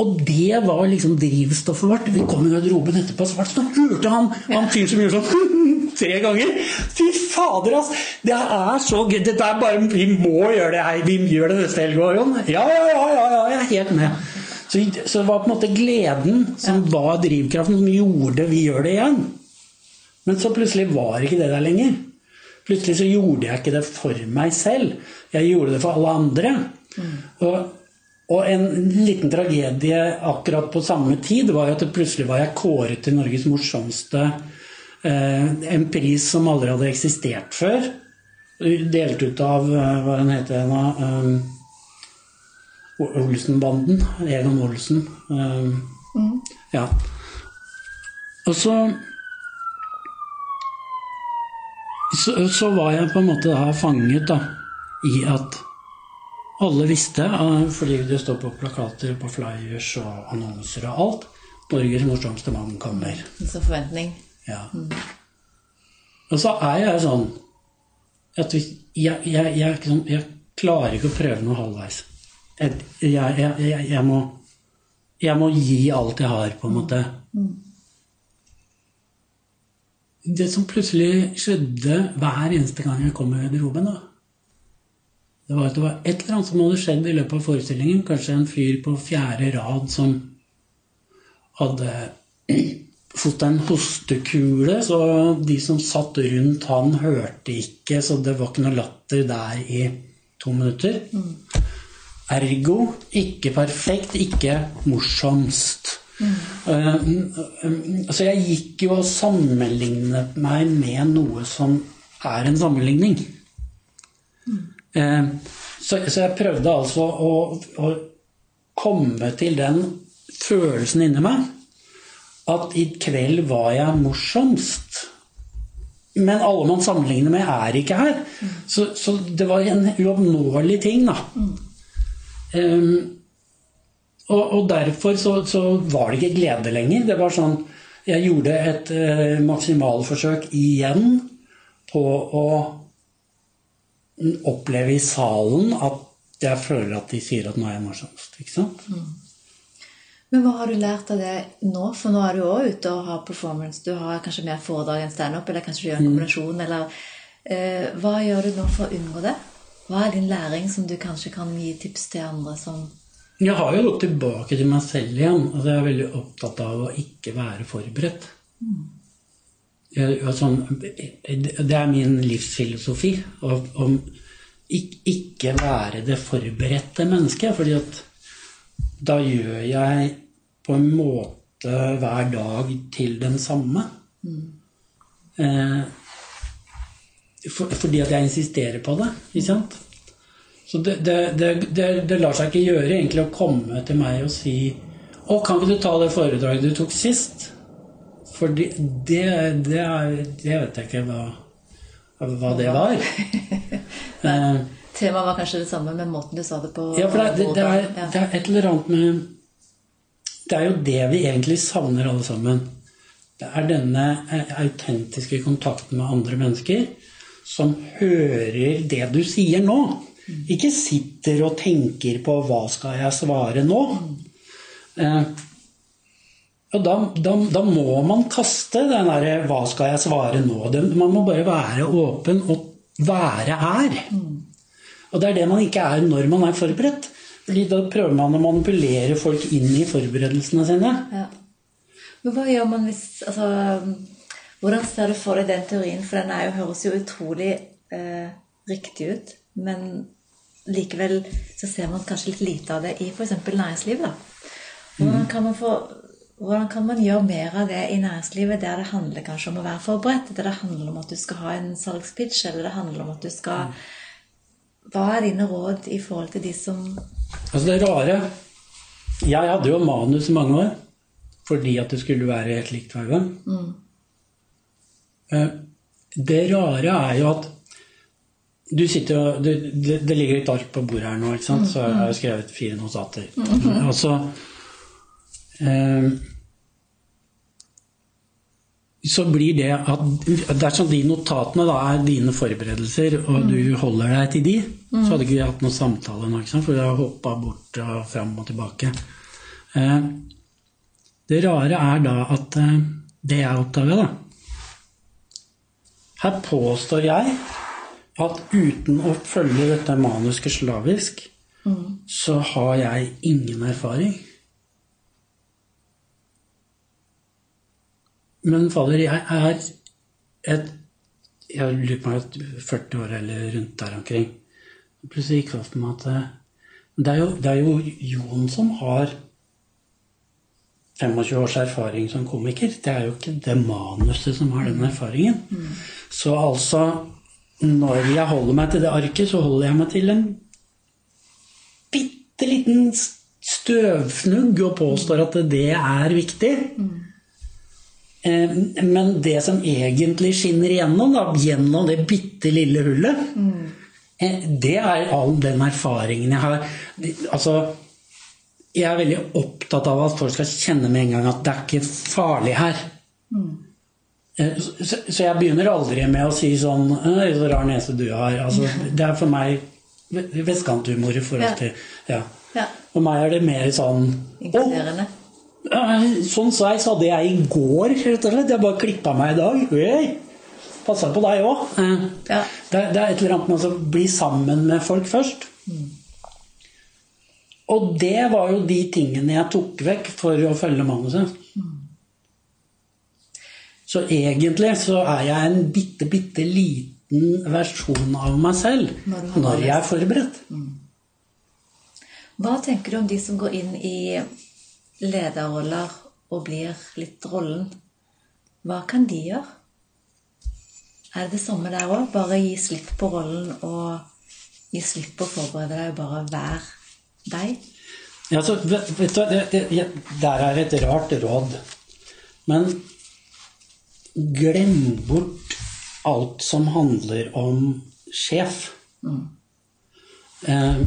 og 0.02 0.18
det 0.26 0.60
var 0.66 0.84
liksom 0.90 1.16
drivstoffet 1.18 1.90
vårt. 1.90 2.10
Vi 2.14 2.26
kom 2.30 2.46
i 2.46 2.52
garderoben 2.52 2.98
etterpå, 3.00 3.26
så, 3.26 3.46
så 3.46 3.64
hørte 3.74 4.10
han 4.12 4.30
han 4.50 4.70
fyren 4.70 4.90
som 4.90 5.02
gjorde 5.02 5.22
sånn 5.22 5.64
tre 6.00 6.18
ganger. 6.22 6.54
Fy 6.94 7.08
fader, 7.14 7.78
ass! 7.80 7.90
Det 8.26 8.34
er 8.34 8.78
så 8.82 9.04
gøy. 9.06 9.20
Det 9.26 9.34
er 9.38 9.60
bare, 9.62 9.82
vi 9.90 10.08
må 10.12 10.50
gjøre 10.54 10.74
det. 10.74 11.02
Vi 11.06 11.18
gjør 11.34 11.54
det 11.54 11.60
neste 11.64 11.86
helg 11.86 12.02
òg, 12.02 12.18
Jon. 12.18 12.38
Ja, 12.50 12.66
ja, 12.70 12.86
ja, 12.90 13.04
ja, 13.14 13.44
jeg 13.54 13.60
er 13.60 13.70
helt 13.72 13.94
med. 13.98 14.33
Så, 14.74 14.82
så, 15.04 15.20
det 15.20 15.28
var 15.28 15.44
på 15.44 15.46
en 15.46 15.54
måte 15.54 15.70
gleden 15.70 16.40
som 16.58 16.80
var 16.90 17.20
drivkraften, 17.22 17.78
som 17.78 17.90
gjorde 17.92 18.48
vi 18.50 18.64
gjør 18.64 18.82
det 18.82 18.96
igjen. 18.96 19.20
Men 20.26 20.40
så 20.42 20.50
plutselig 20.56 20.88
var 20.90 21.22
ikke 21.22 21.38
det 21.38 21.52
der 21.52 21.62
lenger. 21.62 21.94
Plutselig 22.66 22.96
så 22.98 23.06
gjorde 23.06 23.46
jeg 23.46 23.60
ikke 23.60 23.74
det 23.76 23.84
for 23.86 24.20
meg 24.34 24.50
selv. 24.56 24.96
Jeg 25.30 25.52
gjorde 25.52 25.76
det 25.76 25.80
for 25.84 26.00
alle 26.00 26.18
andre. 26.24 26.52
Mm. 26.98 27.16
Og 27.46 27.56
og 28.32 28.46
en 28.48 28.62
liten 29.04 29.28
tragedie 29.28 29.98
akkurat 30.24 30.70
på 30.72 30.80
samme 30.80 31.18
tid 31.20 31.50
var 31.52 31.68
jo 31.68 31.74
at 31.76 31.90
plutselig 31.92 32.24
var 32.30 32.40
jeg 32.40 32.54
kåret 32.56 33.02
til 33.04 33.18
Norges 33.18 33.44
morsomste. 33.44 34.22
Eh, 35.04 35.50
en 35.74 35.84
pris 35.92 36.24
som 36.32 36.48
aldri 36.48 36.72
hadde 36.72 36.88
eksistert 36.88 37.52
før. 37.52 37.84
Delt 38.64 39.20
ut 39.20 39.42
av 39.44 39.68
eh, 39.68 39.98
hva 40.06 40.16
den 40.22 40.32
heter 40.32 40.64
nå 40.70 40.80
Olsenbanden. 42.98 44.04
Egon 44.26 44.62
Olsen. 44.62 45.02
Um, 45.28 45.90
mm. 46.14 46.40
Ja. 46.72 46.88
Og 48.46 48.54
så, 48.54 48.74
så 52.24 52.48
Så 52.48 52.70
var 52.70 52.92
jeg 52.92 53.12
på 53.12 53.18
en 53.18 53.30
måte 53.32 53.54
da 53.54 53.72
fanget 53.72 54.28
da, 54.28 54.38
i 55.04 55.24
at 55.26 55.58
alle 56.64 56.86
visste, 56.86 57.24
eh, 57.24 57.68
fordi 57.70 58.02
det 58.08 58.20
står 58.20 58.36
på 58.40 58.52
plakater, 58.60 59.16
på 59.20 59.28
flyers 59.28 59.96
og 60.00 60.32
annonser 60.32 60.86
og 60.88 61.00
alt. 61.06 61.26
Norges 61.72 62.04
morsomste 62.06 62.52
mann 62.54 62.76
kommer. 62.78 63.18
Så 63.38 63.60
forventning. 63.60 64.12
Ja. 64.46 64.68
Mm. 64.74 64.92
Og 66.30 66.40
så 66.40 66.54
er 66.62 66.78
jeg 66.84 67.02
sånn 67.02 67.24
at 68.38 68.54
hvis, 68.54 68.68
jeg, 68.94 69.20
jeg, 69.26 69.52
jeg, 69.58 69.78
sånn, 69.82 70.02
jeg, 70.10 70.26
klarer 70.54 70.94
ikke 70.94 71.10
å 71.10 71.16
prøve 71.16 71.42
noe 71.42 71.58
halvveis. 71.58 72.04
Jeg, 72.60 74.02
må, 74.06 74.18
jeg 75.22 75.38
må 75.40 75.50
gi 75.50 75.78
alt 75.90 76.20
jeg 76.22 76.30
har, 76.30 76.56
på 76.60 76.70
en 76.70 76.76
måte. 76.78 77.00
Mm. 77.34 77.52
Det 80.24 80.46
som 80.48 80.64
plutselig 80.68 81.34
skjedde 81.36 81.98
hver 82.16 82.52
eneste 82.54 82.86
gang 82.86 83.02
jeg 83.02 83.16
kom 83.16 83.34
i 83.34 83.42
garderoben, 83.42 83.90
da 83.90 83.98
det 85.44 85.56
var, 85.58 85.66
at 85.66 85.74
det 85.76 85.82
var 85.82 85.96
et 86.04 86.22
eller 86.22 86.38
annet 86.38 86.48
som 86.48 86.60
hadde 86.62 86.76
skjedd 86.80 87.06
i 87.06 87.16
løpet 87.18 87.36
av 87.36 87.44
forestillingen. 87.44 88.04
Kanskje 88.08 88.36
en 88.38 88.46
fyr 88.48 88.78
på 88.84 88.94
fjerde 88.96 89.50
rad 89.58 89.90
som 89.92 90.14
hadde 91.60 91.90
fått 93.22 93.44
en 93.44 93.58
hostekule. 93.68 94.78
Så 94.86 95.00
de 95.44 95.58
som 95.60 95.82
satt 95.82 96.22
rundt 96.24 96.64
han, 96.70 96.96
hørte 97.02 97.58
ikke, 97.60 98.00
så 98.00 98.16
det 98.24 98.38
var 98.38 98.54
ikke 98.54 98.64
noe 98.64 98.78
latter 98.78 99.28
der 99.28 99.60
i 99.68 99.84
to 100.40 100.54
minutter. 100.56 101.02
Mm. 101.12 101.63
Ergo 102.32 102.78
ikke 103.12 103.52
perfekt, 103.52 104.14
ikke 104.16 104.56
morsomst. 104.88 105.98
Mm. 106.20 106.34
Uh, 106.70 108.08
så 108.14 108.30
jeg 108.30 108.44
gikk 108.46 108.86
jo 108.86 109.00
og 109.00 109.08
sammenlignet 109.08 110.38
meg 110.40 110.70
med 110.70 111.10
noe 111.16 111.44
som 111.48 111.76
er 112.24 112.48
en 112.48 112.56
sammenligning. 112.58 113.18
Mm. 114.46 114.62
Eh, 114.94 115.24
så, 115.84 115.98
jeg 116.06 116.36
prøvde 116.38 116.70
altså 116.70 117.04
å, 117.04 117.94
komme 118.74 119.28
til 119.38 119.54
den 119.54 119.76
følelsen 120.34 121.04
inni 121.04 121.20
meg 121.22 121.44
at 122.50 122.72
i 122.76 122.88
kveld 123.00 123.44
var 123.46 123.68
jeg 123.76 124.00
morsomst. 124.00 124.98
Men 126.18 126.42
alle 126.42 126.66
man 126.68 126.82
sammenligner 126.82 127.32
med, 127.32 127.46
er 127.46 127.78
ikke 127.78 127.98
her. 127.98 128.18
Så, 128.70 128.88
så 128.98 129.14
det 129.30 129.46
var 129.48 129.62
en 129.66 129.86
uoppnåelig 129.94 130.80
ting, 130.82 131.06
da. 131.06 131.16
Um, 132.54 133.20
og, 134.28 134.42
og, 134.42 134.68
derfor 134.70 135.16
så, 135.20 135.34
så, 135.48 135.62
var 135.90 136.12
det 136.12 136.22
ikke 136.22 136.38
glede 136.38 136.72
lenger. 136.72 137.08
Det 137.10 137.18
var 137.18 137.34
sånn 137.34 137.58
Jeg 138.04 138.26
gjorde 138.26 138.54
et 138.70 138.90
uh, 138.94 139.42
maksimalforsøk 139.44 140.50
igjen 140.56 141.18
på 141.90 142.02
å 142.04 142.46
oppleve 144.46 144.94
i 144.94 145.02
salen 145.02 145.72
at 145.74 146.42
jeg 146.44 146.60
føler 146.60 146.96
at 146.98 147.10
de 147.10 147.20
sier 147.22 147.48
at 147.48 147.56
nå 147.58 147.66
er 147.66 147.78
jeg 147.78 147.84
morsomst. 147.84 148.36
Ikke 148.42 148.52
sant? 148.52 148.84
Mm. 148.90 149.06
Men 150.34 150.42
hva 150.42 150.52
har 150.58 150.70
du 150.70 150.78
lært 150.80 151.10
av 151.14 151.20
det 151.22 151.34
nå? 151.62 151.88
For 151.94 152.14
nå 152.14 152.22
er 152.26 152.36
du 152.36 152.44
òg 152.46 152.68
ute 152.74 152.90
og 152.92 153.08
har 153.08 153.24
performance. 153.26 153.82
Du 153.86 153.92
har 153.94 154.22
kanskje 154.22 154.46
mer 154.48 154.62
foredrag 154.62 155.04
enn 155.04 155.12
standup, 155.14 155.48
eller 155.48 155.64
kanskje 155.64 155.84
du 155.84 155.88
gjør 155.88 156.00
en 156.00 156.06
mm. 156.06 156.08
kombinasjon, 156.10 156.62
eller 156.66 156.86
uh, 156.90 157.86
Hva 158.02 158.14
gjør 158.24 158.48
du 158.48 158.56
nå 158.58 158.68
for 158.76 158.86
å 158.88 158.98
unngå 158.98 159.24
det? 159.24 159.34
Hva 159.88 160.06
er 160.06 160.14
din 160.14 160.28
læring 160.30 160.68
som 160.72 160.86
du 160.88 160.96
kanskje 161.00 161.32
kan 161.34 161.50
gi 161.58 161.74
tips 161.82 162.08
til 162.14 162.24
andre 162.24 162.56
som 162.56 162.84
Jeg 163.42 163.56
har 163.58 163.74
jo 163.76 163.82
gått 163.88 164.04
tilbake 164.06 164.56
til 164.56 164.68
meg 164.70 164.82
selv 164.84 165.18
igjen. 165.18 165.48
Altså 165.50 165.68
jeg 165.68 165.78
er 165.78 165.88
veldig 165.88 166.10
opptatt 166.20 166.60
av 166.64 166.84
å 166.86 166.92
ikke 167.02 167.34
være 167.34 167.66
forberedt. 167.68 168.28
Mm. 168.62 168.84
Sånn, 170.34 170.60
det 170.80 171.76
er 171.78 171.90
min 171.90 172.20
livsfilosofi. 172.22 173.12
Å 173.42 173.88
ikke 174.70 175.54
være 175.58 176.04
det 176.06 176.18
forberedte 176.18 177.06
mennesket. 177.10 177.56
fordi 177.56 177.74
at 177.76 178.02
da 179.04 179.18
gjør 179.20 179.60
jeg 179.66 180.14
på 180.64 180.78
en 180.78 180.88
måte 180.94 181.74
hver 182.00 182.30
dag 182.32 182.70
til 182.94 183.18
den 183.20 183.38
samme. 183.38 183.84
Mm. 184.22 184.44
Eh, 185.38 185.82
for, 187.50 187.72
fordi 187.74 188.00
at 188.04 188.12
jeg 188.14 188.28
insisterer 188.28 188.80
på 188.84 188.96
det. 189.00 189.10
Ikke 189.32 189.46
sant? 189.46 189.76
Så 190.66 190.78
det, 190.78 190.96
det, 191.04 191.18
det, 191.36 191.88
det, 192.08 192.18
lar 192.22 192.36
seg 192.36 192.48
ikke 192.48 192.64
gjøre 192.72 192.94
egentlig 192.96 193.26
å 193.26 193.32
komme 193.34 193.82
til 193.84 193.98
meg 194.00 194.22
og 194.24 194.30
si 194.32 194.56
Å, 195.24 195.38
kan 195.44 195.58
ikke 195.58 195.68
du 195.70 195.80
ta 195.80 195.92
det 196.00 196.10
foredraget 196.12 196.64
du 196.64 196.72
tok 196.76 196.92
sist? 196.92 197.50
For 198.34 198.52
det, 198.52 198.70
det, 199.08 199.26
det, 199.64 199.84
vet 200.42 200.80
jeg 200.80 200.88
ikke 200.88 201.04
hva, 201.06 201.20
hva 202.18 202.50
det 202.58 202.66
var. 202.74 202.96
eh, 204.28 204.58
Temaet 204.94 205.28
var 205.28 205.38
kanskje 205.38 205.62
det 205.62 205.68
samme, 205.70 205.94
med 205.96 206.10
måten 206.10 206.36
du 206.36 206.44
sa 206.44 206.58
det 206.60 206.72
på? 206.76 206.90
Ja, 206.98 207.08
for 207.12 207.22
det, 207.22 207.46
det, 207.56 207.64
er, 207.64 207.86
det 208.12 208.20
er 208.20 208.36
et 208.36 208.50
eller 208.50 208.68
annet 208.72 208.90
med 208.92 209.22
Det 210.50 210.58
er 210.58 210.66
jo 210.66 210.74
det 210.90 211.00
vi 211.14 211.22
egentlig 211.24 211.60
savner 211.62 212.10
alle 212.10 212.26
sammen. 212.26 212.60
Det 213.40 213.48
er 213.48 213.70
denne 213.70 214.04
eh, 214.28 214.52
autentiske 214.64 215.40
kontakten 215.46 216.02
med 216.02 216.18
andre 216.18 216.40
mennesker 216.40 216.84
som 217.44 217.74
hører 217.98 218.84
det 218.88 219.06
du 219.12 219.20
sier 219.26 219.64
nå. 219.64 219.78
Ikke 220.50 220.70
sitter 220.72 221.42
og 221.44 221.58
tenker 221.60 222.22
på 222.24 222.38
'hva 222.42 222.62
skal 222.72 222.96
jeg 222.98 223.12
svare 223.12 223.64
nå'? 223.64 223.82
Eh, 224.96 225.24
og 226.74 226.82
da, 226.82 226.94
da, 227.14 227.34
da, 227.52 227.62
må 227.62 228.00
man 228.02 228.24
kaste 228.32 228.86
den 228.88 229.10
derre 229.10 229.46
'hva 229.46 229.66
skal 229.68 229.92
jeg 229.92 230.04
svare 230.06 230.40
nå'? 230.40 230.72
Man 230.94 231.12
må 231.12 231.24
bare 231.26 231.44
være 231.44 231.84
åpen 231.84 232.42
og 232.48 232.70
være 232.98 233.58
her. 233.60 234.00
Og 235.12 235.20
det 235.20 235.28
er 235.28 235.34
det 235.34 235.48
man 235.48 235.60
ikke 235.62 235.80
er 235.80 236.00
når 236.00 236.26
man 236.28 236.48
er 236.48 236.56
forberedt. 236.56 237.10
Fordi 237.44 237.68
da 237.68 237.82
prøver 237.92 238.14
man 238.16 238.34
å 238.34 238.40
manipulere 238.40 239.16
folk 239.20 239.42
inn 239.52 239.68
i 239.76 239.84
forberedelsene 239.84 240.64
sine. 240.64 240.92
Ja. 241.12 241.26
Men 242.24 242.32
hva 242.32 242.46
gjør 242.48 242.70
man 242.70 242.86
hvis 242.88 243.20
altså, 243.28 243.48
Hvordan 244.64 244.84
ser 244.88 245.10
du 245.12 245.16
for 245.18 245.36
deg 245.36 245.50
den 245.50 245.64
teorien? 245.68 246.00
For 246.00 246.16
den 246.22 246.30
jo, 246.46 246.52
høres 246.56 246.84
jo 246.86 246.94
utrolig 246.96 247.50
eh, 247.92 248.30
riktig 248.70 249.08
ut. 249.12 249.32
Men 249.60 250.06
likevel 250.64 251.18
så 251.58 251.68
ser 251.68 251.90
man 251.92 252.06
kanskje 252.08 252.32
litt 252.32 252.40
lite 252.40 252.78
av 252.78 252.86
det 252.86 252.94
i 253.04 253.10
f.eks. 253.10 253.34
næringslivet. 253.44 254.22
Hvordan 254.96 255.26
mm. 255.26 255.28
kan 255.28 255.44
man 255.44 255.58
få 255.58 255.74
hvordan 256.40 256.64
kan 256.68 256.86
man 256.86 256.98
gjøre 256.98 257.26
mer 257.28 257.52
av 257.60 257.68
det 257.70 257.82
i 257.92 257.98
næringslivet 258.02 258.62
der 258.64 258.80
det 258.80 258.88
handler 258.90 259.22
kanskje 259.26 259.52
om 259.52 259.60
å 259.60 259.66
være 259.66 259.82
forberedt? 259.84 260.32
Der 260.34 260.48
det 260.48 260.56
handler 260.62 260.88
om 260.90 260.96
at 261.02 261.12
du 261.12 261.18
skal 261.20 261.42
ha 261.44 261.52
en 261.58 261.68
salgspitch, 261.78 262.40
eller 262.48 262.66
det 262.66 262.72
handler 262.74 263.04
om 263.04 263.12
at 263.12 263.22
du 263.22 263.30
skal 263.30 263.70
Hva 264.92 265.04
er 265.14 265.28
dine 265.28 265.46
råd 265.48 265.86
i 265.92 266.00
forhold 266.02 266.32
til 266.32 266.42
de 266.44 266.52
som 266.56 266.80
Altså 267.52 267.66
det 267.68 267.78
rare 267.84 268.18
Jeg 269.22 269.52
hadde 269.52 269.70
jo 269.70 269.78
manus 269.84 270.28
i 270.28 270.36
mange 270.36 270.58
år 270.64 270.74
fordi 271.44 271.76
at 271.76 271.90
det 271.92 271.98
skulle 272.00 272.24
være 272.24 272.54
helt 272.56 272.70
likt 272.72 272.94
hver 272.96 273.04
gang. 273.04 273.24
Mm. 273.44 273.83
Eh, 275.34 275.50
det 276.14 276.44
rare 276.52 276.94
er 277.10 277.18
jo 277.18 277.30
at 277.32 277.50
du 278.74 278.84
sitter 278.88 279.14
jo, 279.14 279.40
det, 279.44 279.54
det, 280.06 280.14
ligger 280.16 280.40
et 280.40 280.52
ark 280.54 280.70
på 280.72 280.82
bordet 280.86 281.06
her 281.06 281.18
nå, 281.20 281.34
ikke 281.36 281.46
sant? 281.46 281.66
så 281.68 281.82
jeg 281.84 281.96
har 281.98 282.08
jeg 282.10 282.18
skrevet 282.20 282.54
fire 282.54 282.76
notater. 282.78 283.26
Mm 283.36 283.44
-hmm. 283.44 283.86
Altså 283.86 284.30
eh, 285.60 286.10
Så 289.04 289.24
blir 289.24 289.54
det 289.54 289.72
at 289.72 290.60
dersom 290.60 290.88
de 290.88 291.02
notatene 291.02 291.66
da 291.66 291.76
er 291.92 292.04
dine 292.04 292.32
forberedelser, 292.32 293.18
og 293.28 293.40
mm. 293.40 293.48
du 293.48 293.76
holder 293.76 294.08
deg 294.08 294.30
til 294.32 294.44
de, 294.44 294.62
mm. 294.90 295.04
så 295.04 295.10
hadde 295.10 295.24
ikke 295.24 295.34
vi 295.34 295.40
hatt 295.40 295.62
noen 295.62 295.72
samtale 295.72 296.28
nå, 296.30 296.38
ikke 296.38 296.50
sant? 296.50 296.64
for 296.64 296.72
vi 296.72 296.80
har 296.80 296.96
hoppa 296.96 297.34
bort 297.36 297.78
og 297.78 298.06
fram 298.06 298.38
og 298.38 298.46
tilbake. 298.46 298.92
Eh, 299.74 300.00
det 301.28 301.44
rare 301.44 301.74
er 301.94 301.98
da 301.98 302.26
at 302.30 302.56
eh, 302.56 302.80
det 303.20 303.38
jeg 303.38 303.56
oppdaga, 303.56 303.96
da 303.96 304.08
Her 306.24 306.40
påstår 306.40 307.04
jeg 307.04 307.32
at 308.24 308.38
uten 308.54 309.00
å 309.04 309.10
følge 309.28 309.66
dette 309.74 309.96
manuset 310.00 310.54
slavisk, 310.54 311.18
mm. 311.66 312.06
så 312.08 312.38
har 312.54 312.78
jeg 312.80 313.10
ingen 313.28 313.66
erfaring. 313.68 314.14
Men 318.48 318.70
fader, 318.72 319.04
jeg 319.04 319.20
er 319.36 319.52
et 320.54 320.72
Jeg 321.54 321.76
lurer 321.76 322.00
på 322.02 322.10
meg 322.10 322.38
40 322.66 323.02
år 323.04 323.12
eller 323.18 323.42
rundt 323.54 323.74
der 323.78 323.92
omkring. 323.94 324.24
Plutselig 325.06 325.42
gikk 325.42 325.52
det 325.52 325.60
opp 325.60 325.76
med 325.76 325.90
at 325.92 326.06
eh, 326.10 326.24
det 326.96 327.12
er, 327.12 327.18
jo, 327.20 327.28
det 327.36 327.50
er 327.50 327.60
jo 327.60 327.74
Jon 328.10 328.48
som 328.50 328.72
har 328.80 329.12
25 331.00 331.42
års 331.42 331.56
erfaring 331.58 332.06
som 332.10 332.26
komiker. 332.26 332.70
Det 332.84 332.92
er 332.92 333.08
jo 333.08 333.16
ikke 333.16 333.34
det 333.44 333.56
manuset 333.66 334.36
som 334.36 334.52
har 334.54 334.68
den 334.68 334.84
erfaringen. 334.86 335.40
Mm. 335.50 335.72
Så 336.10 336.34
altså 336.38 336.84
når 337.64 338.10
jeg 338.14 338.26
holder 338.30 338.56
meg 338.56 338.70
til 338.70 338.82
det 338.84 338.92
arket, 338.92 339.28
så 339.30 339.40
holder 339.42 339.68
jeg 339.68 339.78
meg 339.78 339.90
til 339.92 340.12
en 340.12 340.24
bitte 341.94 342.48
liten 342.50 342.92
støvfnugg 343.44 344.62
og 344.64 344.76
påstår 344.78 345.24
at 345.26 345.38
det 345.50 345.70
er 345.76 346.14
viktig. 346.14 346.52
Mm. 346.78 346.94
Men 348.24 349.16
det 349.22 349.36
som 349.44 349.60
egentlig 349.60 350.32
skinner 350.38 350.72
igjennom, 350.72 351.12
da, 351.12 351.26
gjennom 351.36 351.88
det 351.90 352.06
bitte 352.08 352.52
lille 352.54 352.82
hullet, 352.86 353.24
mm. 353.36 353.64
det 354.62 354.78
er 354.80 355.10
all 355.12 355.36
den 355.42 355.60
erfaringen 355.66 356.32
jeg 356.32 356.40
har. 356.40 356.64
Altså, 357.34 357.58
jeg 358.74 358.86
er 358.90 358.98
veldig 358.98 359.18
opptatt 359.38 359.86
av 359.90 360.00
at 360.08 360.16
folk 360.18 360.34
skal 360.34 360.48
kjenne 360.50 360.90
med 360.90 361.06
en 361.06 361.14
gang 361.16 361.28
at 361.30 361.44
det 361.46 361.52
er 361.52 361.62
ikke 361.62 361.86
farlig 361.86 362.56
her. 362.58 362.80
Mm. 363.34 363.52
Så, 364.34 364.96
så 365.06 365.28
jeg 365.28 365.38
begynner 365.38 365.70
aldri 365.70 366.06
med 366.10 366.26
å 366.26 366.32
si 366.34 366.50
sånn 366.58 366.88
'Så 366.90 367.50
rar 367.52 367.64
nese 367.68 367.94
du 367.94 368.08
har'. 368.10 368.40
Altså, 368.42 368.66
det 368.90 369.04
er 369.06 369.14
for 369.14 369.30
meg 369.30 369.60
vestkanthumor 370.10 371.14
i 371.16 371.22
forhold 371.22 371.58
til 371.58 371.70
ja. 372.08 372.20
ja. 372.54 372.66
For 372.92 373.02
meg 373.02 373.22
er 373.22 373.30
det 373.36 373.42
mer 373.46 373.70
sånn 373.74 374.10
Inkluderende. 374.40 375.06
Sånn 376.28 376.52
sveis 376.52 376.84
hadde 376.90 377.06
jeg 377.06 377.30
i 377.30 377.46
går, 377.48 377.94
rett 377.94 378.26
og 378.26 378.34
slett. 378.34 378.50
Jeg 378.50 378.60
bare 378.60 378.80
klippa 378.82 379.14
meg 379.16 379.32
i 379.32 379.38
dag. 379.38 379.62
Hey, 379.70 380.10
Passa 380.84 381.08
på 381.14 381.22
deg 381.24 381.46
òg. 381.46 381.62
Eh, 381.80 382.02
ja. 382.28 382.42
Det, 382.68 382.80
det, 382.92 383.00
er 383.00 383.14
et 383.14 383.22
eller 383.22 383.38
annet 383.38 383.48
med 383.48 383.64
å 383.64 383.70
bli 383.94 384.04
sammen 384.10 384.66
med 384.68 384.82
folk 384.84 385.06
først. 385.08 385.46
Mm. 385.70 385.86
Og 387.72 387.94
det 388.00 388.26
var 388.32 388.52
jo 388.52 388.64
de 388.68 388.80
tingene 388.92 389.38
jeg 389.38 389.50
tok 389.54 389.80
vekk 389.86 390.10
for 390.12 390.40
å 390.48 390.52
følge 390.58 390.84
manuset. 390.84 391.32
Så 393.88 394.02
egentlig 394.10 394.74
så 394.80 395.00
er 395.06 395.26
jeg 395.28 395.50
en 395.50 395.68
bitte, 395.72 396.08
bitte 396.10 396.44
liten 396.44 397.44
versjon 397.52 398.16
av 398.16 398.36
meg 398.40 398.56
selv 398.58 399.04
når, 399.08 399.28
når 399.38 399.60
jeg 399.62 399.74
er 399.76 399.86
forberedt. 399.86 400.40
Mm. 400.50 400.70
Hva 402.42 402.56
tenker 402.64 402.90
du 402.90 402.98
om 402.98 403.08
de 403.08 403.18
som 403.22 403.38
går 403.38 403.54
inn 403.54 403.74
i 403.78 403.96
lederroller 405.04 405.92
og 406.34 406.46
blir 406.48 406.74
litt 406.98 407.28
rollen? 407.30 407.68
Hva 408.66 408.82
kan 408.90 409.06
de 409.06 409.20
gjøre? 409.28 409.60
Er 411.14 411.28
det 411.28 411.36
det 411.36 411.44
samme 411.44 411.70
der 411.70 411.86
òg? 411.86 412.08
Bare 412.10 412.40
gi 412.42 412.56
slipp 412.58 412.88
på 412.98 413.12
rollen 413.12 413.52
og 413.62 414.72
gi 414.74 414.82
slipp 414.82 415.14
på 415.20 415.28
å 415.28 415.30
forberede 415.30 415.78
deg 415.78 415.92
og 415.92 416.00
bare 416.00 416.24
være 416.32 416.83
deg? 417.30 417.56
Ja, 418.32 418.42
så, 418.42 418.56
vet 418.64 418.88
du, 418.96 419.22
det, 419.30 419.42
det, 419.52 419.86
der 420.20 420.44
er 420.48 420.60
et 420.62 420.74
rart 420.82 421.12
råd. 421.22 421.56
Men 422.50 422.68
glem 424.14 424.96
bort 425.08 425.56
alt 426.08 426.44
som 426.44 426.68
handler 426.74 427.30
om 427.36 427.82
sjef. 428.12 428.70
Mm. 429.04 429.24
Eh, 430.48 430.80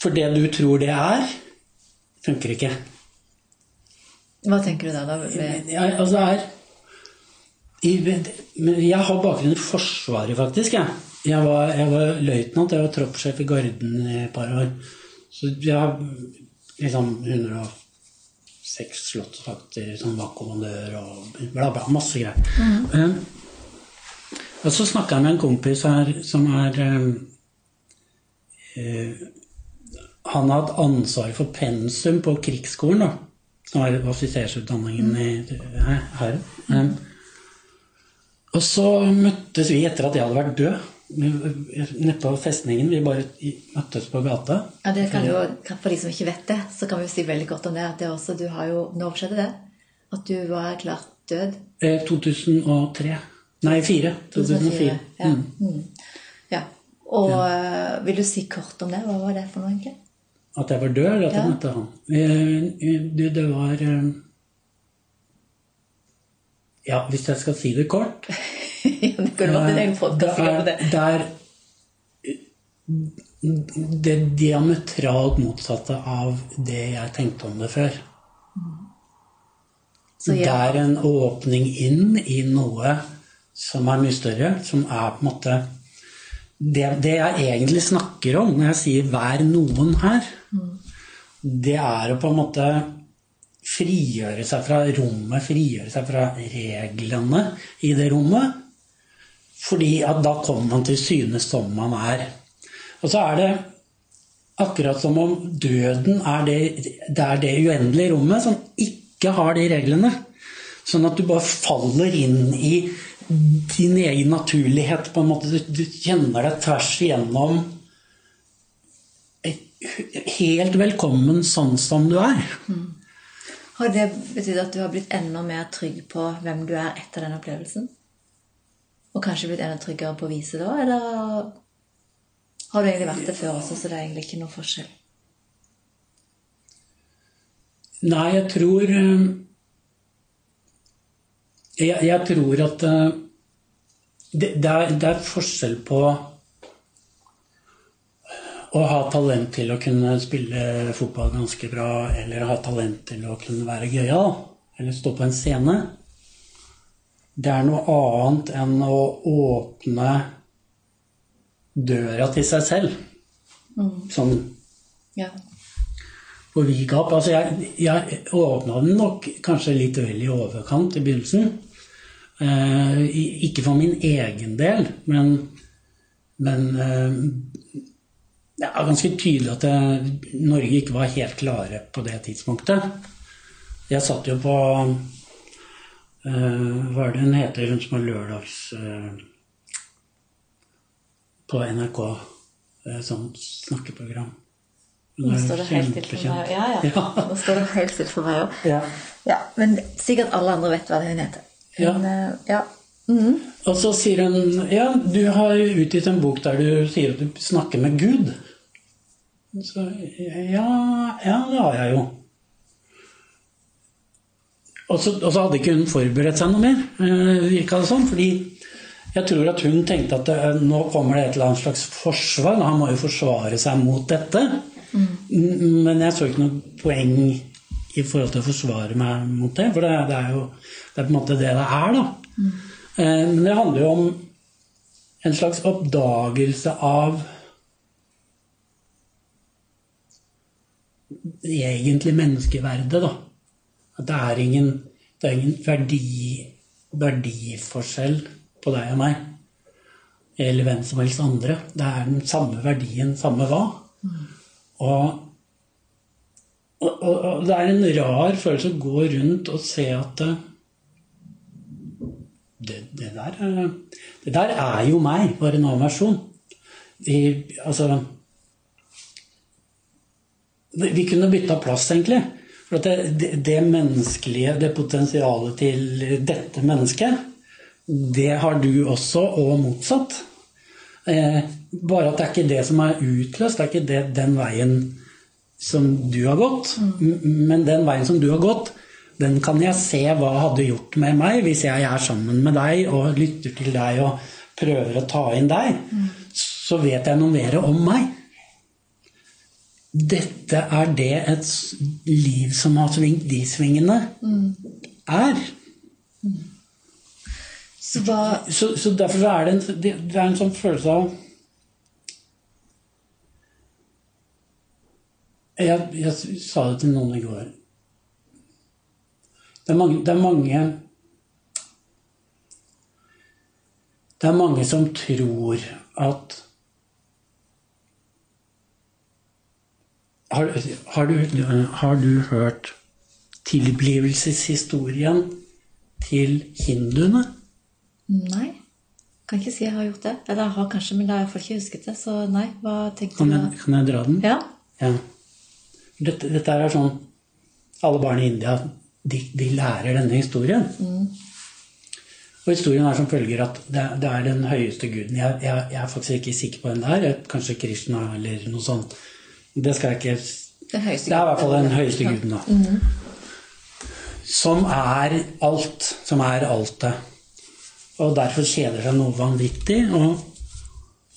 for 0.00 0.14
det 0.16 0.28
du 0.34 0.46
tror 0.52 0.80
det 0.82 0.92
er, 0.92 1.24
funker 2.24 2.52
ikke. 2.56 2.72
Hva 4.46 4.60
tenker 4.62 4.90
du 4.90 4.94
da? 4.94 5.04
da? 5.08 5.16
Jeg, 5.34 5.96
altså 5.96 6.20
er, 6.22 6.44
jeg 7.82 9.00
har 9.08 9.22
bakgrunn 9.22 9.54
i 9.54 9.60
Forsvaret, 9.60 10.36
faktisk. 10.38 10.76
Jeg, 10.76 10.86
jeg 11.26 11.42
var, 11.42 11.72
jeg 11.74 11.90
var 11.90 12.20
løytnant, 12.22 12.72
jeg 12.72 12.86
var 12.86 12.92
troppssjef 12.94 13.42
i 13.42 13.48
Garden 13.48 14.06
i 14.06 14.22
et 14.24 14.32
par 14.34 14.52
år. 14.62 14.70
Så 15.30 15.50
jeg 15.60 15.74
har 15.76 15.98
liksom 16.78 17.18
150 17.24 17.82
seks 18.76 19.06
slottsvakter 19.10 19.94
som 19.96 20.16
var 20.18 20.34
kommandør 20.36 20.98
og 21.00 21.38
bla, 21.54 21.70
bla. 21.72 21.86
Masse 21.92 22.20
greier. 22.20 22.36
Mm. 22.60 22.84
Um, 22.92 24.34
og 24.66 24.74
så 24.74 24.86
snakka 24.88 25.16
jeg 25.16 25.24
med 25.24 25.36
en 25.36 25.42
kompis 25.44 25.84
her 25.86 26.10
som 26.26 26.46
er 26.58 26.80
um, 26.96 27.10
uh, 28.76 29.12
Han 30.32 30.50
har 30.50 30.64
hatt 30.64 30.80
ansvar 30.82 31.30
for 31.36 31.52
pensum 31.54 32.18
på 32.24 32.34
krigsskolen, 32.42 33.04
da, 33.04 33.12
som 33.70 33.84
er 33.86 34.08
offisersutdanningen 34.10 35.12
mm. 35.14 35.76
her. 36.18 36.40
Um, 36.68 36.96
og 38.56 38.64
så 38.64 38.88
møttes 39.06 39.70
vi 39.70 39.84
etter 39.86 40.08
at 40.08 40.18
jeg 40.18 40.26
hadde 40.26 40.40
vært 40.40 40.58
død. 40.58 40.92
Nede 41.08 42.14
på 42.22 42.32
festningen. 42.36 42.88
Vi 42.90 43.00
bare 43.04 43.22
møttes 43.76 44.08
på 44.10 44.22
gata. 44.24 44.56
Ja, 44.84 44.92
det 44.96 45.06
kan 45.12 45.26
jo, 45.26 45.42
For 45.68 45.92
de 45.92 45.98
som 46.00 46.10
ikke 46.10 46.26
vet 46.26 46.48
det, 46.48 46.58
så 46.74 46.88
kan 46.90 46.98
vi 46.98 47.06
jo 47.06 47.12
si 47.12 47.22
veldig 47.28 47.46
godt 47.48 47.66
om 47.70 47.74
det. 47.78 47.84
at 47.86 47.98
det 48.02 48.10
også, 48.10 48.34
du 48.34 48.48
har 48.48 48.66
jo, 48.72 48.90
Når 48.96 49.14
skjedde 49.20 49.36
det? 49.36 49.50
At 50.12 50.26
du 50.26 50.34
var 50.50 50.72
erklært 50.72 51.06
død? 51.30 51.54
Eh, 51.82 52.00
2003. 52.08 53.16
Nei, 53.66 53.80
2004. 53.80 54.14
2004. 54.34 54.98
Ja. 55.18 55.28
Mm. 55.28 55.44
Mm. 55.60 55.84
ja. 56.50 56.62
Og 57.06 57.30
ja. 57.30 57.46
Eh, 57.46 58.04
vil 58.06 58.16
du 58.16 58.24
si 58.26 58.46
kort 58.50 58.82
om 58.82 58.90
det? 58.90 59.02
Hva 59.06 59.18
var 59.22 59.34
det 59.38 59.46
for 59.52 59.62
noe, 59.62 59.70
egentlig? 59.70 59.94
At 60.58 60.70
jeg 60.70 60.80
var 60.80 60.88
død, 60.88 61.10
eller 61.14 61.28
at 61.28 61.34
jeg 61.34 61.50
møtte 61.50 61.72
han? 61.74 61.88
Eh, 62.10 63.10
det, 63.18 63.34
det 63.34 63.48
var 63.52 63.82
eh, 63.82 64.06
Ja, 66.86 67.02
hvis 67.10 67.28
jeg 67.28 67.36
skal 67.36 67.54
si 67.58 67.74
det 67.74 67.88
kort 67.90 68.28
det 69.38 69.54
vært 69.54 69.70
en 69.72 69.82
egen 69.82 69.96
podkast 69.98 70.36
det. 70.66 70.76
Det 74.06 74.12
er 74.12 74.26
diametralt 74.40 75.40
motsatte 75.42 75.94
av 76.00 76.38
det 76.56 76.84
jeg 76.94 77.14
tenkte 77.16 77.50
om 77.50 77.58
det 77.60 77.70
før. 77.72 77.92
Så, 80.16 80.34
ja. 80.34 80.38
Det 80.40 80.54
er 80.54 80.80
en 80.82 80.96
åpning 81.06 81.66
inn 81.86 82.16
i 82.18 82.40
noe 82.48 82.96
som 83.56 83.88
er 83.88 84.00
mye 84.02 84.14
større, 84.14 84.56
som 84.64 84.84
er 84.88 85.16
på 85.16 85.22
en 85.22 85.28
måte 85.30 85.56
det, 86.56 86.86
det, 87.04 87.18
jeg 87.20 87.48
egentlig 87.52 87.82
snakker 87.84 88.38
om 88.40 88.54
når 88.56 88.70
jeg 88.70 88.78
sier 88.80 89.08
'vær 89.12 89.42
noen 89.44 89.92
her', 90.00 90.28
mm. 90.56 90.70
det 91.42 91.76
er 91.76 92.14
å 92.14 92.20
på 92.20 92.30
en 92.32 92.38
måte 92.38 92.68
frigjøre 93.66 94.44
seg 94.46 94.62
fra 94.64 94.78
rommet, 94.96 95.44
frigjøre 95.44 95.90
seg 95.92 96.06
fra 96.08 96.30
reglene 96.38 97.42
i 97.84 97.92
det 97.98 98.08
rommet, 98.12 98.62
fordi 99.66 100.00
at 100.06 100.22
da 100.24 100.36
kommer 100.44 100.76
man 100.76 100.84
til 100.86 100.98
syne 101.00 101.40
som 101.42 101.72
man 101.74 101.94
er. 101.98 102.26
Og 103.02 103.10
så 103.10 103.22
er 103.32 103.40
det 103.40 103.50
akkurat 104.62 105.00
som 105.02 105.18
om 105.20 105.34
døden 105.52 106.22
er 106.22 106.46
det, 106.46 106.60
det, 107.08 107.24
er 107.24 107.42
det 107.42 107.54
uendelige 107.66 108.12
rommet 108.14 108.44
som 108.46 108.56
ikke 108.80 109.34
har 109.36 109.56
de 109.58 109.66
reglene. 109.72 110.12
Sånn 110.86 111.06
at 111.08 111.18
du 111.18 111.26
bare 111.26 111.42
faller 111.42 112.14
inn 112.14 112.54
i 112.54 112.76
din 113.26 113.96
egen 113.98 114.30
naturlighet. 114.30 115.10
på 115.12 115.24
en 115.24 115.32
måte. 115.32 115.50
Du, 115.50 115.58
du 115.58 115.82
kjenner 115.84 116.46
deg 116.46 116.60
tvers 116.62 116.92
igjennom 117.02 117.64
helt 120.36 120.76
velkommen 120.78 121.42
sånn 121.44 121.76
som 121.80 122.08
du 122.10 122.16
er. 122.20 122.40
Mm. 122.70 122.86
Har 123.76 123.92
det 123.92 124.06
betydd 124.32 124.60
at 124.60 124.72
du 124.72 124.80
har 124.80 124.92
blitt 124.92 125.12
enda 125.14 125.42
mer 125.44 125.66
trygg 125.72 126.00
på 126.12 126.30
hvem 126.42 126.64
du 126.68 126.74
er 126.78 126.96
etter 126.96 127.26
den 127.26 127.36
opplevelsen? 127.36 127.90
Og 129.16 129.24
kanskje 129.24 129.48
blitt 129.48 129.64
enda 129.64 129.80
tryggere 129.80 130.16
på 130.18 130.28
å 130.28 130.30
vise 130.30 130.60
da? 130.60 130.74
Eller 130.82 131.00
har 132.72 132.82
du 132.82 132.88
egentlig 132.90 133.08
vært 133.08 133.28
det 133.30 133.36
før 133.38 133.56
også, 133.56 133.76
så 133.78 133.88
det 133.88 133.96
er 133.96 134.04
egentlig 134.04 134.26
ikke 134.26 134.40
noe 134.42 134.52
forskjell? 134.52 134.88
Nei, 138.06 138.26
jeg 138.34 138.48
tror 138.52 138.90
eh, 138.92 139.22
Jeg, 141.80 141.96
jeg 142.04 142.26
tror 142.28 142.60
at 142.64 142.82
uh, 142.88 143.08
det, 144.32 144.50
det, 144.60 144.70
er, 144.70 144.92
det 145.00 145.08
er 145.10 145.24
forskjell 145.24 145.76
på 145.84 145.98
å 148.76 148.82
ha 148.90 149.00
talent 149.12 149.50
til 149.56 149.72
å 149.72 149.78
kunne 149.80 150.14
spille 150.20 150.92
fotball 150.96 151.34
ganske 151.34 151.68
bra, 151.72 151.88
eller 152.16 152.48
ha 152.48 152.56
talent 152.64 153.04
til 153.12 153.24
å 153.28 153.36
kunne 153.40 153.68
være 153.68 153.90
gøyal, 153.92 154.32
eller 154.80 154.96
stå 154.96 155.12
på 155.16 155.24
en 155.26 155.36
scene. 155.36 155.76
Det 157.36 157.52
er 157.52 157.66
noe 157.66 157.82
annet 157.92 158.52
enn 158.56 158.78
å 158.80 159.00
åpne 159.28 160.12
døra 161.76 162.30
til 162.32 162.46
seg 162.48 162.64
selv. 162.64 162.94
Mm. 163.76 164.06
Sånn 164.08 164.32
ja. 165.20 165.28
på 166.54 166.64
vid 166.64 166.86
gap. 166.88 167.12
Altså 167.12 167.34
jeg, 167.34 167.72
jeg 167.82 168.22
åpna 168.32 168.80
den 168.86 168.96
nok 168.96 169.28
kanskje 169.44 169.76
litt 169.76 170.00
vel 170.00 170.22
i 170.24 170.32
overkant 170.32 170.96
i 170.96 171.04
begynnelsen. 171.04 171.50
Eh, 172.40 173.02
ikke 173.48 173.64
for 173.64 173.76
min 173.78 173.94
egen 174.04 174.56
del, 174.60 174.88
men, 175.08 175.36
men 176.44 176.66
eh, 176.76 177.20
det 178.56 178.68
er 178.68 178.88
ganske 178.88 179.12
tydelig 179.16 179.52
at 179.54 179.64
det, 179.64 180.16
Norge 180.40 180.80
ikke 180.80 180.96
var 180.96 181.12
helt 181.12 181.36
klare 181.40 181.80
på 181.92 182.04
det 182.04 182.18
tidspunktet. 182.28 182.84
Jeg 183.88 184.04
satt 184.04 184.28
jo 184.28 184.36
på 184.40 184.56
Hva 186.26 187.04
er 187.06 187.12
det 187.14 187.22
hun 187.22 187.36
heter, 187.38 187.70
hun 187.70 187.82
som 187.82 187.96
har 187.96 188.06
lørdags 188.06 188.56
uh, 188.74 189.12
På 191.46 191.62
NRK. 191.62 192.00
Sånn 193.06 193.28
snakkeprogram. 193.38 194.32
Nå 195.16 195.38
står 195.40 195.62
det 195.62 195.66
helt 195.70 195.90
stille 195.90 196.18
for 196.20 196.28
meg. 196.28 196.50
Ja, 196.52 196.64
ja. 196.70 196.80
ja. 196.90 197.04
Nå 197.30 197.36
står 197.40 197.58
det 197.58 197.68
helt 197.72 197.94
stille 197.94 198.12
for 198.12 198.28
meg 198.28 198.40
òg. 198.42 198.56
Ja. 198.68 198.80
ja. 199.26 199.38
Men 199.56 199.78
sikkert 199.96 200.34
alle 200.36 200.56
andre 200.58 200.72
vet 200.74 200.90
hva 200.92 201.00
hun 201.02 201.22
heter. 201.22 201.46
Hun, 201.78 202.04
ja. 202.04 202.26
ja. 202.50 202.60
Mm. 203.08 203.38
Og 203.70 203.78
så 203.78 203.92
sier 203.94 204.24
hun 204.26 204.66
ja, 204.72 204.90
du 204.98 205.22
har 205.30 205.54
utgitt 205.56 206.08
en 206.10 206.20
bok 206.20 206.40
der 206.44 206.58
du 206.58 206.68
sier 206.90 207.14
at 207.14 207.22
du 207.22 207.40
snakker 207.40 207.80
med 207.82 207.98
Gud. 208.02 208.32
Så 209.64 209.86
ja, 210.18 210.66
ja 211.24 211.38
det 211.48 211.60
har 211.62 211.80
jeg 211.80 211.94
jo. 211.94 212.04
Og 214.86 215.00
så, 215.02 215.16
og 215.18 215.32
så, 215.32 215.40
hadde 215.42 215.58
ikke 215.58 215.74
hun 215.74 215.88
forberedt 215.90 216.38
seg 216.38 216.52
noe 216.52 216.62
mer, 216.62 216.78
eh, 217.02 217.48
virka 217.50 217.80
det 217.82 217.88
sånn. 217.88 218.06
Fordi 218.06 218.28
jeg 219.16 219.28
tror 219.30 219.50
at 219.50 219.64
hun 219.66 219.80
tenkte 219.88 220.20
at 220.20 220.28
det, 220.28 220.36
eh, 220.36 220.62
nå 220.62 220.84
kommer 220.92 221.18
det 221.18 221.24
et 221.24 221.36
eller 221.38 221.50
annet 221.50 221.62
slags 221.64 221.82
forsvar. 221.90 222.62
Han 222.62 222.78
må 222.80 222.90
jo 222.92 223.00
forsvare 223.02 223.58
seg 223.58 223.82
mot 223.82 224.06
dette. 224.08 224.44
Mm. 224.92 225.10
Men 225.88 226.04
jeg 226.06 226.14
så 226.14 226.30
ikke 226.30 226.44
noe 226.44 226.78
poeng 226.82 227.16
i 227.96 228.04
forhold 228.04 228.30
til 228.32 228.44
å 228.44 228.46
forsvare 228.46 228.98
meg 228.98 229.26
mot 229.32 229.54
det. 229.58 229.72
For 229.74 229.82
det, 229.82 229.94
det 230.12 230.20
er 230.20 230.36
jo 230.36 230.46
det 230.54 231.02
er 231.02 231.08
på 231.08 231.10
en 231.10 231.18
måte 231.18 231.40
det 231.40 231.50
det 231.58 231.66
er, 231.80 231.96
da. 231.96 232.04
Mm. 232.36 232.52
Men 232.96 233.42
det 233.44 233.56
handler 233.58 233.82
jo 233.82 233.88
om 233.92 234.06
en 235.26 235.34
slags 235.36 235.58
oppdagelse 235.68 236.72
av 236.80 237.18
egentlig 241.42 242.14
menneskeverdet, 242.16 243.00
da. 243.02 243.12
At 243.96 244.08
det 244.08 244.16
er 244.16 244.42
ingen, 244.42 244.70
det 245.20 245.28
er 245.28 245.38
ingen 245.38 245.56
verdi, 245.64 246.00
verdiforskjell 246.96 248.20
på 248.64 248.74
deg 248.74 248.92
og 248.94 249.00
meg. 249.00 249.22
Eller 250.36 250.66
hvem 250.66 250.82
som 250.84 251.00
helst 251.00 251.22
andre. 251.24 251.60
Det 251.72 251.86
er 251.86 252.08
den 252.08 252.26
samme 252.28 252.60
verdien, 252.64 253.14
samme 253.16 253.48
hva. 253.48 253.62
Og, 254.84 255.22
og, 256.84 256.92
og, 257.00 257.46
det 257.46 257.56
er 257.56 257.70
en 257.70 257.86
rar 257.96 258.36
følelse 258.36 258.74
å 258.74 258.82
gå 258.82 259.06
rundt 259.14 259.48
og 259.48 259.62
se 259.64 259.86
at 259.96 260.20
eh, 260.26 260.34
det, 262.66 262.82
det, 262.98 263.08
der, 263.16 263.38
det 264.24 264.34
der 264.34 264.52
er 264.52 264.82
jo 264.90 265.00
meg, 265.00 265.38
bare 265.40 265.56
en 265.56 265.64
annen 265.70 265.86
versjon. 265.86 266.18
Vi, 267.06 267.16
altså 267.64 267.88
vi 270.76 271.06
kunne 271.08 271.30
bytta 271.32 271.56
plass, 271.62 271.88
egentlig. 271.90 272.20
For 272.66 272.82
det, 272.82 272.94
det, 273.20 273.30
det, 273.46 273.60
menneskelige, 273.62 274.56
det 274.60 274.72
potensialet 274.74 275.58
til 275.60 276.06
dette 276.26 276.62
mennesket, 276.66 277.20
det 277.86 278.32
har 278.42 278.58
du 278.58 278.88
også, 278.90 279.22
og 279.38 279.60
motsatt. 279.62 280.16
Eh, 281.06 281.44
bare 281.70 282.10
at 282.10 282.18
det 282.18 282.24
er 282.24 282.32
ikke 282.32 282.48
det 282.50 282.64
som 282.66 282.82
er 282.82 282.98
utløst, 282.98 283.60
det 283.60 283.64
er 283.64 283.70
ikke 283.70 283.86
det, 283.86 284.00
den 284.16 284.34
veien 284.38 284.74
som 285.62 285.86
du 286.10 286.24
har 286.26 286.40
gått. 286.40 286.74
Mm. 286.80 287.46
Men 287.46 287.62
den 287.68 287.86
veien 287.86 288.08
som 288.08 288.18
du 288.20 288.32
har 288.32 288.42
gått, 288.42 288.72
den 289.22 289.38
kan 289.44 289.62
jeg 289.62 289.78
se 289.78 290.02
hva 290.18 290.34
hadde 290.42 290.66
gjort 290.66 290.98
med 291.00 291.16
meg 291.16 291.38
hvis 291.46 291.62
jeg 291.64 291.86
er 291.88 292.02
sammen 292.02 292.42
med 292.44 292.58
deg 292.58 292.90
og 292.92 293.16
lytter 293.16 293.54
til 293.56 293.70
deg 293.72 294.02
og 294.04 294.18
prøver 294.58 294.98
å 294.98 295.06
ta 295.08 295.22
inn 295.38 295.48
deg. 295.48 295.78
Mm. 295.86 296.10
Så 296.36 296.82
vet 296.82 297.06
jeg 297.06 297.20
noe 297.20 297.30
mer 297.30 297.60
om 297.62 297.78
meg 297.86 298.10
dette 299.96 300.56
er 300.56 300.94
det 300.96 301.12
et 301.30 301.50
liv 302.06 302.52
som 302.54 302.76
har 302.76 302.90
svingt 302.92 303.28
de 303.30 303.40
svingene, 303.48 304.00
mm. 304.20 304.56
er. 305.08 305.38
Så, 307.80 308.02
så, 308.50 308.76
så, 308.76 308.90
derfor 308.98 309.28
er 309.30 309.44
det 309.44 309.54
en, 309.54 309.82
det 309.82 310.16
er 310.16 310.26
en 310.26 310.36
sånn 310.36 310.52
følelse 310.52 310.90
av 310.90 311.06
jeg, 315.56 315.86
jeg, 315.96 316.40
sa 316.42 316.66
det 316.68 316.82
til 316.82 316.92
noen 316.92 317.14
i 317.16 317.22
går. 317.22 317.46
Det 319.64 319.72
er 319.72 319.78
mange, 319.78 320.02
det 320.04 320.12
er 320.12 320.20
mange 320.20 320.64
Det 324.16 324.28
er 324.28 324.36
mange 324.36 324.64
som 324.64 324.86
tror 324.96 325.60
at 326.00 326.36
Har, 330.30 330.50
har, 330.94 331.06
du, 331.06 331.44
har, 331.72 331.96
du, 332.02 332.20
hørt 332.30 332.72
tilblivelseshistorien 333.46 335.20
til 336.02 336.40
hinduene? 336.58 337.22
Nei. 338.10 338.48
Kan 339.26 339.42
ikke 339.42 339.52
si 339.54 339.64
jeg 339.64 339.74
har 339.74 339.86
gjort 339.86 340.02
det. 340.02 340.14
Eller 340.28 340.42
jeg 340.42 340.56
har 340.56 340.70
kanskje, 340.70 340.96
men 340.96 341.06
jeg 341.06 341.14
har 341.14 341.22
iallfall 341.24 341.44
ikke 341.44 341.60
husket 341.60 341.86
det. 341.86 341.94
Så 341.98 342.16
nei, 342.30 342.46
hva 342.62 342.76
tenkte 342.98 343.20
kan 343.20 343.32
jeg, 343.34 343.52
du? 343.52 343.60
Kan 343.62 343.78
jeg 343.78 343.88
dra 343.90 344.02
den? 344.06 344.18
Ja. 344.24 344.36
ja. 344.82 344.90
Dette, 345.96 346.28
dette, 346.28 346.52
er 346.52 346.74
sånn 346.74 346.90
Alle 347.86 348.00
barn 348.02 348.20
i 348.20 348.26
India 348.28 348.58
de, 349.06 349.20
de 349.38 349.48
lærer 349.54 349.94
denne 349.94 350.18
historien. 350.18 350.66
Mm. 350.82 351.06
Og 352.46 352.52
historien 352.52 352.86
er 352.86 352.94
som 352.98 353.08
følger 353.10 353.42
at 353.42 353.58
det, 353.66 353.84
det 354.02 354.10
er 354.10 354.24
den 354.26 354.44
høyeste 354.46 354.90
guden. 354.90 355.18
Jeg, 355.18 355.38
jeg, 355.42 355.66
jeg, 355.72 355.82
er 355.82 355.90
faktisk 355.90 356.16
ikke 356.18 356.34
sikker 356.40 356.62
på 356.62 356.70
hvem 356.70 356.82
det 356.82 356.96
er. 356.96 357.20
Kanskje 357.30 357.58
Krishna 357.62 358.02
eller 358.18 358.46
noe 358.50 358.62
sånt. 358.62 358.94
Det 359.56 359.74
skal 359.76 359.94
jeg 359.94 359.96
ikke 359.96 360.16
Det, 360.72 360.80
er 360.80 361.20
i 361.22 361.26
hvert 361.28 361.40
fall 361.40 361.54
den 361.56 361.72
høyeste 361.72 362.04
guden, 362.04 362.32
da. 362.36 362.40
Mm. 362.46 362.80
Som 364.26 364.64
er 364.64 365.20
alt. 365.46 365.86
Som 366.04 366.20
er 366.20 366.44
altet. 366.48 367.04
Og 368.02 368.16
derfor 368.16 368.44
kjeder 368.44 368.82
seg 368.84 368.96
noe 368.98 369.14
vanvittig 369.16 369.78
og, 369.96 370.18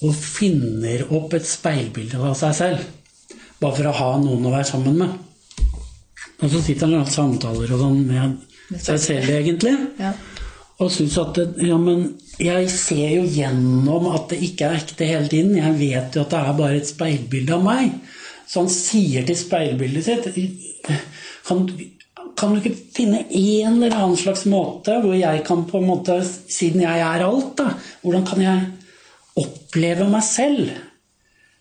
og 0.06 0.14
finner 0.16 1.04
opp 1.18 1.34
et 1.36 1.48
speilbilde 1.50 2.22
av 2.22 2.38
seg 2.40 2.56
selv. 2.56 2.86
Bare 3.60 3.76
for 3.76 3.90
å 3.90 3.98
ha 3.98 4.12
noen 4.22 4.46
å 4.48 4.54
være 4.54 4.70
sammen 4.70 5.02
med. 5.02 5.18
Og 6.40 6.54
så 6.54 6.62
sitter 6.64 6.88
han 6.88 7.02
og 7.02 7.04
har 7.04 7.12
samtaler 7.12 7.74
og 7.76 7.82
sånn 7.84 8.06
med 8.08 8.80
seg 8.80 9.02
selv, 9.04 9.34
egentlig. 9.42 9.76
Ja. 10.00 10.14
Og 10.80 10.94
syns 10.96 11.18
at 11.20 11.36
det, 11.36 11.50
Ja, 11.68 11.76
men 11.82 12.14
jeg 12.40 12.70
ser 12.72 13.10
jo 13.18 13.26
gjennom 13.28 14.08
at 14.14 14.30
det 14.32 14.40
ikke 14.48 14.70
er 14.70 14.80
ekte 14.80 15.10
hele 15.10 15.28
tiden. 15.28 15.58
Jeg 15.60 15.76
vet 15.82 16.16
jo 16.16 16.24
at 16.24 16.32
det 16.32 16.40
er 16.40 16.56
bare 16.62 16.80
et 16.80 16.88
speilbilde 16.88 17.58
av 17.58 17.66
meg. 17.66 17.98
Så 18.50 18.64
han 18.64 18.72
sier 18.74 19.26
til 19.28 19.38
speilbildet 19.38 20.08
sitt 20.08 20.28
kan, 21.46 21.66
kan, 22.38 22.54
du 22.54 22.62
ikke 22.62 22.76
finne 22.96 23.24
en 23.26 23.78
eller 23.78 23.96
annen 23.96 24.18
slags 24.18 24.46
måte 24.50 24.98
hvor 25.04 25.16
jeg 25.18 25.44
kan 25.48 25.66
på 25.70 25.82
en 25.82 25.90
måte, 25.90 26.20
siden 26.26 26.84
jeg 26.86 27.04
er 27.06 27.26
alt, 27.26 27.56
da, 27.60 27.74
hvordan 28.02 28.26
kan 28.28 28.44
jeg 28.44 28.68
oppleve 29.40 30.10
meg 30.10 30.26
selv? 30.26 30.74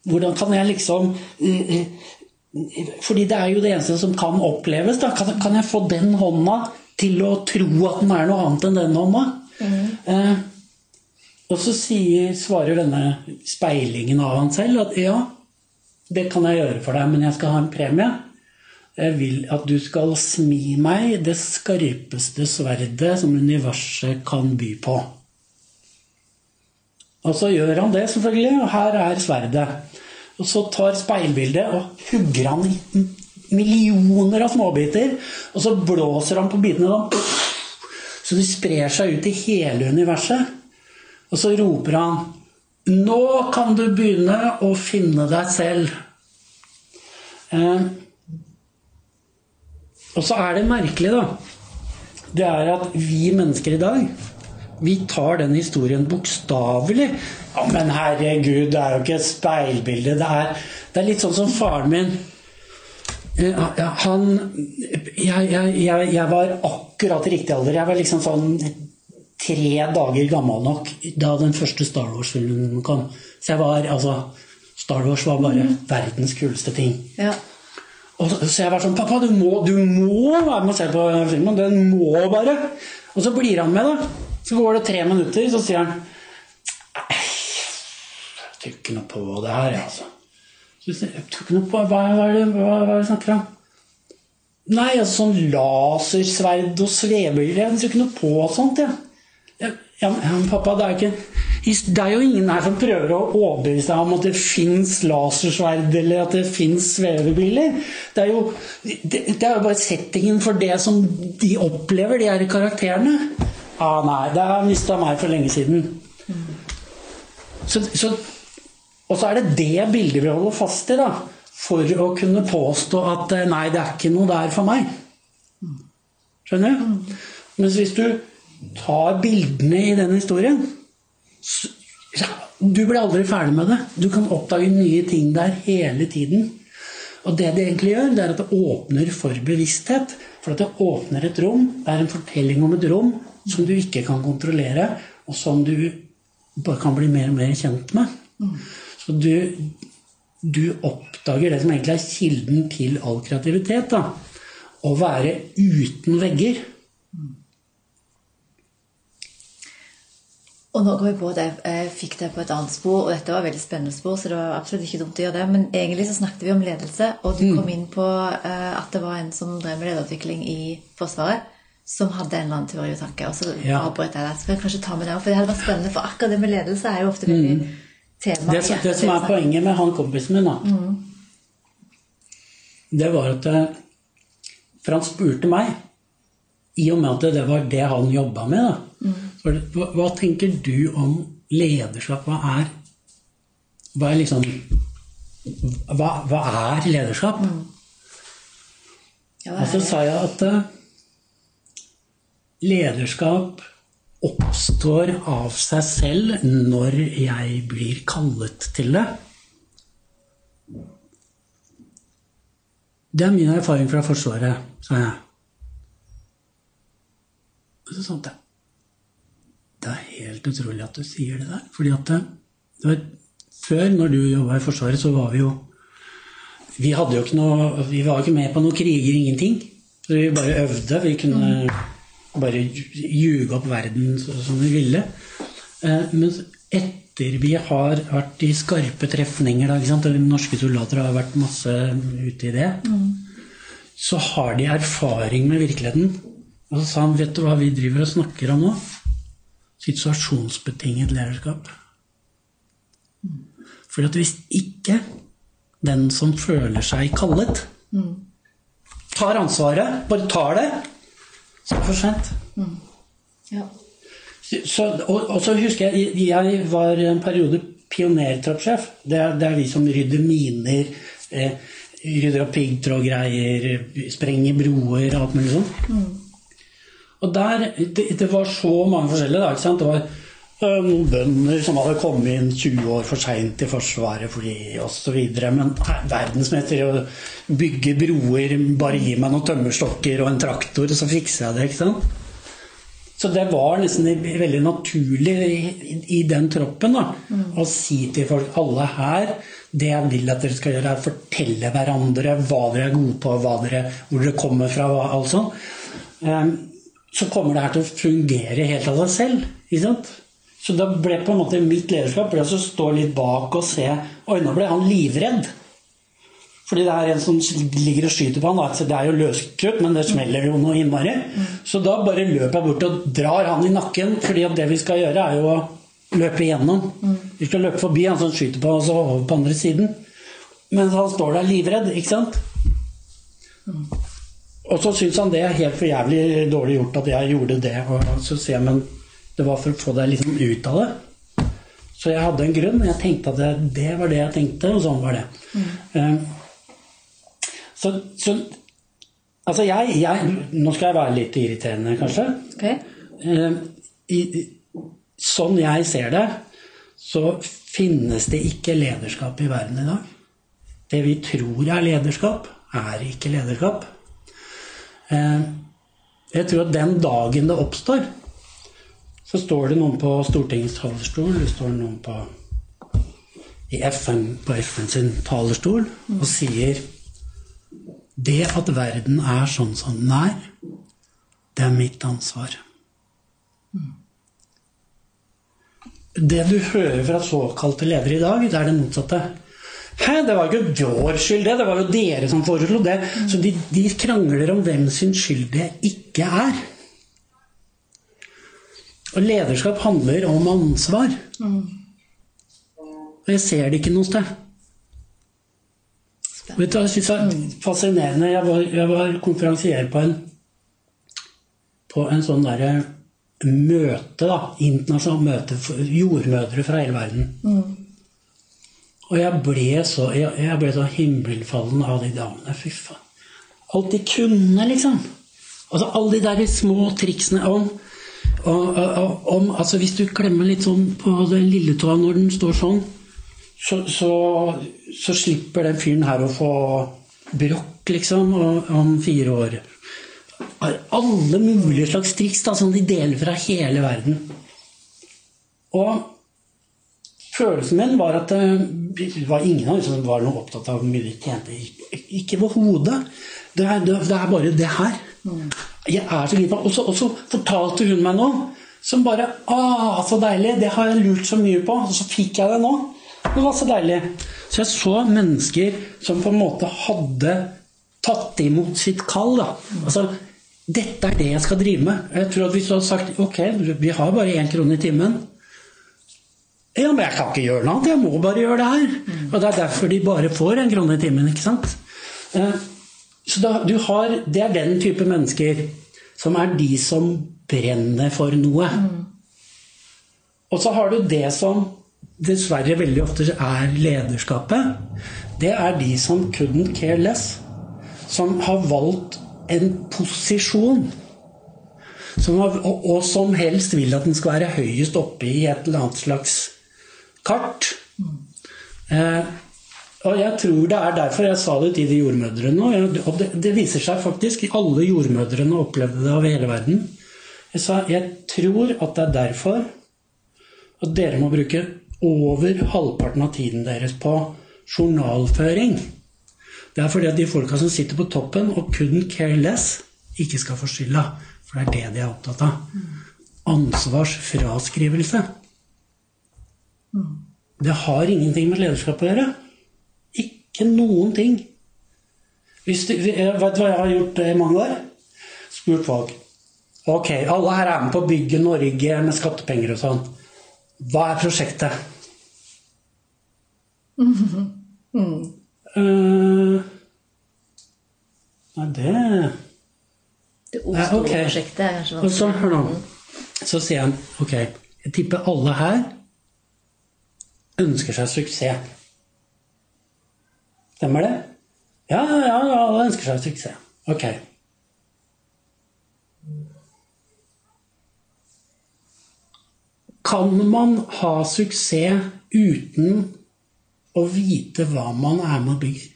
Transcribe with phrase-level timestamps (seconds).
[0.09, 1.11] Hvordan kan jeg liksom
[1.45, 2.13] eh, eh,
[3.05, 5.01] Fordi det er jo det eneste som kan oppleves.
[5.03, 6.61] da, Kan, kan jeg få den hånda
[6.99, 9.25] til å tro at den er noe annet enn den hånda?
[9.59, 9.83] Mm.
[10.09, 10.37] Eh,
[11.49, 15.17] og så sier, svarer denne speilingen av han selv at ja,
[16.09, 18.09] det kan jeg gjøre for deg, men jeg skal ha en premie.
[18.99, 24.97] Jeg vil at du skal smi meg det skarpeste sverdet som universet kan by på.
[27.29, 29.69] Og så gjør han det, selvfølgelig, og her er sverdet.
[30.39, 33.05] Og så tar speilbildet og hugger han i
[33.55, 35.17] millioner av småbiter.
[35.55, 37.23] Og så blåser han på bitene, da.
[38.25, 40.55] Så de sprer seg ut i hele universet.
[41.29, 42.19] Og så roper han
[42.89, 43.23] Nå
[43.53, 45.93] kan du begynne å finne deg selv.
[47.53, 47.85] Eh,
[50.17, 51.27] og så er det merkelig, da.
[52.33, 54.09] Det er at vi mennesker i dag,
[54.81, 57.11] vi tar den historien bokstavelig.
[57.55, 60.17] Ja, men herregud, det er jo ikke et speilbilde.
[60.21, 62.13] Det er, det er litt sånn som faren min.
[63.39, 64.25] Han
[65.15, 67.77] jeg, jeg, jeg, jeg var akkurat i riktig alder.
[67.79, 68.47] Jeg var liksom sånn
[69.39, 73.07] tre dager gammel nok da den første Star Wars-filmen kom.
[73.39, 74.17] Så jeg var altså
[74.79, 75.77] Star Wars var bare mm.
[75.89, 76.97] verdens kuleste ting.
[77.19, 77.35] Ja.
[78.19, 80.89] Og så, så jeg var sånn Pappa, du må, du må være med og se
[80.91, 81.59] på filmen.
[81.59, 82.57] Den må bare.
[83.15, 84.09] Og så blir han med, da.
[84.49, 85.99] Så går det tre minutter, så sier han
[87.13, 90.09] Jeg tror ikke noe på det her, altså.
[90.89, 93.45] Jeg tror ikke noe på Hva, hva er det hva, hva snakker om?
[94.69, 97.61] Nei, altså sånn lasersverd og svevebilder.
[97.63, 98.91] Jeg tror ikke noe på sånt, jeg.
[98.91, 99.08] Ja.
[99.99, 103.91] Ja, men pappa, det er, ikke, det er jo ingen her som prøver å overbevise
[103.91, 107.81] deg om at det fins lasersverd eller at det fins svevebiler.
[108.15, 108.53] Det er, jo,
[108.85, 111.01] det, det er jo bare settingen for det som
[111.43, 113.17] de opplever, de her karakterene.
[113.83, 115.83] Ah, nei, det har mista meg for lenge siden.
[117.67, 118.13] Så, så,
[119.09, 121.11] og så er det det bildet vi holder fast i, da.
[121.59, 124.87] For å kunne påstå at eh, nei, det er ikke noe der for meg.
[126.47, 127.15] Skjønner du?
[127.59, 128.05] Mens hvis du
[128.79, 130.59] tar bildene i den historien
[132.59, 133.79] Du blir aldri ferdig med det.
[133.95, 136.49] Du kan oppdage nye ting der hele tiden.
[137.23, 140.15] Og det det egentlig gjør, det er at det åpner for bevissthet.
[140.43, 141.69] For at det åpner et rom.
[141.85, 143.13] Det er en fortelling om et rom
[143.49, 144.89] som du ikke kan kontrollere,
[145.29, 145.75] og som du
[146.65, 148.11] bare kan bli mer og mer kjent med.
[148.99, 149.55] Så du,
[150.43, 153.95] du oppdager det som egentlig er kilden til all kreativitet.
[153.95, 154.03] Da.
[154.83, 156.61] Å være uten vegger.
[160.79, 163.33] Og nå går vi på at jeg fikk det på et annet spor, og dette
[163.35, 165.47] var et veldig spennende spor, så det var absolutt ikke dumt å gjøre det.
[165.51, 167.57] Men egentlig så snakket vi om ledelse, og du mm.
[167.57, 170.59] kom inn på uh, at det var en som drev med lederutvikling i
[170.99, 171.49] Forsvaret,
[171.89, 173.27] som hadde en eller annen teori og tanke.
[173.27, 173.81] Og så ja.
[173.81, 174.37] avbrøt jeg det.
[174.39, 176.41] Så kan jeg kanskje ta med det, for det hadde vært spennende, for akkurat det
[176.45, 177.67] med ledelse er jo ofte veldig mm.
[178.29, 178.55] tema.
[178.55, 180.95] Det, det, som er poenget med han kompisen min, da, mm.
[183.03, 183.61] det var at eh,
[184.87, 185.75] For han spurte meg,
[186.79, 189.09] i og med at det var det han jobba med, da.
[189.09, 191.19] Mm hva, hva, tenker du om
[191.53, 192.27] lederskap?
[192.27, 192.69] Hva er,
[193.95, 194.45] hva er liksom
[195.97, 196.41] hva, hva,
[196.75, 197.41] er lederskap?
[197.41, 197.63] Mm.
[199.47, 200.59] Ja, Og så sa jeg at uh,
[202.67, 203.63] lederskap
[204.27, 209.07] oppstår av seg selv når jeg blir kallet til det.
[213.15, 215.15] Det er min erfaring fra Forsvaret, sa jeg.
[217.89, 218.45] Og så sa han
[219.79, 221.63] det er helt utrolig at du sier det der.
[221.75, 222.21] Fordi at det,
[222.83, 223.01] det var,
[223.59, 225.51] Før, når du jobba i Forsvaret, så var vi jo
[226.79, 229.61] Vi hadde jo ikke noe Vi var ikke med på noen kriger, ingenting.
[230.07, 231.01] Så vi bare øvde.
[231.05, 231.71] Vi kunne
[232.39, 235.03] bare ljuge opp verden som vi ville.
[235.83, 236.31] Eh, men
[236.71, 242.55] etter vi har vært i skarpe trefninger, da, norske soldater har vært masse ute i
[242.55, 243.09] det, mm.
[243.99, 246.15] så har de erfaring med virkeligheten.
[246.69, 248.73] Og så sa han, vet du hva vi driver og snakker om nå?
[249.79, 251.69] situasjonsbetinget lederskap.
[253.89, 255.01] For at hvis ikke
[255.87, 257.65] den som føler seg kallet,
[259.15, 260.69] tar ansvaret, bare tar det,
[261.65, 262.33] så er det for sent.
[262.59, 262.77] Mm.
[263.55, 263.67] Ja.
[264.49, 267.61] Så, og, og, så husker jeg jeg var en periode
[267.93, 268.87] pionertrappsjef.
[269.05, 270.89] Det, det, er vi som rydder miner,
[271.31, 275.85] eh, rydder opp piggtrådgreier, sprenger broer og alt mulig sånt.
[275.93, 276.28] Mm.
[277.19, 279.43] Og der, det, det, var så mange forskjellige.
[279.43, 279.83] Da, ikke sant?
[279.83, 284.55] Det var noen bønder som hadde kommet inn 20 år for seint i Forsvaret fordi
[284.83, 285.19] osv.
[285.55, 285.75] Men
[286.11, 287.05] verdensmester i å
[287.59, 291.69] bygge broer, bare gi meg noen tømmerstokker og en traktor, så fikser jeg det.
[291.69, 292.09] ikke sant?
[293.19, 295.55] Så det var nesten veldig naturlig i,
[295.91, 297.47] i, i den troppen da, mm.
[297.59, 299.33] å si til folk alle her
[299.69, 303.17] det jeg vil at dere skal gjøre, er å fortelle hverandre hva dere er gode
[303.21, 304.87] på, dere, hvor dere kommer fra.
[305.13, 305.67] alt sånt.
[306.23, 306.55] Um,
[307.15, 309.47] så kommer det her til å fungere helt av seg selv.
[309.69, 310.11] Ikke sant?
[310.59, 313.87] Så da ble på en måte mitt lederskap ble å stå litt bak og se
[313.89, 315.47] Oi, nå ble han livredd.
[316.69, 318.59] Fordi det er en som ligger og skyter på han.
[318.61, 318.87] Da.
[318.91, 321.15] Det er jo løskrutt, men det smeller jo noe innmari.
[321.65, 325.01] Så da bare løper jeg bort og drar han i nakken, fordi det vi skal
[325.01, 326.85] gjøre, er jo å løpe igjennom.
[327.39, 329.97] Vi skal løpe forbi han som skyter på oss, og over på andre siden.
[330.77, 332.37] Mens han står der livredd, ikke sant?
[334.69, 337.77] Og så syns han det er helt for jævlig dårlig gjort at jeg gjorde det.
[337.89, 338.83] Og så sier jeg men
[339.39, 341.47] det var for å få deg liksom ut av det.
[341.99, 342.85] Så jeg hadde en grunn.
[342.87, 345.25] Jeg tenkte at det, det var det jeg tenkte, og sånn var det.
[345.55, 345.71] Mm.
[345.95, 346.19] Uh,
[347.79, 348.39] så, så,
[349.49, 352.27] Altså, jeg, jeg, Nå skal jeg være litt irriterende, kanskje.
[352.59, 352.75] Okay.
[353.25, 353.55] Um,
[354.13, 354.43] i,
[355.19, 356.27] sånn jeg ser det,
[357.01, 360.11] så finnes det ikke lederskap i verden i dag.
[360.89, 363.87] Det vi tror er lederskap, er ikke lederskap.
[365.09, 365.45] Um,
[366.35, 368.05] jeg tror at den dagen det oppstår,
[369.29, 372.15] så står det noen på Stortingets talerstol, det står noen på,
[373.93, 375.85] FN, på FN sin talerstol
[376.17, 376.81] og sier
[378.19, 380.35] det at verden er sånn som den er,
[381.57, 382.57] det er mitt ansvar.
[386.19, 389.21] Det du hører fra såkalte ledere i dag, det er det motsatte.
[389.99, 391.57] Hæ, det var jo ikke vår skyld, det.
[391.59, 392.99] Det var jo dere som foreslo det.
[393.31, 396.61] Så de, de krangler om hvem sin skyld det ikke er.
[399.17, 401.11] Og lederskap handler om ansvar.
[401.43, 404.29] Og jeg ser det ikke noe sted.
[406.57, 408.31] Vet du, jeg synes det er fascinerende.
[408.31, 410.15] Jeg var, jeg var konferansier på en,
[411.93, 412.71] på en sånn derre
[413.45, 414.39] møte, da.
[414.65, 417.29] Internasjonalt møte for jordmødre fra hele verden.
[417.45, 417.78] Mm.
[419.09, 422.57] Og jeg ble, så, jeg, jeg ble så himmelfallen av de damene.
[422.57, 423.05] Fy faen.
[423.77, 424.99] Alt de kunne, liksom.
[425.69, 427.69] Altså alle de der små triksene om
[428.49, 432.55] og, om, altså Hvis du klemmer litt sånn på den lille tåa når den står
[432.57, 432.79] sånn,
[433.59, 434.11] så, så,
[434.95, 436.53] så, slipper den fyren her å få
[437.39, 438.31] brokk, liksom,
[438.79, 439.57] om fire år.
[440.63, 444.21] Alle mulige slags triks da, som de deler fra hele verden.
[445.75, 446.18] Og
[447.39, 451.07] følelsen min var at det var ingen av som var noe opptatt av hvor mye
[451.07, 451.55] de tjente.
[452.19, 453.01] Ikke på hodet.
[453.57, 454.97] Det er, det er bare det her.
[455.25, 455.49] Mm.
[455.89, 458.49] Jeg er så glipp Og så fortalte hun meg noe
[458.85, 460.55] som bare ah, så deilig!
[460.61, 461.77] Det har jeg lurt så mye på.
[461.89, 462.73] Og så fikk jeg det nå.
[463.27, 463.99] Det var så deilig.
[464.49, 467.35] Så jeg så mennesker som på en måte hadde
[468.05, 469.37] tatt imot sitt kall.
[469.41, 469.51] da.
[469.83, 470.07] Altså,
[470.69, 472.15] dette er det jeg skal drive med.
[472.15, 473.41] Jeg tror at Hvis du hadde sagt ok,
[473.83, 475.19] vi har bare én krone i timen
[476.79, 477.91] Ja, men jeg kan ikke gjøre noe annet.
[477.91, 479.23] Jeg må bare gjøre det her.
[479.33, 481.29] Og det er derfor de bare får en krone i timen.
[481.31, 481.75] ikke sant?
[482.39, 482.55] Eh,
[483.29, 483.53] så da,
[483.89, 485.67] har, Det er den type mennesker
[486.19, 487.11] som er de som
[487.49, 488.69] brenner for noe.
[488.69, 489.05] Mm.
[490.51, 491.67] Og så har du det som
[492.19, 494.79] dessverre veldig ofte er lederskapet.
[495.41, 497.41] Det er de som couldn't care less.
[498.09, 499.21] Som har valgt
[499.53, 500.89] en posisjon.
[502.19, 505.69] Som har, og, og, som helst vil at den skal være høyest oppe i et
[505.69, 506.39] eller annet slags
[507.29, 507.69] kart.
[507.99, 508.17] Mm.
[508.97, 509.31] Eh,
[510.07, 512.69] og jeg tror det er derfor jeg sa det til de jordmødrene.
[513.03, 514.47] Og det, det viser seg faktisk.
[514.55, 516.85] Alle jordmødrene opplevde det over hele verden.
[517.55, 519.63] Jeg sa jeg tror at det er derfor
[520.79, 521.65] at dere må bruke
[522.05, 524.13] over halvparten av tiden deres på
[524.69, 525.75] journalføring.
[526.77, 529.81] Det er fordi at de folka som sitter på toppen og couldn't care less,
[530.19, 531.03] ikke skal få skylda.
[531.49, 532.61] For det er det de er opptatt av.
[533.49, 535.25] Ansvarsfraskrivelse.
[537.59, 539.27] Det har ingenting med lederskap å gjøre.
[540.23, 541.39] Ikke noen ting.
[542.69, 544.75] Hvis du, vet du hva jeg har gjort i mange år?
[545.51, 546.15] Spurt folk.
[546.89, 550.03] Ok, alle her er med på å bygge Norge med skattepenger og sånn.
[550.93, 551.79] Hva er prosjektet?
[553.99, 554.15] Mm.
[554.95, 555.25] Mm.
[555.77, 556.63] Uh,
[558.57, 558.93] nei, det
[560.53, 562.13] Det Oslo-prosjektet er kanskje vanskelig.
[562.15, 562.61] Så, hør nå.
[563.43, 563.93] Så sier han
[564.23, 564.33] ok,
[564.87, 565.83] jeg tipper alle her
[567.59, 568.75] ønsker seg suksess.
[570.79, 571.15] Stemmer det?
[571.91, 573.65] Ja, ja, ja, alle ønsker seg suksess.
[573.89, 574.05] Ok.
[580.09, 583.09] Kan man ha suksess uten
[583.99, 585.89] å vite hva man er med å bygge?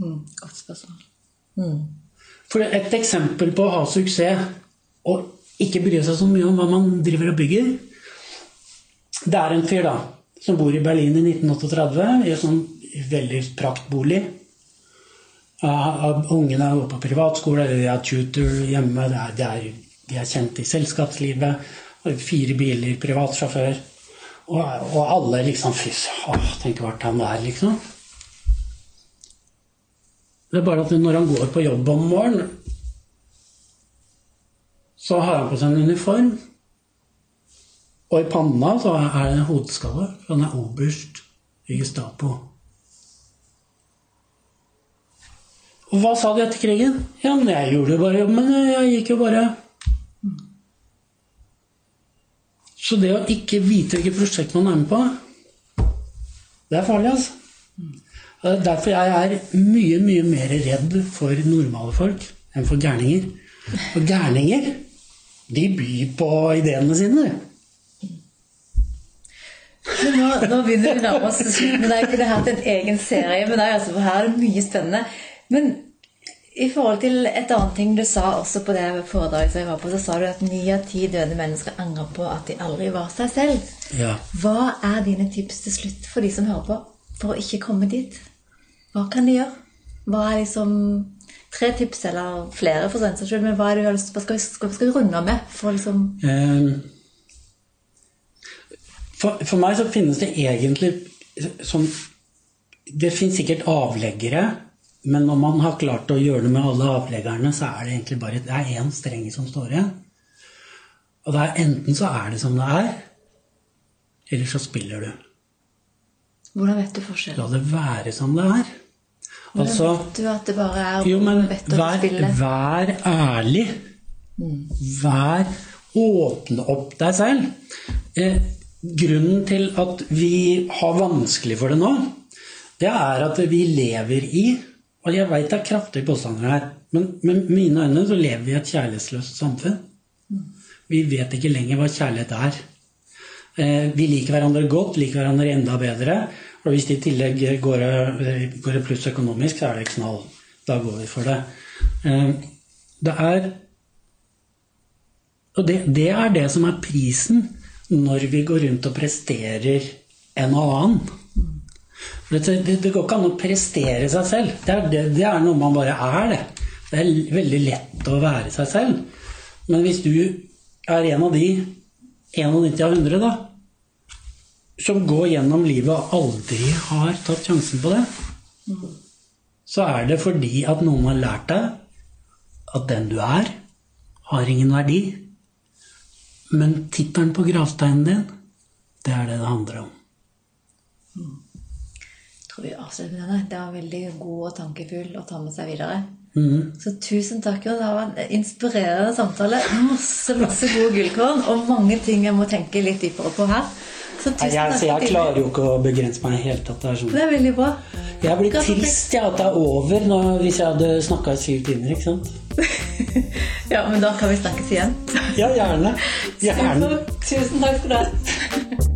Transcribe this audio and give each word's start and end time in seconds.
Mm, 0.00 0.20
godt 0.40 0.56
spørsmål. 0.56 1.00
Mm. 1.60 1.80
For 2.50 2.64
et 2.64 2.94
eksempel 2.96 3.52
på 3.56 3.66
å 3.66 3.74
ha 3.78 3.82
suksess 3.88 4.44
og 5.08 5.26
ikke 5.60 5.82
bry 5.84 6.00
seg 6.04 6.18
så 6.18 6.28
mye 6.28 6.46
om 6.48 6.58
hva 6.58 6.66
man 6.70 7.00
driver 7.04 7.32
og 7.32 7.38
bygger 7.40 7.72
Det 9.24 9.36
er 9.36 9.52
en 9.52 9.66
fyr 9.68 9.84
da, 9.84 9.96
som 10.40 10.56
bor 10.56 10.72
i 10.72 10.80
Berlin 10.80 11.18
i 11.20 11.24
1938 11.34 12.06
i 12.24 12.32
en 12.32 12.40
sånn 12.40 12.60
veldig 13.10 13.42
praktbolig. 13.58 14.20
Ungene 15.60 16.70
går 16.78 16.88
på 16.88 17.02
privatskole, 17.02 17.66
de 17.68 17.84
har 17.84 18.00
tutor 18.04 18.48
hjemme, 18.70 19.08
de 19.12 19.20
er, 19.20 19.36
de 19.36 19.46
er, 19.46 19.66
de 20.08 20.18
er 20.22 20.28
kjent 20.28 20.62
i 20.62 20.64
selskapslivet. 20.64 21.72
Fire 22.16 22.56
biler, 22.56 22.96
privatsjåfør. 23.00 23.80
Og, 24.50 24.60
og, 24.96 25.02
alle 25.04 25.44
liksom 25.46 25.74
Fy 25.76 25.92
åh, 26.32 26.46
tenk 26.62 26.80
hvert 26.82 27.04
han 27.06 27.20
er, 27.22 27.42
liksom. 27.44 27.76
Det 30.50 30.58
er 30.58 30.66
bare 30.66 30.82
at 30.82 30.94
når 30.96 31.20
han 31.20 31.28
går 31.28 31.52
på 31.54 31.62
jobb 31.62 31.88
om 31.92 32.08
morgenen, 32.10 32.48
så 35.00 35.20
har 35.22 35.42
han 35.42 35.52
på 35.52 35.58
seg 35.60 35.70
en 35.70 35.90
uniform. 35.90 36.32
Og 38.10 38.20
i 38.20 38.30
panna 38.30 38.74
så 38.82 38.96
er 38.98 39.10
det 39.30 39.36
en 39.38 39.48
hodeskalle. 39.48 40.08
Han 40.28 40.42
er 40.42 40.54
oberst 40.58 41.22
i 41.70 41.78
Gestapo. 41.78 42.32
Og 45.90 46.02
hva 46.02 46.12
sa 46.18 46.32
de 46.34 46.44
etter 46.44 46.62
krigen? 46.62 47.00
Ja, 47.22 47.34
men 47.34 47.50
jeg 47.50 47.74
gjorde 47.74 47.98
bare 47.98 48.22
jobben 48.22 48.38
min. 48.38 48.70
Jeg 48.70 48.92
gikk 48.94 49.12
jo 49.14 49.18
bare 49.24 49.48
Så 52.80 52.96
det 52.98 53.10
å 53.14 53.26
ikke 53.30 53.60
vite 53.62 53.98
hvilket 53.98 54.16
prosjekt 54.16 54.54
man 54.56 54.70
er 54.70 54.78
med 54.80 54.88
på, 54.90 54.98
det 56.70 56.78
er 56.78 56.86
farlig, 56.86 57.12
altså. 57.12 57.36
Det 58.40 58.50
er 58.50 58.64
Derfor 58.64 58.90
jeg 58.90 59.12
er 59.18 59.34
mye, 59.60 59.98
mye 60.02 60.24
mer 60.26 60.54
redd 60.64 60.96
for 61.12 61.42
normale 61.44 61.92
folk 61.94 62.24
enn 62.56 62.66
for 62.66 62.80
gærninger. 62.82 63.28
Og 63.98 64.08
gærninger, 64.08 64.70
de 65.54 65.64
byr 65.76 66.16
på 66.18 66.30
ideene 66.62 66.96
sine. 66.98 67.28
Men 67.28 67.49
nå, 70.16 70.30
nå 70.50 70.62
begynner 70.66 70.86
vi 70.86 70.96
å 70.96 71.04
nærme 71.04 71.28
oss 71.30 71.42
slutten. 71.44 71.92
Jeg 71.92 72.08
kunne 72.12 72.30
hatt 72.30 72.50
en 72.50 72.64
egen 72.74 72.98
serie 73.02 73.46
med 73.48 73.56
deg, 73.58 73.76
altså, 73.76 73.94
for 73.94 74.06
her 74.06 74.18
er 74.24 74.28
det 74.30 74.42
mye 74.42 74.64
spennende. 74.64 75.04
Men 75.50 75.70
i 76.60 76.68
forhold 76.74 77.00
til 77.00 77.28
et 77.30 77.52
annet 77.54 77.76
ting 77.78 77.92
du 77.96 78.02
sa 78.04 78.34
også 78.40 78.64
på 78.66 78.74
det 78.76 78.86
foredraget 79.08 79.52
som 79.52 79.62
jeg 79.62 79.68
var 79.70 79.78
på, 79.82 79.92
så 79.92 80.00
sa 80.02 80.18
du 80.20 80.26
at 80.28 80.42
ni 80.44 80.64
av 80.74 80.82
ti 80.88 81.06
døde 81.10 81.38
mennesker 81.38 81.78
angrer 81.80 82.10
på 82.16 82.26
at 82.28 82.50
de 82.50 82.58
aldri 82.60 82.90
var 82.94 83.08
seg 83.12 83.30
selv. 83.32 83.70
Ja. 83.96 84.16
Hva 84.42 84.74
er 84.86 85.00
dine 85.06 85.30
tips 85.32 85.62
til 85.66 85.76
slutt 85.78 86.10
for 86.10 86.26
de 86.26 86.32
som 86.34 86.48
hører 86.50 86.66
på, 86.66 86.78
for 87.20 87.34
å 87.34 87.38
ikke 87.40 87.62
komme 87.68 87.88
dit? 87.90 88.18
Hva 88.94 89.06
kan 89.12 89.28
de 89.30 89.38
gjøre? 89.38 89.56
Hva 90.10 90.26
er 90.32 90.42
liksom 90.42 90.76
Tre 91.50 91.72
tips, 91.74 92.04
eller 92.06 92.44
flere, 92.54 92.86
for 92.90 93.02
den 93.02 93.16
saks 93.18 93.26
skyld, 93.26 93.42
men 93.42 93.56
hva, 93.58 93.72
er 93.72 93.80
det, 93.80 93.86
hva, 93.88 94.22
skal 94.22 94.36
vi, 94.36 94.42
skal 94.42 94.70
vi 94.70 94.86
runde 94.94 95.22
med? 95.26 95.40
For, 95.50 95.74
liksom 95.74 96.04
um, 96.22 96.68
for, 99.20 99.42
for 99.44 99.60
meg 99.60 99.76
så 99.78 99.86
finnes 99.92 100.20
det 100.22 100.32
egentlig 100.40 100.94
sånn 101.64 101.86
Det 102.90 103.12
finnes 103.14 103.36
sikkert 103.38 103.68
avleggere 103.70 104.44
men 105.08 105.24
når 105.24 105.38
man 105.40 105.62
har 105.64 105.78
klart 105.80 106.10
å 106.12 106.18
gjøre 106.20 106.44
det 106.44 106.52
med 106.52 106.66
alle 106.72 106.88
avleggerne, 106.98 107.52
så 107.56 107.70
er 107.70 107.86
det 107.86 107.94
egentlig 107.94 108.18
bare 108.20 108.42
det 108.44 108.52
er 108.52 108.72
én 108.82 108.90
streng 108.92 109.24
som 109.32 109.46
står 109.48 109.72
igjen. 109.72 109.88
Og 111.24 111.32
det 111.36 111.44
er 111.44 111.60
enten 111.62 111.96
så 111.96 112.10
er 112.10 112.34
det 112.34 112.40
som 112.42 112.58
det 112.58 112.66
er, 112.76 112.90
eller 114.30 114.50
så 114.50 114.60
spiller 114.60 115.06
du. 115.06 115.24
Hvordan 116.52 116.80
vet 116.82 116.92
du 116.96 117.00
forskjellen? 117.06 117.40
La 117.40 117.48
det 117.54 117.62
være 117.70 118.12
som 118.12 118.36
det 118.36 118.44
er. 118.44 118.70
Hvordan 119.54 119.64
altså, 119.64 119.88
vet 119.96 120.20
du 120.20 120.28
at 120.34 120.50
det 120.50 120.56
bare 120.58 120.84
er 120.84 121.08
Jo, 121.08 121.20
men 121.24 121.42
vær, 121.48 122.06
vær, 122.42 122.94
ærlig. 123.08 123.66
Mm. 124.40 124.62
Vær 125.00 125.50
Åpne 126.00 126.64
opp 126.70 126.92
deg 127.00 127.14
selv. 127.18 127.46
Eh, 128.14 128.36
grunnen 128.80 129.44
til 129.48 129.70
at 129.80 130.06
vi 130.08 130.66
har 130.80 130.98
vanskelig 130.98 131.58
for 131.60 131.72
det 131.72 131.80
nå, 131.80 131.92
det 132.80 132.88
er 132.88 133.26
at 133.26 133.40
vi 133.50 133.64
lever 133.68 134.24
i 134.24 134.44
og 135.00 135.14
jeg 135.16 135.28
veit 135.30 135.48
det 135.48 135.56
er 135.56 135.64
kraftige 135.64 136.04
påstander 136.04 136.50
her, 136.50 136.66
men 136.92 137.06
med 137.24 137.48
mine 137.48 137.86
øyne 137.86 138.02
så 138.08 138.16
lever 138.18 138.42
vi 138.44 138.52
i 138.52 138.58
et 138.58 138.68
kjærlighetsløst 138.68 139.38
samfunn. 139.38 139.78
Vi 140.90 141.00
vet 141.08 141.32
ikke 141.36 141.52
lenger 141.52 141.80
hva 141.80 141.86
kjærlighet 141.88 142.34
er. 142.36 142.58
Eh, 143.56 143.86
vi 143.96 144.08
liker 144.10 144.34
hverandre 144.36 144.66
godt, 144.68 144.98
liker 145.00 145.22
hverandre 145.22 145.48
enda 145.54 145.78
bedre. 145.80 146.16
Og 146.64 146.74
hvis 146.74 146.84
det 146.90 146.98
i 146.98 147.04
tillegg 147.06 147.40
går 147.64 147.84
i 147.86 148.82
pluss 148.84 149.06
økonomisk, 149.08 149.62
så 149.62 149.70
er 149.70 149.80
det 149.80 149.88
knall. 149.94 150.20
Da 150.68 150.76
går 150.82 150.98
vi 151.00 151.08
for 151.08 151.30
det. 151.30 151.38
Eh, 152.04 152.30
det 153.00 153.16
er 153.16 153.52
Og 155.58 155.66
det, 155.66 155.80
det 155.94 156.10
er 156.14 156.28
det 156.32 156.44
som 156.50 156.64
er 156.64 156.76
prisen 156.80 157.40
når 157.90 158.26
vi 158.30 158.44
går 158.46 158.66
rundt 158.66 158.86
og 158.86 158.94
presterer 158.94 159.86
en 160.38 160.54
og 160.54 160.74
annen. 160.76 161.00
Det, 162.30 162.40
det, 162.46 162.76
det, 162.78 162.92
går 162.94 163.04
ikke 163.04 163.16
an 163.18 163.26
å 163.26 163.36
prestere 163.38 164.06
seg 164.10 164.26
selv. 164.28 164.52
Det 164.64 164.72
er, 164.72 164.84
det, 164.92 165.02
det 165.16 165.26
er, 165.26 165.40
noe 165.42 165.58
man 165.58 165.74
bare 165.74 165.96
er, 165.96 166.30
det. 166.30 166.40
Det 166.90 167.00
er 167.02 167.10
veldig 167.34 167.60
lett 167.64 168.10
å 168.10 168.20
være 168.22 168.52
seg 168.54 168.68
selv. 168.70 169.26
Men 169.70 169.82
hvis 169.84 170.00
du 170.04 170.14
er 170.90 171.08
en 171.10 171.26
av 171.26 171.34
de 171.34 171.48
91 172.38 172.82
av 172.86 172.94
100, 172.94 173.18
da, 173.22 173.32
som 174.80 175.02
går 175.06 175.32
gjennom 175.34 175.66
livet 175.66 175.90
og 175.92 176.14
aldri 176.16 176.70
har 176.86 177.18
tatt 177.26 177.44
sjansen 177.44 177.82
på 177.82 177.92
det, 177.92 178.04
så 179.70 179.84
er 179.86 180.06
det 180.08 180.20
fordi 180.22 180.64
at 180.70 180.82
noen 180.86 181.10
har 181.10 181.18
lært 181.18 181.50
deg 181.50 181.66
at 182.78 182.86
den 182.90 183.10
du 183.10 183.18
er, 183.22 183.50
har 184.30 184.50
ingen 184.50 184.70
verdi. 184.72 185.00
Men 186.50 186.88
tittelen 186.90 187.32
på 187.34 187.44
gravsteinen 187.46 188.04
din, 188.04 188.22
det 189.06 189.14
er 189.14 189.28
det 189.28 189.38
det 189.38 189.46
handler 189.48 189.84
om 189.84 189.90
Jeg 191.20 192.48
tror 192.50 192.64
vi 192.64 192.72
avslutter 192.74 193.12
med 193.14 193.20
denne. 193.22 193.44
Det 193.50 193.60
var 193.60 193.76
veldig 193.76 194.00
god 194.18 194.40
og 194.48 194.56
tankefull 194.56 195.14
å 195.20 195.26
ta 195.28 195.38
med 195.42 195.54
seg 195.54 195.70
videre. 195.70 196.00
Mm. 196.34 196.72
Så 196.78 196.92
tusen 197.02 197.42
takk. 197.42 197.62
Det 197.64 197.78
var 197.78 198.02
en 198.02 198.34
inspirerende 198.34 199.14
samtale. 199.14 199.62
Masse 199.86 200.34
masse 200.38 200.68
gode 200.74 200.90
gullkorn 200.96 201.44
og 201.50 201.70
mange 201.70 201.98
ting 202.04 202.26
jeg 202.26 202.34
må 202.36 202.48
tenke 202.50 202.82
litt 202.82 203.02
dypere 203.02 203.32
på 203.36 203.46
her. 203.50 203.70
Så 204.20 204.30
tusen 204.34 204.52
jeg, 204.52 204.60
altså, 204.60 204.86
Jeg, 204.86 205.08
klarer 205.08 205.40
jo 205.40 205.46
ikke 205.48 205.62
å 205.64 205.78
begrense 205.80 206.20
meg 206.24 206.36
helt. 206.44 206.68
At 206.68 206.82
det, 206.82 206.90
er 206.90 207.00
sånn. 207.00 207.14
det 207.14 207.22
er 207.24 207.32
veldig 207.32 207.54
bra. 207.56 207.70
Jeg 208.20 208.36
blir 208.36 208.58
trist 208.58 209.16
ja, 209.16 209.24
at 209.30 209.38
det 209.40 209.46
er 209.48 209.56
over 209.56 210.06
nå, 210.12 210.20
hvis 210.42 210.60
jeg 210.60 210.74
hadde 210.74 210.92
snakka 211.08 211.36
i 211.38 211.40
syv 211.40 211.64
timer. 211.70 211.94
ikke 211.96 212.06
sant? 212.10 212.30
ja, 213.74 213.86
men 213.88 214.04
da 214.04 214.12
kan 214.20 214.32
vi 214.32 214.36
snakkes 214.42 214.76
igjen. 214.76 214.94
ja, 215.40 215.48
gjerne. 215.56 215.96
gjerne. 216.44 216.94
Tusen 217.24 217.64
takk 217.64 217.84
for 217.86 217.96
ha. 217.96 218.86